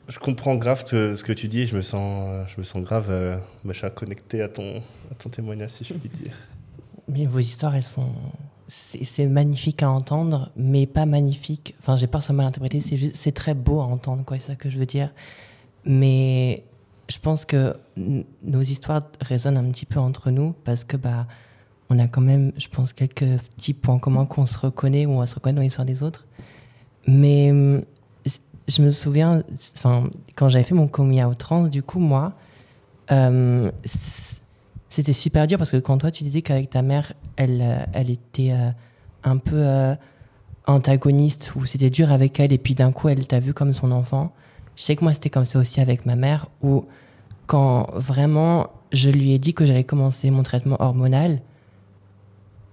je 0.07 0.19
comprends 0.19 0.55
grave 0.55 0.85
ce 0.87 1.23
que 1.23 1.33
tu 1.33 1.47
dis, 1.47 1.61
et 1.61 1.65
je 1.65 1.75
me 1.75 1.81
sens, 1.81 2.47
je 2.49 2.59
me 2.59 2.63
sens 2.63 2.83
grave 2.83 3.41
connecté 3.95 4.41
à 4.41 4.47
ton, 4.47 4.77
à 5.11 5.15
ton 5.15 5.29
témoignage, 5.29 5.71
si 5.71 5.83
je 5.83 5.93
puis 5.95 6.09
dire. 6.09 6.35
Mais 7.09 7.25
vos 7.25 7.39
histoires, 7.39 7.75
elles 7.75 7.83
sont. 7.83 8.13
C'est 8.75 9.27
magnifique 9.27 9.83
à 9.83 9.91
entendre, 9.91 10.51
mais 10.55 10.87
pas 10.87 11.05
magnifique. 11.05 11.75
Enfin, 11.79 11.95
j'ai 11.95 12.07
que 12.07 12.19
ça 12.19 12.33
mal 12.33 12.47
interprété. 12.47 12.79
C'est 12.79 13.15
c'est 13.15 13.31
très 13.31 13.53
beau 13.53 13.81
à 13.81 13.85
entendre, 13.85 14.23
quoi. 14.25 14.37
C'est 14.37 14.47
ça 14.47 14.55
que 14.55 14.69
je 14.69 14.79
veux 14.79 14.85
dire. 14.85 15.11
Mais 15.85 16.63
je 17.07 17.17
pense 17.19 17.45
que 17.45 17.75
nos 17.97 18.61
histoires 18.61 19.03
résonnent 19.21 19.57
un 19.57 19.69
petit 19.71 19.85
peu 19.85 19.99
entre 19.99 20.31
nous 20.31 20.55
parce 20.63 20.83
que 20.83 20.97
bah, 20.97 21.27
on 21.89 21.99
a 21.99 22.07
quand 22.07 22.21
même, 22.21 22.51
je 22.57 22.67
pense, 22.67 22.93
quelques 22.93 23.39
petits 23.55 23.73
points 23.73 23.99
communs 23.99 24.25
qu'on 24.25 24.45
se 24.45 24.57
reconnaît 24.57 25.05
ou 25.05 25.11
on 25.11 25.25
se 25.25 25.35
reconnaît 25.35 25.55
dans 25.55 25.61
l'histoire 25.61 25.85
des 25.85 26.01
autres. 26.01 26.25
Mais 27.05 27.51
hum, 27.51 27.83
je 28.67 28.81
me 28.81 28.91
souviens, 28.91 29.43
enfin, 29.77 30.09
quand 30.35 30.49
j'avais 30.49 30.63
fait 30.63 30.75
mon 30.75 30.87
coming 30.87 31.23
out 31.23 31.37
trans, 31.37 31.67
du 31.67 31.83
coup, 31.83 31.99
moi, 31.99 32.33
euh, 33.11 33.71
c'était 34.93 35.13
super 35.13 35.47
dur 35.47 35.57
parce 35.57 35.71
que 35.71 35.77
quand 35.77 35.97
toi, 35.97 36.11
tu 36.11 36.23
disais 36.23 36.43
qu'avec 36.43 36.69
ta 36.69 36.83
mère, 36.83 37.13
elle, 37.35 37.61
euh, 37.63 37.79
elle 37.93 38.11
était 38.11 38.51
euh, 38.51 38.69
un 39.23 39.37
peu 39.37 39.55
euh, 39.55 39.95
antagoniste 40.67 41.55
ou 41.55 41.65
c'était 41.65 41.89
dur 41.89 42.11
avec 42.11 42.39
elle 42.39 42.53
et 42.53 42.59
puis 42.59 42.75
d'un 42.75 42.91
coup, 42.91 43.09
elle 43.09 43.25
t'a 43.25 43.39
vu 43.39 43.55
comme 43.55 43.73
son 43.73 43.91
enfant. 43.91 44.33
Je 44.75 44.83
sais 44.83 44.95
que 44.95 45.03
moi, 45.03 45.11
c'était 45.15 45.31
comme 45.31 45.45
ça 45.45 45.57
aussi 45.57 45.81
avec 45.81 46.05
ma 46.05 46.15
mère 46.15 46.45
où 46.61 46.85
quand 47.47 47.89
vraiment 47.95 48.67
je 48.91 49.09
lui 49.09 49.31
ai 49.31 49.39
dit 49.39 49.55
que 49.55 49.65
j'allais 49.65 49.83
commencer 49.83 50.29
mon 50.29 50.43
traitement 50.43 50.79
hormonal, 50.79 51.41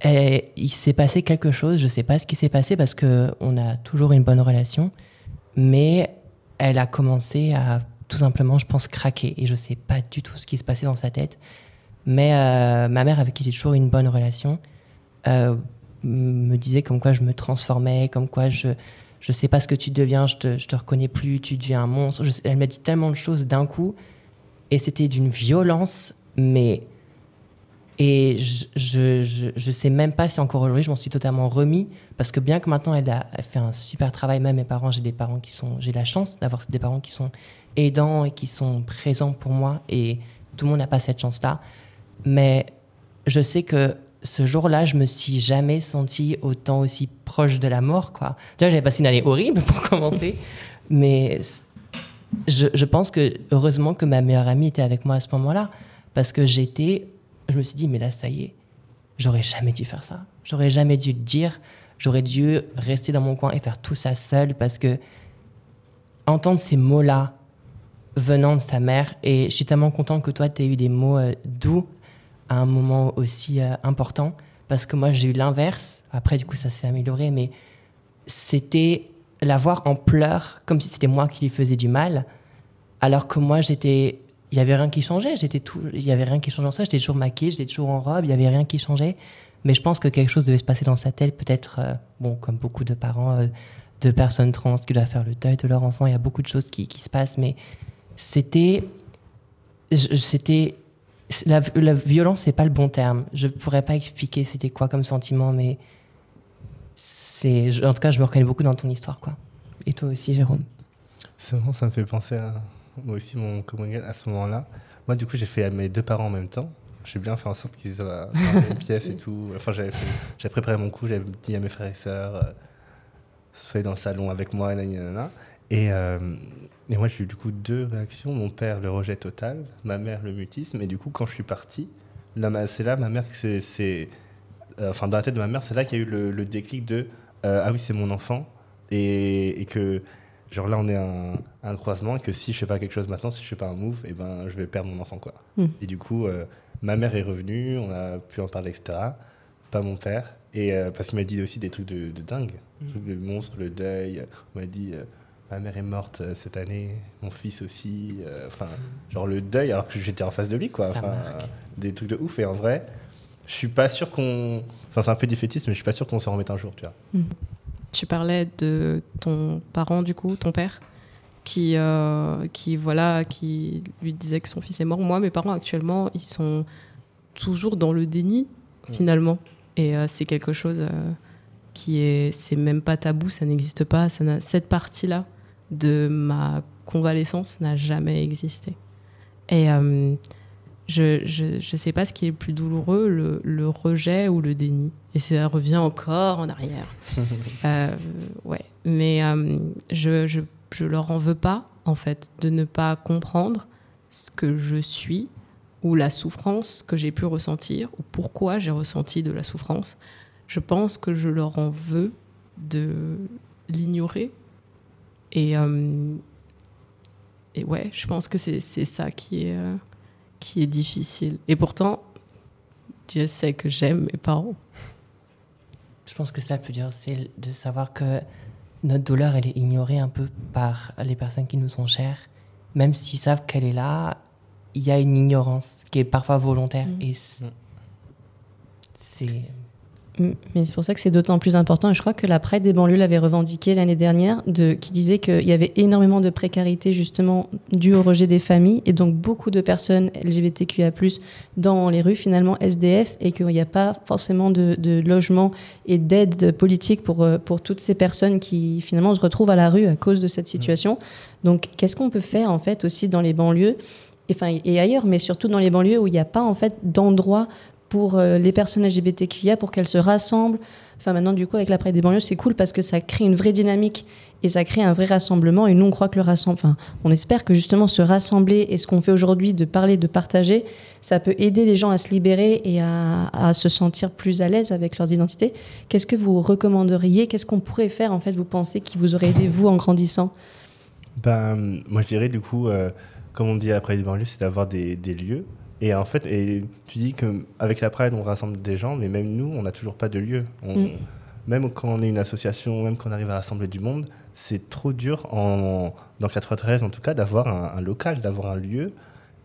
il 0.05 0.71
s'est 0.71 0.93
passé 0.93 1.23
quelque 1.23 1.51
chose, 1.51 1.79
je 1.79 1.89
sais 1.89 2.03
pas 2.03 2.19
ce 2.19 2.27
qui 2.27 2.37
s'est 2.37 2.49
passé 2.51 2.77
parce 2.77 2.95
que 2.95 3.35
on 3.41 3.57
a 3.57 3.77
toujours 3.77 4.13
une 4.13 4.25
bonne 4.25 4.41
relation, 4.41 4.91
mais 5.57 6.11
elle 6.59 6.77
a 6.77 6.87
commencé 6.87 7.55
à 7.55 7.81
tout 8.09 8.19
simplement, 8.19 8.59
je 8.59 8.67
pense, 8.67 8.89
craquer 8.89 9.35
et 9.39 9.47
je 9.47 9.55
sais 9.55 9.77
pas 9.77 10.03
du 10.03 10.23
tout 10.23 10.37
ce 10.37 10.47
qui 10.47 10.59
se 10.59 10.65
passait 10.65 10.85
dans 10.85 10.97
sa 10.97 11.11
tête. 11.11 11.39
Mais 12.07 12.35
euh, 12.35 12.89
ma 12.89 13.05
mère, 13.05 13.21
avec 13.21 13.35
qui 13.35 13.45
j'ai 13.45 13.53
toujours 13.53 13.75
une 13.75 13.89
bonne 13.89 14.09
relation, 14.09 14.59
euh, 15.27 15.55
me 16.03 16.57
disait 16.57 16.83
comme 16.83 17.01
quoi 17.01 17.13
je 17.13 17.21
me 17.21 17.35
transformais, 17.35 18.09
comme 18.09 18.29
quoi 18.29 18.49
je 18.49 18.69
je 19.21 19.33
sais 19.33 19.49
pas 19.49 19.61
ce 19.61 19.69
que 19.69 19.75
tu 19.75 19.91
deviens, 19.91 20.27
je 20.27 20.37
te, 20.37 20.59
je 20.59 20.67
te 20.67 20.75
reconnais 20.75 21.09
plus, 21.09 21.41
tu 21.41 21.59
deviens 21.59 21.83
un 21.83 21.87
monstre. 21.87 22.25
Elle 22.43 22.57
m'a 22.57 22.67
dit 22.67 22.81
tellement 22.81 23.11
de 23.11 23.15
choses 23.15 23.47
d'un 23.47 23.67
coup 23.67 23.95
et 24.71 24.79
c'était 24.79 25.09
d'une 25.09 25.29
violence, 25.29 26.15
mais 26.37 26.83
et 27.99 28.39
je, 28.39 28.65
je, 28.77 29.23
je, 29.23 29.49
je 29.55 29.71
sais 29.71 29.91
même 29.91 30.15
pas 30.15 30.27
si 30.27 30.41
encore 30.41 30.63
aujourd'hui 30.63 30.83
je 30.83 30.89
m'en 30.89 30.97
suis 30.97 31.11
totalement 31.11 31.51
remis 31.51 31.87
parce 32.17 32.33
que 32.33 32.41
bien 32.41 32.59
que 32.59 32.71
maintenant 32.71 32.95
elle 32.95 33.11
a 33.11 33.27
fait 33.43 33.59
un 33.59 33.73
super 33.73 34.11
travail, 34.11 34.41
même 34.41 34.57
mes 34.57 34.65
parents, 34.65 34.91
j'ai 34.91 35.03
des 35.03 35.13
parents 35.13 35.39
qui 35.39 35.53
sont, 35.53 35.79
j'ai 35.81 35.93
la 35.93 36.05
chance 36.05 36.39
d'avoir 36.41 36.63
des 36.71 36.79
parents 36.79 37.01
qui 37.01 37.13
sont 37.13 37.31
aidants 37.77 38.25
et 38.25 38.31
qui 38.31 38.47
sont 38.47 38.81
présents 38.81 39.33
pour 39.33 39.53
moi 39.53 39.83
et 39.91 40.19
tout 40.57 40.65
le 40.65 40.71
monde 40.71 40.79
n'a 40.79 40.87
pas 40.87 40.99
cette 40.99 41.21
chance-là. 41.21 41.61
Mais 42.25 42.67
je 43.27 43.41
sais 43.41 43.63
que 43.63 43.97
ce 44.23 44.45
jour-là, 44.47 44.85
je 44.85 44.97
me 44.97 45.07
suis 45.07 45.41
jamais 45.41 45.81
senti 45.81 46.37
autant 46.43 46.81
aussi 46.81 47.09
proche 47.25 47.59
de 47.59 47.69
la 47.69 47.81
mort, 47.81 48.13
quoi. 48.13 48.37
Déjà, 48.59 48.71
j'avais 48.71 48.83
passé 48.83 49.01
une 49.01 49.07
année 49.07 49.23
horrible 49.25 49.61
pour 49.67 49.81
commencer, 49.83 50.37
mais 50.89 51.41
je, 52.47 52.85
pense 52.85 53.11
que 53.11 53.35
heureusement 53.51 53.95
que 53.95 54.05
ma 54.05 54.21
meilleure 54.21 54.49
amie 54.49 54.69
était 54.69 54.83
avec 54.83 55.05
moi 55.05 55.17
à 55.17 55.21
ce 55.21 55.29
moment-là, 55.33 55.71
parce 56.15 56.33
que 56.33 56.45
j'étais, 56.45 57.07
je 57.49 57.57
me 57.57 57.63
suis 57.63 57.77
dit, 57.77 57.89
mais 57.89 57.99
là, 57.99 58.11
ça 58.11 58.29
y 58.29 58.45
est, 58.45 58.55
j'aurais 59.19 59.43
jamais 59.43 59.73
dû 59.73 59.85
faire 59.85 60.03
ça. 60.03 60.25
J'aurais 60.45 60.71
jamais 60.71 60.97
dû 60.97 61.11
le 61.11 61.19
dire. 61.19 61.61
J'aurais 61.99 62.23
dû 62.23 62.59
rester 62.77 63.13
dans 63.13 63.21
mon 63.21 63.37
coin 63.37 63.51
et 63.53 63.59
faire 63.59 63.79
tout 63.79 63.95
ça 63.95 64.15
seul, 64.15 64.55
parce 64.55 64.79
que 64.79 64.99
entendre 66.27 66.59
ces 66.59 66.77
mots-là 66.77 67.35
venant 68.17 68.57
de 68.57 68.61
sa 68.61 68.81
mère, 68.81 69.15
et 69.23 69.45
je 69.45 69.55
suis 69.55 69.65
tellement 69.65 69.91
content 69.91 70.21
que 70.21 70.31
toi, 70.31 70.49
tu 70.49 70.63
aies 70.63 70.67
eu 70.67 70.77
des 70.77 70.89
mots 70.89 71.19
euh, 71.19 71.33
doux 71.45 71.87
à 72.51 72.57
un 72.57 72.67
moment 72.67 73.15
aussi 73.17 73.61
euh, 73.61 73.75
important, 73.83 74.37
parce 74.69 74.85
que 74.85 74.97
moi, 74.97 75.13
j'ai 75.13 75.29
eu 75.31 75.33
l'inverse. 75.33 76.03
Après, 76.13 76.37
du 76.37 76.45
coup, 76.45 76.57
ça 76.57 76.69
s'est 76.69 76.87
amélioré, 76.87 77.31
mais 77.31 77.51
c'était 78.27 79.07
la 79.41 79.57
voir 79.57 79.83
en 79.87 79.95
pleurs, 79.95 80.61
comme 80.67 80.81
si 80.81 80.89
c'était 80.89 81.07
moi 81.07 81.29
qui 81.29 81.47
lui 81.47 81.49
faisais 81.49 81.77
du 81.77 81.89
mal, 81.89 82.27
alors 83.01 83.27
que 83.27 83.39
moi, 83.39 83.63
j'étais. 83.63 84.19
Il 84.53 84.59
y 84.59 84.61
avait 84.61 84.75
rien 84.75 84.91
qui 84.91 85.01
changeait, 85.01 85.37
j'étais 85.37 85.61
tout, 85.61 85.81
il 85.93 86.03
y 86.03 86.11
avait 86.11 86.25
rien 86.25 86.41
qui 86.41 86.51
changeait 86.51 86.67
en 86.67 86.73
ça, 86.73 86.83
j'étais 86.83 86.99
toujours 86.99 87.15
maquillée, 87.15 87.53
j'étais 87.53 87.67
toujours 87.67 87.91
en 87.91 88.01
robe, 88.01 88.25
il 88.25 88.31
y 88.31 88.33
avait 88.33 88.49
rien 88.49 88.65
qui 88.65 88.81
changeait. 88.81 89.17
Mais 89.63 89.75
je 89.75 89.81
pense 89.81 90.01
que 90.01 90.09
quelque 90.09 90.29
chose 90.29 90.45
devait 90.45 90.59
se 90.59 90.65
passer 90.65 90.85
dans 90.85 90.97
sa 90.97 91.13
tête, 91.13 91.39
peut-être, 91.39 91.77
euh, 91.79 91.95
bon, 92.19 92.35
comme 92.35 92.57
beaucoup 92.57 92.83
de 92.83 92.95
parents, 92.95 93.39
euh, 93.39 93.47
de 94.01 94.11
personnes 94.11 94.51
trans 94.51 94.75
qui 94.75 94.93
doivent 94.93 95.07
faire 95.07 95.23
le 95.23 95.37
deuil 95.37 95.57
de 95.57 95.69
leur 95.69 95.85
enfant, 95.85 96.07
il 96.07 96.13
y 96.13 96.17
a 96.17 96.19
beaucoup 96.19 96.43
de 96.43 96.49
choses 96.49 96.69
qui, 96.69 96.89
qui 96.89 97.01
se 97.01 97.09
passent, 97.09 97.39
mais 97.39 97.55
c'était. 98.17 98.83
C'était. 99.93 100.75
La, 101.47 101.61
la 101.75 101.95
violence, 101.95 102.43
c'est 102.43 102.53
pas 102.53 102.65
le 102.65 102.71
bon 102.71 102.89
terme. 102.89 103.25
Je 103.33 103.47
pourrais 103.47 103.83
pas 103.83 103.95
expliquer 103.95 104.45
c'était 104.45 104.71
quoi 104.71 104.89
comme 104.89 105.05
sentiment, 105.05 105.53
mais 105.53 105.79
c'est. 106.95 107.85
En 107.85 107.95
tout 107.95 108.01
cas, 108.01 108.11
je 108.11 108.19
me 108.19 108.25
reconnais 108.25 108.45
beaucoup 108.45 108.63
dans 108.63 108.75
ton 108.75 108.91
histoire, 108.91 109.21
quoi. 109.21 109.37
Et 109.87 109.93
toi 109.93 110.09
aussi, 110.09 110.35
Jérôme. 110.35 110.65
C'est 111.39 111.57
vraiment, 111.57 111.73
ça 111.73 111.87
me 111.87 111.91
fait 111.91 112.05
penser 112.05 112.37
à 112.37 112.55
moi 113.05 113.17
aussi, 113.17 113.37
mon 113.37 113.63
coming 113.63 113.97
à 113.97 114.13
ce 114.13 114.29
moment-là. 114.29 114.67
Moi, 115.07 115.17
du 115.17 115.27
coup, 115.27 115.37
j'ai 115.37 115.47
fait 115.47 115.65
à 115.65 115.71
mes 115.71 115.89
deux 115.89 116.03
parents 116.03 116.27
en 116.27 116.31
même 116.31 116.49
temps. 116.49 116.71
J'ai 117.05 117.19
bien 117.19 117.37
fait 117.37 117.49
en 117.49 117.55
sorte 117.55 117.77
qu'ils 117.77 117.95
soient 117.95 118.27
dans 118.27 118.41
la 118.41 118.61
même 118.61 118.75
pièce 118.79 119.07
et 119.07 119.17
tout. 119.17 119.51
Enfin, 119.57 119.73
j'avais 119.73 119.91
préparé 120.51 120.77
mon 120.77 120.91
coup, 120.91 121.09
j'avais 121.09 121.25
dit 121.43 121.57
à 121.57 121.61
mes 121.61 121.69
frères 121.69 121.91
et 121.91 121.95
sœurs, 121.95 122.37
euh, 122.37 122.43
soyez 123.53 123.83
dans 123.83 123.91
le 123.91 123.97
salon 123.97 124.31
avec 124.31 124.53
moi, 124.53 124.75
nanana. 124.75 125.31
Et, 125.71 125.93
euh, 125.93 126.19
et 126.89 126.97
moi, 126.97 127.09
j'ai 127.09 127.25
eu 127.25 127.27
du 127.27 127.37
coup 127.37 127.51
deux 127.51 127.85
réactions. 127.85 128.33
Mon 128.33 128.51
père, 128.51 128.81
le 128.81 128.91
rejet 128.91 129.17
total. 129.17 129.65
Ma 129.85 129.99
mère, 129.99 130.23
le 130.23 130.33
mutisme. 130.33 130.81
Et 130.83 130.87
du 130.87 130.99
coup, 130.99 131.11
quand 131.11 131.27
je 131.27 131.35
suis 131.35 131.43
parti, 131.43 131.89
c'est 132.67 132.85
là, 132.85 132.97
ma 132.97 133.09
mère, 133.09 133.25
c'est, 133.33 133.61
c'est, 133.61 134.09
euh, 134.81 134.91
enfin, 134.91 135.09
dans 135.09 135.17
la 135.17 135.23
tête 135.23 135.35
de 135.35 135.41
ma 135.41 135.49
mère, 135.49 135.63
c'est 135.63 135.75
là 135.75 135.85
qu'il 135.85 135.99
y 135.99 136.01
a 136.03 136.05
eu 136.05 136.09
le, 136.09 136.31
le 136.31 136.45
déclic 136.45 136.85
de 136.85 137.07
euh, 137.45 137.63
ah 137.65 137.73
oui, 137.73 137.79
c'est 137.79 137.93
mon 137.93 138.11
enfant. 138.11 138.47
Et, 138.91 139.61
et 139.61 139.65
que, 139.67 140.03
genre 140.51 140.69
là, 140.69 140.79
on 140.79 140.89
est 140.89 140.97
à 140.97 141.05
un, 141.05 141.35
un 141.63 141.77
croisement. 141.77 142.17
Et 142.17 142.21
que 142.21 142.33
si 142.33 142.53
je 142.53 142.59
fais 142.59 142.67
pas 142.67 142.79
quelque 142.79 142.93
chose 142.93 143.09
maintenant, 143.09 143.31
si 143.31 143.43
je 143.43 143.49
fais 143.49 143.57
pas 143.57 143.69
un 143.69 143.75
move, 143.75 144.01
et 144.05 144.13
ben, 144.13 144.49
je 144.49 144.57
vais 144.57 144.67
perdre 144.67 144.89
mon 144.89 145.01
enfant, 145.01 145.19
quoi. 145.19 145.35
Mm. 145.57 145.67
Et 145.83 145.87
du 145.87 145.99
coup, 145.99 146.27
euh, 146.27 146.45
ma 146.83 146.97
mère 146.97 147.15
est 147.15 147.23
revenue, 147.23 147.79
on 147.79 147.91
a 147.91 148.19
pu 148.19 148.41
en 148.41 148.49
parler, 148.49 148.71
etc. 148.71 148.99
Pas 149.71 149.83
mon 149.83 149.97
père. 149.97 150.35
Et 150.53 150.75
euh, 150.75 150.91
parce 150.91 151.11
qu'il 151.11 151.19
m'a 151.19 151.25
dit 151.25 151.41
aussi 151.41 151.59
des 151.59 151.71
trucs 151.71 151.87
de, 151.87 152.11
de 152.11 152.21
dingue. 152.23 152.53
Trucs 152.89 153.05
de 153.05 153.15
monstre, 153.15 153.57
le 153.59 153.71
deuil. 153.71 154.25
On 154.55 154.61
m'a 154.61 154.67
dit, 154.67 154.93
euh, 154.95 155.05
ma 155.51 155.59
mère 155.59 155.77
est 155.77 155.83
morte 155.83 156.21
euh, 156.21 156.35
cette 156.35 156.57
année, 156.57 156.91
mon 157.23 157.31
fils 157.31 157.63
aussi. 157.63 158.17
euh, 158.27 158.47
Enfin, 158.47 158.67
genre 159.11 159.27
le 159.27 159.41
deuil 159.41 159.73
alors 159.73 159.89
que 159.89 159.99
j'étais 159.99 160.23
en 160.25 160.31
face 160.31 160.49
de 160.49 160.57
lui, 160.57 160.71
quoi. 160.71 160.93
Des 161.79 161.93
trucs 161.95 162.09
de 162.09 162.17
ouf. 162.17 162.39
Et 162.39 162.45
en 162.45 162.53
vrai, 162.53 162.87
je 163.47 163.53
suis 163.53 163.69
pas 163.69 163.89
sûr 163.89 164.11
qu'on. 164.11 164.63
Enfin, 164.91 165.03
c'est 165.03 165.11
un 165.11 165.15
peu 165.17 165.27
défaitiste, 165.27 165.67
mais 165.67 165.73
je 165.75 165.77
suis 165.79 165.85
pas 165.85 165.93
sûr 165.93 166.07
qu'on 166.07 166.19
s'en 166.19 166.33
remette 166.33 166.51
un 166.51 166.57
jour, 166.57 166.73
tu 166.77 166.83
vois. 166.85 166.95
Mhm. 167.15 167.25
Tu 167.93 168.07
parlais 168.07 168.49
de 168.59 169.03
ton 169.21 169.61
parent, 169.73 170.03
du 170.03 170.15
coup, 170.15 170.37
ton 170.37 170.53
père, 170.53 170.81
qui, 171.43 171.77
euh, 171.77 172.47
qui, 172.53 172.77
voilà, 172.77 173.25
qui 173.25 173.83
lui 174.03 174.13
disait 174.13 174.41
que 174.41 174.49
son 174.49 174.61
fils 174.61 174.81
est 174.81 174.85
mort. 174.85 175.01
Moi, 175.01 175.19
mes 175.19 175.31
parents, 175.31 175.53
actuellement, 175.53 176.09
ils 176.15 176.21
sont 176.21 176.65
toujours 177.35 177.77
dans 177.77 177.93
le 177.93 178.07
déni, 178.07 178.47
Mm. 178.89 178.95
finalement. 178.95 179.39
Et 179.77 179.95
c'est 180.09 180.25
quelque 180.27 180.53
chose 180.53 180.85
qui 181.75 181.99
est. 181.99 182.33
C'est 182.33 182.57
même 182.57 182.83
pas 182.83 182.97
tabou, 182.97 183.29
ça 183.31 183.45
n'existe 183.47 183.85
pas. 183.85 184.09
Ça 184.09 184.39
cette 184.41 184.69
partie-là 184.69 185.25
de 185.71 186.09
ma 186.11 186.63
convalescence 186.85 187.61
n'a 187.61 187.77
jamais 187.77 188.23
existé. 188.23 188.75
Et 189.49 189.71
euh, 189.71 190.15
je, 190.89 191.21
je, 191.25 191.61
je 191.61 191.77
sais 191.77 191.93
pas 191.93 192.05
ce 192.05 192.13
qui 192.13 192.27
est 192.27 192.31
le 192.31 192.37
plus 192.37 192.53
douloureux, 192.53 193.09
le, 193.09 193.41
le 193.45 193.69
rejet 193.69 194.29
ou 194.29 194.41
le 194.41 194.55
déni. 194.55 194.93
Et 195.15 195.19
ça 195.19 195.47
revient 195.47 195.77
encore 195.77 196.41
en 196.41 196.49
arrière. 196.49 196.87
Euh, 197.65 197.95
ouais. 198.45 198.65
Mais 198.85 199.23
euh, 199.23 199.59
je, 199.93 200.27
je, 200.27 200.41
je 200.73 200.85
leur 200.85 201.11
en 201.11 201.19
veux 201.19 201.35
pas, 201.35 201.69
en 201.85 201.95
fait, 201.95 202.31
de 202.41 202.49
ne 202.49 202.65
pas 202.65 202.97
comprendre 202.97 203.67
ce 204.09 204.31
que 204.31 204.57
je 204.57 204.77
suis 204.77 205.29
ou 205.83 205.95
la 205.95 206.11
souffrance 206.11 206.83
que 206.87 206.97
j'ai 206.97 207.13
pu 207.13 207.25
ressentir 207.27 207.89
ou 207.99 208.03
pourquoi 208.13 208.59
j'ai 208.59 208.71
ressenti 208.71 209.23
de 209.23 209.31
la 209.33 209.43
souffrance. 209.43 209.99
Je 210.47 210.61
pense 210.61 210.99
que 210.99 211.15
je 211.15 211.29
leur 211.29 211.59
en 211.59 211.71
veux 211.71 212.13
de 212.59 213.19
l'ignorer. 213.69 214.31
Et, 215.33 215.57
euh, 215.57 216.17
et 217.55 217.65
ouais, 217.65 217.91
je 217.93 218.07
pense 218.07 218.29
que 218.29 218.39
c'est 218.39 218.61
ça 218.61 219.11
qui 219.11 219.47
est, 219.47 219.57
euh, 219.57 219.77
qui 220.41 220.63
est 220.63 220.67
difficile. 220.67 221.39
Et 221.49 221.57
pourtant, 221.57 222.03
Dieu 223.09 223.27
sait 223.27 223.53
que 223.55 223.69
j'aime 223.69 224.03
mes 224.13 224.19
parents. 224.19 224.55
Je 226.07 226.15
pense 226.15 226.33
que 226.33 226.41
ça 226.41 226.57
le 226.57 226.63
plus 226.63 226.73
dur, 226.73 226.89
c'est 226.93 227.31
de 227.39 227.53
savoir 227.53 227.93
que 227.93 228.21
notre 228.83 229.05
douleur, 229.05 229.37
elle 229.37 229.47
est 229.47 229.57
ignorée 229.57 229.99
un 229.99 230.09
peu 230.09 230.29
par 230.53 230.93
les 231.05 231.15
personnes 231.17 231.47
qui 231.47 231.57
nous 231.57 231.69
sont 231.69 231.87
chères. 231.87 232.19
Même 232.75 232.95
s'ils 232.95 233.19
savent 233.19 233.45
qu'elle 233.47 233.65
est 233.65 233.73
là, 233.73 234.19
il 234.75 234.83
y 234.83 234.91
a 234.91 234.99
une 234.99 235.17
ignorance 235.17 235.83
qui 235.91 235.99
est 236.01 236.05
parfois 236.05 236.39
volontaire. 236.39 236.87
Mm. 236.87 237.03
Et 237.03 237.15
c- 237.15 237.45
c'est. 238.95 239.43
Mais 240.21 240.65
c'est 240.65 240.75
pour 240.75 240.85
ça 240.85 240.95
que 240.95 241.01
c'est 241.01 241.11
d'autant 241.11 241.39
plus 241.39 241.57
important. 241.57 241.91
Et 241.91 241.95
je 241.95 242.01
crois 242.01 242.13
que 242.13 242.27
la 242.27 242.39
Pride 242.39 242.63
des 242.63 242.73
banlieues 242.73 242.97
l'avait 242.97 243.19
revendiqué 243.19 243.75
l'année 243.75 243.97
dernière, 243.97 244.43
de, 244.47 244.75
qui 244.75 244.93
disait 244.93 245.19
qu'il 245.19 245.43
y 245.43 245.53
avait 245.53 245.73
énormément 245.77 246.21
de 246.21 246.31
précarité 246.31 246.93
justement 246.93 247.49
due 247.73 247.95
au 247.95 248.03
rejet 248.03 248.27
des 248.27 248.39
familles 248.39 248.83
et 248.87 248.93
donc 248.93 249.15
beaucoup 249.15 249.51
de 249.51 249.61
personnes 249.61 250.11
LGBTQIA+ 250.23 250.93
dans 251.57 251.91
les 251.91 252.03
rues 252.03 252.15
finalement 252.15 252.59
SDF 252.59 253.17
et 253.21 253.33
qu'il 253.33 253.47
n'y 253.47 253.61
a 253.61 253.67
pas 253.67 253.95
forcément 254.05 254.51
de, 254.51 254.77
de 254.79 255.01
logement 255.01 255.51
et 255.87 255.99
d'aide 255.99 256.53
politique 256.53 257.03
pour 257.03 257.23
euh, 257.23 257.39
pour 257.39 257.61
toutes 257.61 257.81
ces 257.81 257.95
personnes 257.95 258.41
qui 258.41 258.81
finalement 258.81 259.15
se 259.15 259.21
retrouvent 259.21 259.51
à 259.51 259.57
la 259.57 259.71
rue 259.71 259.87
à 259.87 259.97
cause 259.97 260.21
de 260.21 260.29
cette 260.29 260.49
situation. 260.49 260.99
Donc 261.45 261.69
qu'est-ce 261.77 261.97
qu'on 261.97 262.11
peut 262.11 262.21
faire 262.21 262.51
en 262.51 262.59
fait 262.59 262.85
aussi 262.85 263.09
dans 263.09 263.21
les 263.21 263.33
banlieues 263.33 263.77
et, 264.29 264.35
enfin, 264.35 264.57
et 264.65 264.79
ailleurs, 264.79 265.07
mais 265.07 265.19
surtout 265.19 265.49
dans 265.49 265.59
les 265.59 265.71
banlieues 265.71 265.99
où 265.99 266.07
il 266.07 266.13
n'y 266.13 266.19
a 266.19 266.25
pas 266.25 266.43
en 266.43 266.55
fait 266.55 266.77
d'endroit 266.85 267.49
pour 267.91 268.15
euh, 268.15 268.39
les 268.39 268.53
personnes 268.53 268.87
LGBTQIA 268.87 269.59
pour 269.59 269.71
qu'elles 269.71 269.89
se 269.89 269.99
rassemblent. 269.99 270.59
Enfin, 270.97 271.13
maintenant, 271.13 271.33
du 271.33 271.47
coup, 271.47 271.57
avec 271.57 271.69
l'après 271.69 271.93
des 271.93 272.01
banlieues, 272.01 272.21
c'est 272.21 272.37
cool 272.37 272.55
parce 272.55 272.73
que 272.73 272.83
ça 272.83 273.01
crée 273.01 273.25
une 273.25 273.35
vraie 273.35 273.53
dynamique 273.53 274.07
et 274.43 274.49
ça 274.49 274.65
crée 274.65 274.83
un 274.83 274.93
vrai 274.93 275.07
rassemblement. 275.07 275.67
Et 275.67 275.75
nous, 275.75 275.87
on 275.87 275.91
que 275.91 276.17
le 276.17 276.23
rassemblement, 276.23 276.73
enfin, 276.73 276.77
on 277.05 277.11
espère 277.11 277.45
que 277.45 277.53
justement 277.53 277.89
se 277.89 278.01
rassembler 278.01 278.67
et 278.69 278.79
ce 278.79 278.87
qu'on 278.87 279.01
fait 279.01 279.11
aujourd'hui, 279.13 279.53
de 279.53 279.65
parler, 279.65 279.97
de 279.97 280.07
partager, 280.07 280.65
ça 281.01 281.19
peut 281.19 281.35
aider 281.39 281.65
les 281.65 281.75
gens 281.75 281.91
à 281.91 281.99
se 281.99 282.11
libérer 282.11 282.61
et 282.65 282.81
à, 282.81 283.53
se 283.55 283.69
sentir 283.69 284.11
plus 284.11 284.41
à 284.41 284.49
l'aise 284.49 284.73
avec 284.73 284.99
leurs 284.99 285.13
identités. 285.13 285.53
Qu'est-ce 285.89 286.07
que 286.07 286.17
vous 286.17 286.41
recommanderiez? 286.41 287.27
Qu'est-ce 287.27 287.47
qu'on 287.47 287.61
pourrait 287.61 287.89
faire, 287.89 288.13
en 288.13 288.21
fait, 288.21 288.33
vous 288.33 288.45
pensez, 288.45 288.81
qui 288.81 288.99
vous 288.99 289.15
aurait 289.15 289.31
aidé, 289.31 289.49
vous, 289.49 289.67
en 289.67 289.77
grandissant? 289.77 290.33
Ben, 291.23 291.81
moi, 291.89 292.03
je 292.03 292.07
dirais, 292.07 292.29
du 292.29 292.41
coup, 292.41 292.69
euh, 292.69 292.91
comme 293.33 293.49
on 293.49 293.57
dit 293.57 293.71
à 293.71 293.75
la 293.75 293.81
Pride 293.81 293.99
des 293.99 294.05
banlieues, 294.05 294.27
c'est 294.27 294.41
d'avoir 294.41 294.67
des 294.67 294.97
lieux. 294.97 295.45
Et 295.81 295.95
en 295.95 296.05
fait, 296.05 296.27
et 296.27 296.65
tu 296.87 296.99
dis 296.99 297.15
qu'avec 297.15 297.81
la 297.81 297.91
Pride, 297.91 298.13
on 298.15 298.23
rassemble 298.23 298.61
des 298.61 298.77
gens, 298.77 298.97
mais 298.97 299.09
même 299.09 299.29
nous, 299.29 299.47
on 299.57 299.63
n'a 299.63 299.73
toujours 299.73 299.95
pas 299.95 300.09
de 300.09 300.19
lieu. 300.19 300.45
On- 300.63 300.77
Mm. 300.79 300.89
Même 301.47 301.71
quand 301.71 301.89
on 301.89 302.03
est 302.03 302.09
une 302.09 302.19
association, 302.19 302.83
même 302.85 302.97
quand 302.97 303.09
on 303.09 303.13
arrive 303.13 303.31
à 303.31 303.35
rassembler 303.37 303.67
du 303.67 303.81
monde, 303.81 304.05
c'est 304.35 304.69
trop 304.69 304.93
dur, 304.93 305.27
en, 305.33 305.95
dans 306.21 306.27
le 306.27 306.33
93 306.33 306.83
en 306.83 306.91
tout 306.91 307.01
cas, 307.01 307.15
d'avoir 307.15 307.49
un, 307.49 307.79
un 307.79 307.81
local, 307.81 308.21
d'avoir 308.21 308.53
un 308.53 308.57
lieu. 308.57 308.93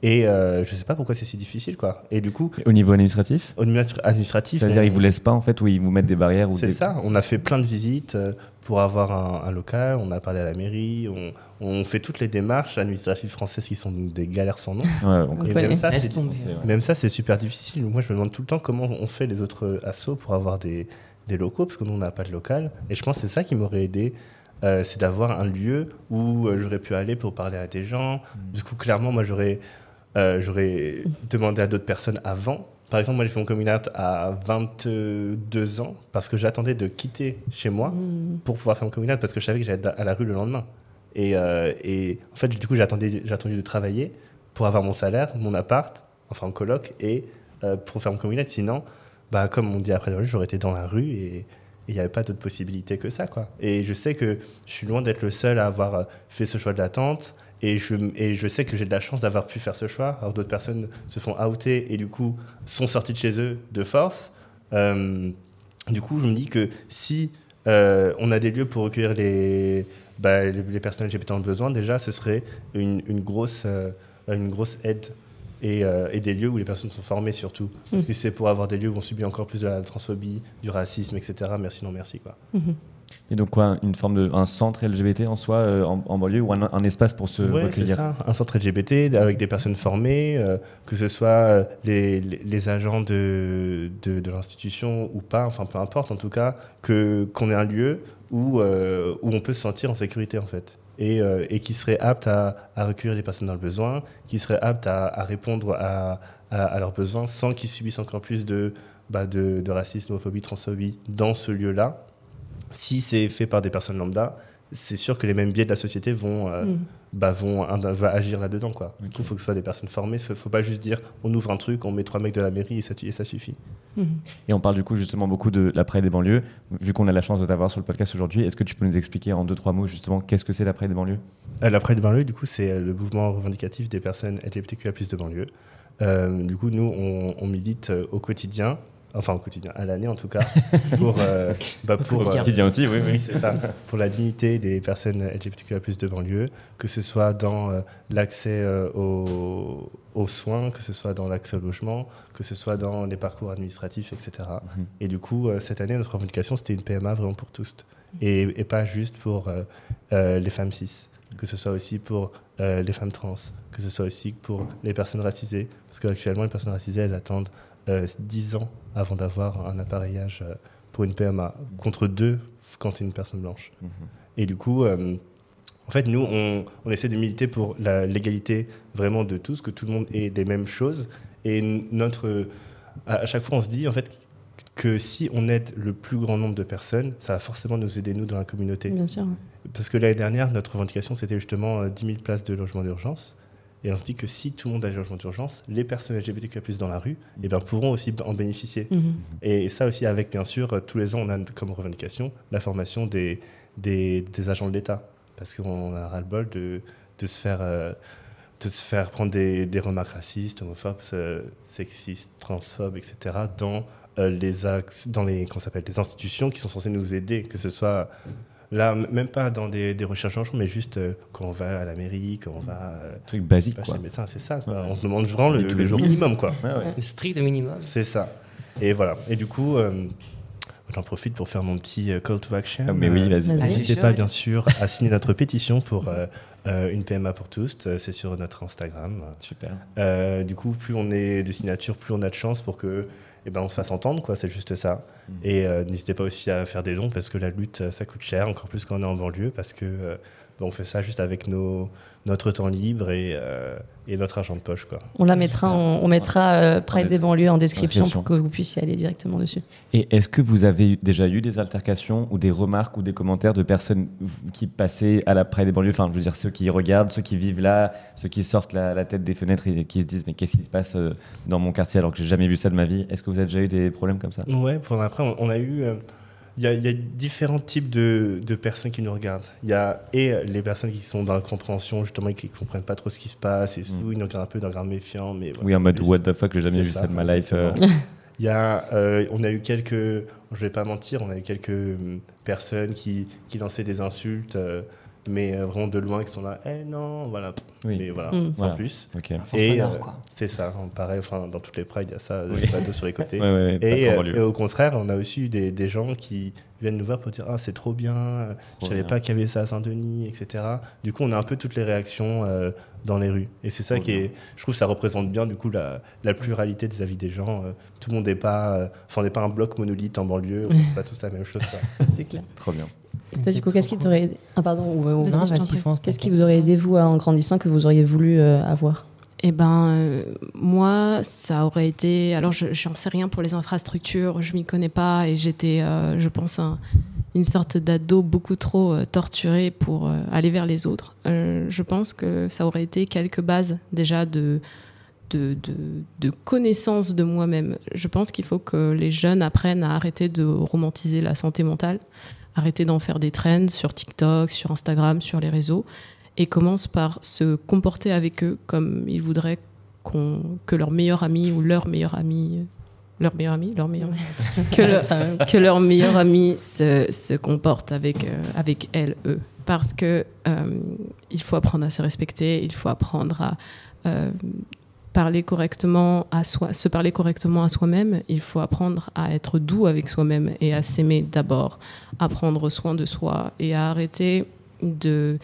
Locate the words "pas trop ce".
282.84-283.20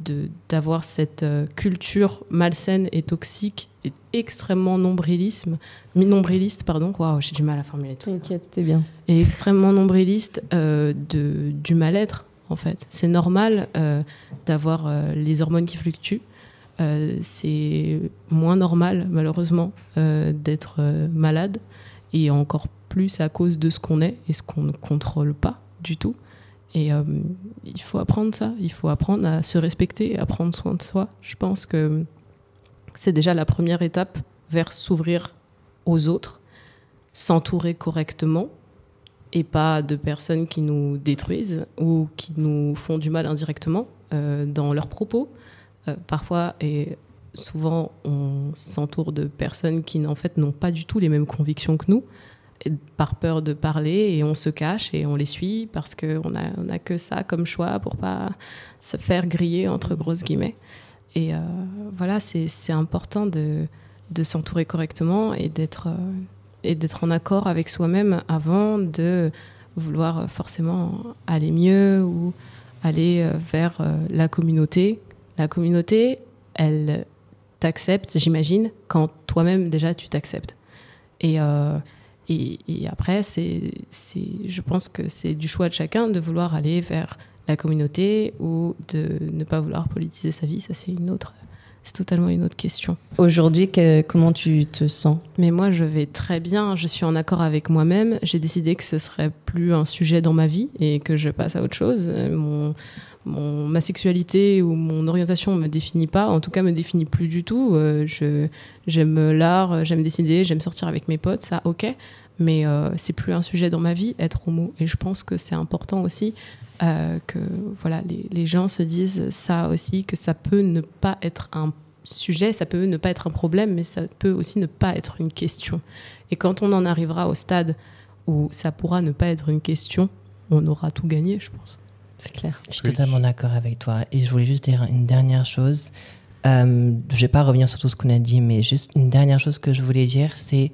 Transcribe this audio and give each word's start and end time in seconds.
de- 0.00 0.28
d'avoir 0.48 0.84
cette 0.84 1.24
euh, 1.24 1.46
culture 1.56 2.22
malsaine 2.30 2.88
et 2.92 3.02
toxique 3.02 3.68
et 3.84 3.92
extrêmement 4.12 4.78
nombrilisme, 4.78 5.56
mi- 5.96 6.06
nombriliste, 6.06 6.62
pardon, 6.62 6.92
waouh, 6.96 7.20
j'ai 7.20 7.34
du 7.34 7.42
mal 7.42 7.58
à 7.58 7.64
formuler 7.64 7.96
tout 7.96 8.10
ça 8.28 8.38
t'es 8.52 8.62
bien. 8.62 8.80
et 9.08 9.20
extrêmement 9.20 9.72
nombriliste 9.72 10.40
euh, 10.54 10.94
de, 11.10 11.50
du 11.52 11.74
mal-être, 11.74 12.26
en 12.48 12.54
fait. 12.54 12.86
C'est 12.90 13.08
normal 13.08 13.66
euh, 13.76 14.02
d'avoir 14.46 14.86
euh, 14.86 15.14
les 15.16 15.42
hormones 15.42 15.66
qui 15.66 15.76
fluctuent. 15.76 16.22
Euh, 16.80 17.18
c'est 17.22 18.00
moins 18.30 18.56
normal, 18.56 19.06
malheureusement, 19.10 19.72
euh, 19.96 20.32
d'être 20.32 20.76
euh, 20.78 21.08
malade. 21.08 21.58
Et 22.12 22.30
encore 22.30 22.68
plus 22.88 23.20
à 23.20 23.28
cause 23.28 23.58
de 23.58 23.68
ce 23.68 23.78
qu'on 23.78 24.00
est 24.00 24.16
et 24.28 24.32
ce 24.32 24.42
qu'on 24.42 24.62
ne 24.62 24.72
contrôle 24.72 25.34
pas 25.34 25.60
du 25.82 25.96
tout. 25.96 26.14
Et 26.74 26.90
il 27.64 27.80
faut 27.80 27.98
apprendre 27.98 28.34
ça. 28.34 28.52
Il 28.60 28.70
faut 28.70 28.88
apprendre 28.88 29.26
à 29.26 29.42
se 29.42 29.56
respecter 29.56 30.18
à 30.18 30.26
prendre 30.26 30.54
soin 30.54 30.74
de 30.74 30.82
soi. 30.82 31.08
Je 31.22 31.34
pense 31.34 31.64
que 31.64 32.04
c'est 32.92 33.12
déjà 33.12 33.32
la 33.32 33.46
première 33.46 33.80
étape 33.80 34.18
vers 34.50 34.72
s'ouvrir 34.72 35.34
aux 35.86 36.08
autres, 36.08 36.40
s'entourer 37.12 37.74
correctement 37.74 38.48
et 39.32 39.44
pas 39.44 39.80
de 39.80 39.96
personnes 39.96 40.46
qui 40.46 40.60
nous 40.60 40.98
détruisent 40.98 41.66
ou 41.78 42.08
qui 42.16 42.32
nous 42.36 42.74
font 42.74 42.98
du 42.98 43.08
mal 43.08 43.26
indirectement 43.26 43.86
dans 44.12 44.72
leurs 44.72 44.88
propos. 44.88 45.30
Euh, 45.88 45.96
parfois 46.06 46.54
et 46.60 46.96
souvent, 47.34 47.92
on 48.04 48.52
s'entoure 48.54 49.12
de 49.12 49.24
personnes 49.24 49.82
qui 49.82 50.04
en 50.06 50.14
fait 50.14 50.36
n'ont 50.36 50.52
pas 50.52 50.70
du 50.70 50.84
tout 50.84 50.98
les 50.98 51.08
mêmes 51.08 51.26
convictions 51.26 51.76
que 51.76 51.86
nous. 51.88 52.04
par 52.96 53.14
peur 53.14 53.40
de 53.40 53.52
parler 53.52 54.16
et 54.16 54.24
on 54.24 54.34
se 54.34 54.50
cache 54.50 54.92
et 54.92 55.06
on 55.06 55.14
les 55.14 55.26
suit 55.26 55.68
parce 55.72 55.94
qu'on 55.94 56.30
n'a 56.30 56.50
on 56.56 56.68
a 56.68 56.78
que 56.80 56.96
ça 56.96 57.22
comme 57.22 57.46
choix 57.46 57.78
pour 57.78 57.96
pas 57.96 58.30
se 58.80 58.96
faire 58.96 59.26
griller 59.26 59.68
entre 59.68 59.94
grosses 59.94 60.24
guillemets. 60.24 60.56
Et 61.14 61.34
euh, 61.34 61.38
voilà, 61.96 62.18
c'est 62.20 62.72
important 62.72 63.26
de, 63.26 63.66
de 64.10 64.22
s'entourer 64.22 64.64
correctement 64.64 65.34
et 65.34 65.48
d'être 65.48 65.88
et 66.64 66.74
d'être 66.74 67.04
en 67.04 67.10
accord 67.10 67.46
avec 67.46 67.68
soi-même 67.68 68.22
avant 68.26 68.78
de 68.78 69.30
vouloir 69.76 70.28
forcément 70.30 71.14
aller 71.26 71.52
mieux 71.52 72.02
ou 72.02 72.32
aller 72.82 73.22
euh, 73.22 73.36
vers 73.38 73.76
euh, 73.80 73.96
la 74.10 74.28
communauté. 74.28 75.00
La 75.38 75.48
communauté, 75.48 76.18
elle 76.54 77.06
t'accepte, 77.60 78.18
j'imagine, 78.18 78.70
quand 78.88 79.10
toi-même 79.26 79.70
déjà 79.70 79.94
tu 79.94 80.08
t'acceptes. 80.08 80.56
Et, 81.20 81.40
euh, 81.40 81.78
et, 82.28 82.58
et, 82.68 82.88
après, 82.88 83.22
c'est, 83.22 83.72
je 84.46 84.60
pense 84.60 84.88
que 84.88 85.08
c'est 85.08 85.34
du 85.34 85.48
choix 85.48 85.68
de 85.68 85.74
chacun 85.74 86.08
de 86.08 86.20
vouloir 86.20 86.54
aller 86.54 86.80
vers 86.80 87.18
la 87.48 87.56
communauté 87.56 88.34
ou 88.38 88.76
de 88.92 89.18
ne 89.32 89.44
pas 89.44 89.60
vouloir 89.60 89.88
politiser 89.88 90.30
sa 90.30 90.46
vie. 90.46 90.60
Ça, 90.60 90.74
c'est 90.74 90.92
une 90.92 91.10
autre 91.10 91.32
c'est 91.88 91.94
totalement 91.94 92.28
une 92.28 92.44
autre 92.44 92.56
question. 92.56 92.98
Aujourd'hui, 93.16 93.70
comment 94.06 94.32
tu 94.32 94.66
te 94.66 94.88
sens? 94.88 95.18
Mais 95.38 95.50
moi, 95.50 95.70
je 95.70 95.84
vais 95.84 96.04
très 96.04 96.38
bien. 96.38 96.76
Je 96.76 96.86
suis 96.86 97.06
en 97.06 97.16
accord 97.16 97.40
avec 97.40 97.70
moi-même. 97.70 98.18
J'ai 98.22 98.38
décidé 98.38 98.74
que 98.74 98.82
ce 98.82 98.98
serait 98.98 99.30
plus 99.46 99.72
un 99.72 99.86
sujet 99.86 100.20
dans 100.20 100.34
ma 100.34 100.46
vie 100.46 100.68
et 100.78 101.00
que 101.00 101.16
je 101.16 101.30
passe 101.30 101.56
à 101.56 101.62
autre 101.62 101.74
chose. 101.74 102.10
Mon, 102.10 102.74
ma 103.28 103.80
sexualité 103.80 104.62
ou 104.62 104.74
mon 104.74 105.06
orientation 105.08 105.54
me 105.54 105.66
définit 105.66 106.06
pas, 106.06 106.28
en 106.28 106.40
tout 106.40 106.50
cas 106.50 106.62
me 106.62 106.72
définit 106.72 107.04
plus 107.04 107.28
du 107.28 107.44
tout. 107.44 107.74
Euh, 107.74 108.06
j'aime 108.86 109.32
l'art, 109.32 109.84
j'aime 109.84 110.02
décider, 110.02 110.44
j'aime 110.44 110.60
sortir 110.60 110.88
avec 110.88 111.08
mes 111.08 111.18
potes, 111.18 111.42
ça 111.42 111.60
ok, 111.64 111.86
mais 112.38 112.66
euh, 112.66 112.90
c'est 112.96 113.12
plus 113.12 113.32
un 113.32 113.42
sujet 113.42 113.70
dans 113.70 113.80
ma 113.80 113.94
vie 113.94 114.14
être 114.18 114.46
homo. 114.46 114.72
Et 114.78 114.86
je 114.86 114.96
pense 114.96 115.22
que 115.22 115.36
c'est 115.36 115.54
important 115.54 116.02
aussi 116.02 116.34
euh, 116.82 117.18
que 117.26 117.40
voilà, 117.80 118.02
les, 118.30 118.46
gens 118.46 118.68
se 118.68 118.82
disent 118.82 119.30
ça 119.30 119.68
aussi, 119.68 120.04
que 120.04 120.16
ça 120.16 120.34
peut 120.34 120.60
ne 120.60 120.80
pas 120.80 121.18
être 121.22 121.48
un 121.52 121.72
sujet, 122.04 122.52
ça 122.52 122.66
peut 122.66 122.84
ne 122.84 122.96
pas 122.96 123.10
être 123.10 123.26
un 123.26 123.30
problème, 123.30 123.74
mais 123.74 123.82
ça 123.82 124.02
peut 124.18 124.30
aussi 124.30 124.58
ne 124.58 124.66
pas 124.66 124.94
être 124.94 125.20
une 125.20 125.32
question. 125.32 125.80
Et 126.30 126.36
quand 126.36 126.62
on 126.62 126.72
en 126.72 126.86
arrivera 126.86 127.28
au 127.28 127.34
stade 127.34 127.76
où 128.26 128.48
ça 128.52 128.70
pourra 128.72 129.02
ne 129.02 129.10
pas 129.10 129.26
être 129.26 129.48
une 129.48 129.60
question, 129.60 130.08
on 130.50 130.66
aura 130.66 130.90
tout 130.90 131.06
gagné, 131.06 131.38
je 131.40 131.50
pense. 131.50 131.78
C'est 132.18 132.32
clair. 132.32 132.60
Je 132.68 132.74
suis 132.74 132.82
totalement 132.82 133.20
d'accord 133.20 133.52
avec 133.52 133.78
toi. 133.78 134.00
Et 134.12 134.20
je 134.20 134.30
voulais 134.30 134.44
juste 134.44 134.64
dire 134.64 134.84
une 134.84 135.06
dernière 135.06 135.44
chose. 135.44 135.90
Euh, 136.46 136.92
je 137.10 137.14
ne 137.14 137.20
vais 137.20 137.28
pas 137.28 137.42
revenir 137.42 137.68
sur 137.68 137.78
tout 137.78 137.88
ce 137.88 137.96
qu'on 137.96 138.10
a 138.10 138.18
dit, 138.18 138.40
mais 138.40 138.62
juste 138.62 138.90
une 138.94 139.10
dernière 139.10 139.40
chose 139.40 139.58
que 139.58 139.72
je 139.72 139.82
voulais 139.82 140.06
dire, 140.06 140.32
c'est 140.36 140.72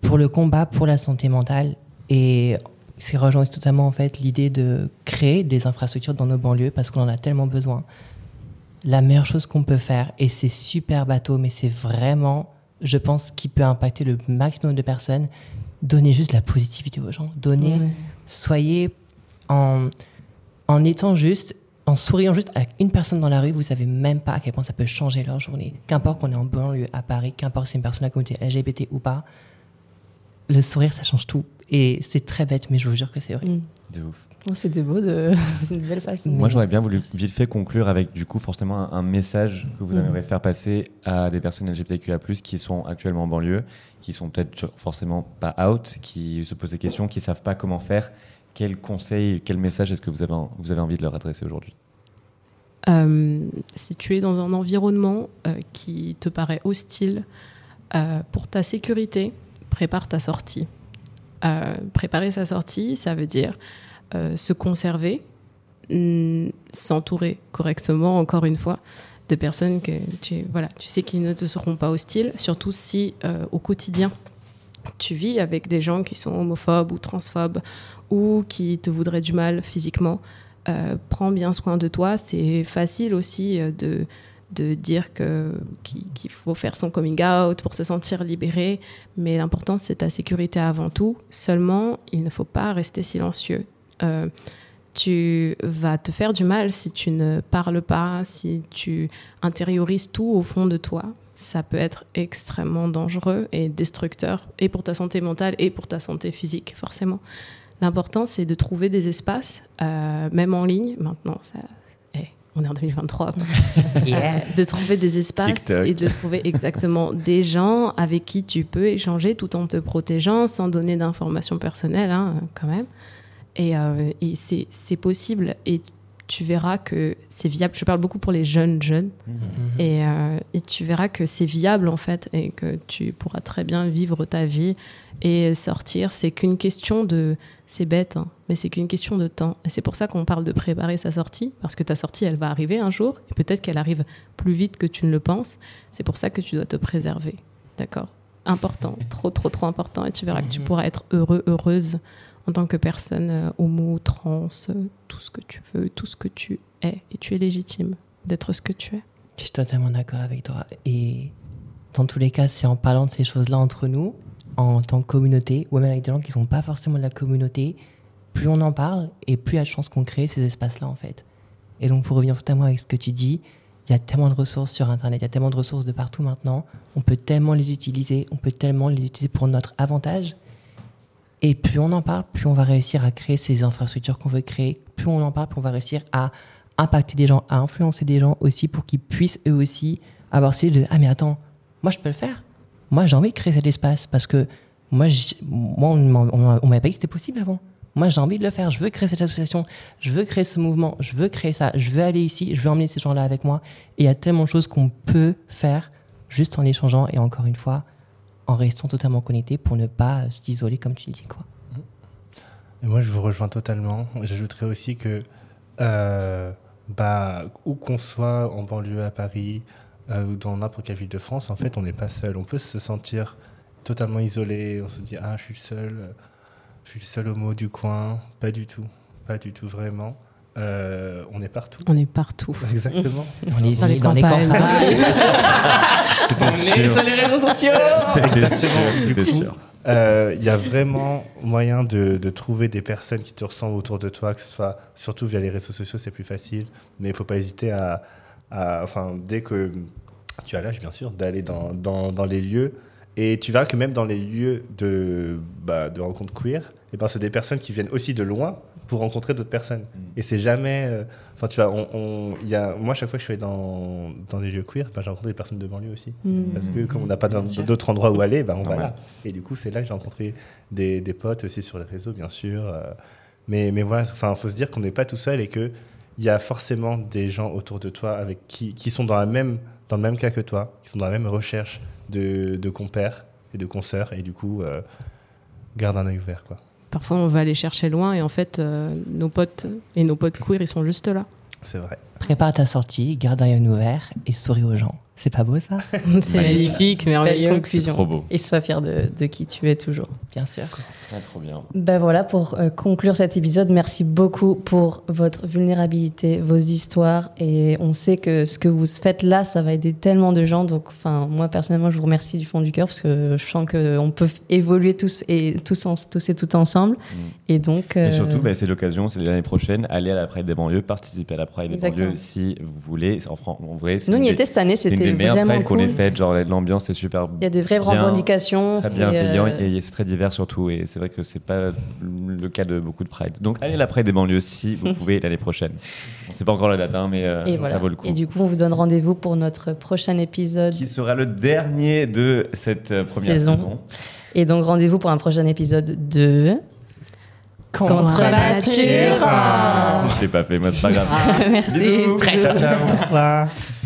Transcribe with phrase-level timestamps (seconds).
[0.00, 1.76] pour le combat pour la santé mentale
[2.08, 2.56] et
[2.98, 7.02] c'est rejoint totalement en fait l'idée de créer des infrastructures dans nos banlieues parce qu'on
[7.02, 7.84] en a tellement besoin.
[8.84, 12.50] La meilleure chose qu'on peut faire, et c'est super bateau, mais c'est vraiment,
[12.80, 15.28] je pense, qui peut impacter le maximum de personnes,
[15.82, 17.30] donner juste la positivité aux gens.
[17.36, 17.78] Donner,
[18.26, 18.94] soyez
[19.48, 19.88] en,
[20.68, 21.54] en étant juste,
[21.86, 24.52] en souriant juste à une personne dans la rue, vous savez même pas à quel
[24.52, 25.74] point ça peut changer leur journée.
[25.86, 28.36] Qu'importe qu'on est en banlieue à Paris, qu'importe si c'est une personne à la communauté
[28.44, 29.24] LGBT ou pas,
[30.48, 31.44] le sourire, ça change tout.
[31.70, 33.46] Et c'est très bête, mais je vous jure que c'est vrai.
[33.46, 33.62] Mm.
[33.92, 34.16] De ouf.
[34.48, 35.32] Oh, C'était beau, de...
[35.64, 36.30] c'est une belle façon.
[36.30, 39.94] Moi, j'aurais bien voulu vite fait conclure avec du coup forcément un, message que vous
[39.94, 39.98] mm.
[39.98, 43.64] aimeriez faire passer à des personnes LGBTQIA+, qui sont actuellement en banlieue,
[44.00, 47.80] qui sont peut-être forcément pas out, qui se posent des questions, qui savent pas comment
[47.80, 48.12] faire.
[48.56, 51.74] Quel conseil, quel message est-ce que vous avez, vous avez envie de leur adresser aujourd'hui?
[52.88, 57.24] Euh, Si tu es dans un environnement euh, qui te paraît hostile
[57.94, 59.34] euh, pour ta sécurité,
[59.68, 60.66] prépare ta sortie.
[61.92, 63.56] Préparer sa sortie, ça veut dire
[64.12, 65.22] se conserver,
[65.90, 68.80] mm, s'entourer correctement, encore une fois,
[69.28, 69.92] de personnes que
[70.22, 73.14] tu, voilà, tu sais qui ne te seront pas hostiles, surtout si
[73.52, 74.10] au quotidien
[74.98, 77.58] tu vis avec des gens qui sont homophobes ou transphobes
[78.10, 80.20] ou qui te voudraient du mal physiquement.
[81.08, 82.16] prends bien soin de toi.
[82.16, 84.06] C'est facile aussi de
[84.52, 88.80] de dire qu'il faut faire son coming out pour se sentir libéré,
[89.16, 91.16] mais l'important c'est ta sécurité avant tout.
[91.30, 93.66] Seulement, il ne faut pas rester silencieux.
[94.02, 94.28] Euh,
[94.94, 99.10] tu vas te faire du mal si tu ne parles pas, si tu
[99.42, 101.04] intériorises tout au fond de toi.
[101.36, 106.00] Ça peut être extrêmement dangereux et destructeur, et pour ta santé mentale et pour ta
[106.00, 107.20] santé physique, forcément.
[107.80, 110.96] L'important, c'est de trouver des espaces, euh, même en ligne.
[110.98, 111.60] Maintenant, ça,
[112.56, 113.34] on est en 2023,
[114.56, 119.34] de trouver des espaces et de trouver exactement des gens avec qui tu peux échanger
[119.34, 122.86] tout en te protégeant, sans donner d'informations personnelles, hein, quand même.
[123.56, 124.10] Et, euh,
[124.70, 125.54] c'est possible.
[125.66, 125.80] Et
[126.26, 127.74] tu verras que c'est viable.
[127.76, 129.10] Je parle beaucoup pour les jeunes jeunes.
[129.28, 129.80] Mm-hmm.
[129.80, 133.64] Et, euh, et, tu verras que c'est viable, en fait, et que tu pourras très
[133.64, 134.76] bien vivre ta vie
[135.22, 136.12] et sortir.
[136.12, 139.56] C'est qu'une question de c'est bête, hein, mais c'est qu'une question de temps.
[139.64, 142.36] Et c'est pour ça qu'on parle de préparer sa sortie, parce que ta sortie, elle
[142.36, 144.04] va arriver un jour, et peut-être qu'elle arrive
[144.36, 145.58] plus vite que tu ne le penses.
[145.92, 147.36] C'est pour ça que tu dois te préserver.
[147.78, 148.08] D'accord?
[148.44, 150.04] Important, trop, trop, trop important.
[150.04, 150.64] Et tu verras que tu mhm.
[150.64, 151.98] pourras être heureux, heureuse
[152.46, 156.16] en tant que personne euh, homo, trans, euh, tout ce que tu veux, tout ce
[156.16, 157.02] que tu es.
[157.10, 159.02] Et tu es légitime d'être ce que tu es.
[159.36, 160.66] Je suis totalement d'accord avec toi.
[160.84, 161.30] Et
[161.94, 164.14] dans tous les cas, c'est en parlant de ces choses-là entre nous,
[164.56, 167.02] en tant que communauté, ou même avec des gens qui ne sont pas forcément de
[167.02, 167.76] la communauté,
[168.32, 170.86] plus on en parle et plus il y a de chances qu'on crée ces espaces-là
[170.86, 171.24] en fait.
[171.80, 173.40] Et donc pour revenir totalement avec ce que tu dis,
[173.88, 175.92] il y a tellement de ressources sur Internet, il y a tellement de ressources de
[175.92, 176.66] partout maintenant,
[176.96, 180.36] on peut tellement les utiliser, on peut tellement les utiliser pour notre avantage.
[181.42, 184.40] Et plus on en parle, plus on va réussir à créer ces infrastructures qu'on veut
[184.40, 186.30] créer, plus on en parle, plus on va réussir à
[186.78, 190.70] impacter des gens, à influencer des gens aussi pour qu'ils puissent eux aussi avoir ces
[190.70, 191.38] de ah mais attends,
[191.82, 192.42] moi je peux le faire
[192.90, 194.46] moi, j'ai envie de créer cet espace parce que
[194.90, 195.06] moi,
[195.42, 197.58] moi on ne m'avait pas dit que c'était possible avant.
[197.94, 198.70] Moi, j'ai envie de le faire.
[198.70, 199.64] Je veux créer cette association.
[200.00, 200.96] Je veux créer ce mouvement.
[201.00, 201.72] Je veux créer ça.
[201.74, 202.54] Je veux aller ici.
[202.54, 203.62] Je veux emmener ces gens-là avec moi.
[203.96, 205.90] Et il y a tellement de choses qu'on peut faire
[206.28, 207.08] juste en échangeant.
[207.08, 207.84] Et encore une fois,
[208.46, 211.44] en restant totalement connecté pour ne pas euh, s'isoler comme tu dis quoi.
[212.82, 214.06] Et moi, je vous rejoins totalement.
[214.22, 215.20] J'ajouterais aussi que,
[215.80, 216.52] euh,
[216.88, 219.62] bah, où qu'on soit en banlieue à Paris
[220.10, 222.36] euh, ou dans n'importe quelle ville de France, en fait, on n'est pas seul.
[222.36, 223.36] On peut se sentir
[223.82, 224.82] totalement isolé.
[224.82, 226.12] On se dit, ah, je suis le seul, euh,
[226.84, 228.20] je suis le seul homo du coin.
[228.40, 228.86] Pas du tout.
[229.26, 230.16] Pas du tout, vraiment.
[230.56, 231.82] Euh, on est partout.
[231.86, 232.56] On est partout.
[232.72, 233.26] Exactement.
[233.46, 234.48] Dans les Dans les villes, dans les campagnes.
[234.48, 234.96] campagnes.
[236.28, 237.02] C'était sûr.
[237.02, 237.72] les réseaux sociaux.
[239.06, 239.56] Du coup, sûr.
[239.86, 243.98] Euh, Il y a vraiment moyen de, de trouver des personnes qui te ressemblent autour
[243.98, 246.66] de toi, que ce soit surtout via les réseaux sociaux, c'est plus facile.
[247.00, 248.02] Mais il ne faut pas hésiter à,
[248.50, 249.70] à- enfin, dès que
[250.44, 252.72] tu as l'âge, bien sûr, d'aller dans, dans, dans les lieux.
[253.16, 257.08] Et tu verras que même dans les lieux de, bah, de rencontres queer, eh ben,
[257.08, 259.82] c'est des personnes qui viennent aussi de loin pour rencontrer d'autres personnes.
[260.16, 260.86] Et c'est jamais.
[260.88, 263.32] euh, Enfin, tu vois, on, on- il y a, moi, chaque fois que je suis
[263.34, 266.14] allé dans, dans des lieux queer, ben, j'ai rencontré des personnes de banlieue aussi.
[266.54, 267.28] Parce que comme on n'a pas
[267.66, 268.94] d'autres endroits où aller, ben, on va là.
[269.26, 270.34] Et du coup, c'est là que j'ai rencontré
[270.72, 272.66] des, des potes aussi sur les réseaux, bien sûr.
[272.66, 272.82] euh,
[273.48, 275.70] mais, mais voilà, enfin, faut se dire qu'on n'est pas tout seul et que
[276.18, 279.26] il y a forcément des gens autour de toi avec qui, qui sont dans la
[279.26, 279.58] même
[279.90, 283.26] dans le même cas que toi, qui sont dans la même recherche de, de compères
[283.54, 284.12] et de consoeurs.
[284.14, 284.80] Et du coup, euh,
[285.76, 286.56] garde un œil ouvert, quoi.
[286.90, 290.38] Parfois, on va aller chercher loin et en fait, euh, nos potes et nos potes
[290.38, 291.26] queer, ils sont juste là.
[291.62, 291.98] C'est vrai.
[292.18, 294.94] Prépare ta sortie, garde un œil ouvert et souris aux gens.
[295.18, 295.78] C'est pas beau ça
[296.20, 297.50] C'est magnifique, Belle merveilleux.
[297.54, 297.94] conclusion.
[297.94, 298.24] Trop beau.
[298.30, 300.08] Et sois fier de, de qui tu es toujours.
[300.34, 300.64] Bien sûr.
[301.12, 301.62] Ah, trop bien.
[301.74, 307.30] Ben voilà, pour euh, conclure cet épisode, merci beaucoup pour votre vulnérabilité, vos histoires.
[307.38, 310.64] Et on sait que ce que vous faites là, ça va aider tellement de gens.
[310.64, 313.66] Donc, enfin, moi, personnellement, je vous remercie du fond du cœur parce que je sens
[313.70, 316.96] qu'on peut évoluer tous et, tous, en- tous et toutes ensemble.
[317.48, 317.96] Et donc.
[317.96, 320.82] Et euh, surtout, bah, c'est l'occasion, c'est l'année prochaine, allez à la Pride des banlieues,
[320.82, 322.08] participez à la Pride des Exactement.
[322.08, 323.18] banlieues si vous voulez.
[323.28, 325.74] En, en vrai, nous, on y était cette année, c'était des meilleures vraiment Prides qu'on
[325.76, 325.84] cool.
[325.84, 326.16] ait faites.
[326.16, 328.80] Genre, l'ambiance est super Il y a des vraies bien, revendications.
[328.80, 330.70] Très bienveillant euh, et c'est très divers surtout.
[330.70, 333.34] Et c'est vrai que c'est pas le cas de beaucoup de Pride.
[333.40, 335.72] Donc, allez à la Pride des banlieues si vous pouvez l'année prochaine.
[336.30, 338.06] On sait pas encore la date, hein, mais euh, Et ça vaut le coup.
[338.06, 340.74] Et du coup, on vous donne rendez-vous pour notre prochain épisode.
[340.74, 343.56] Qui sera le dernier de cette euh, première Saison.
[343.56, 343.78] saison.
[344.34, 346.54] Et donc, rendez-vous pour un prochain épisode de.
[347.72, 349.28] Contre nature.
[350.16, 351.08] Je l'ai pas fait, moi, c'est pas grave.
[351.50, 351.78] Merci.
[351.78, 352.18] Bisous.
[352.20, 353.85] Ciao, ciao.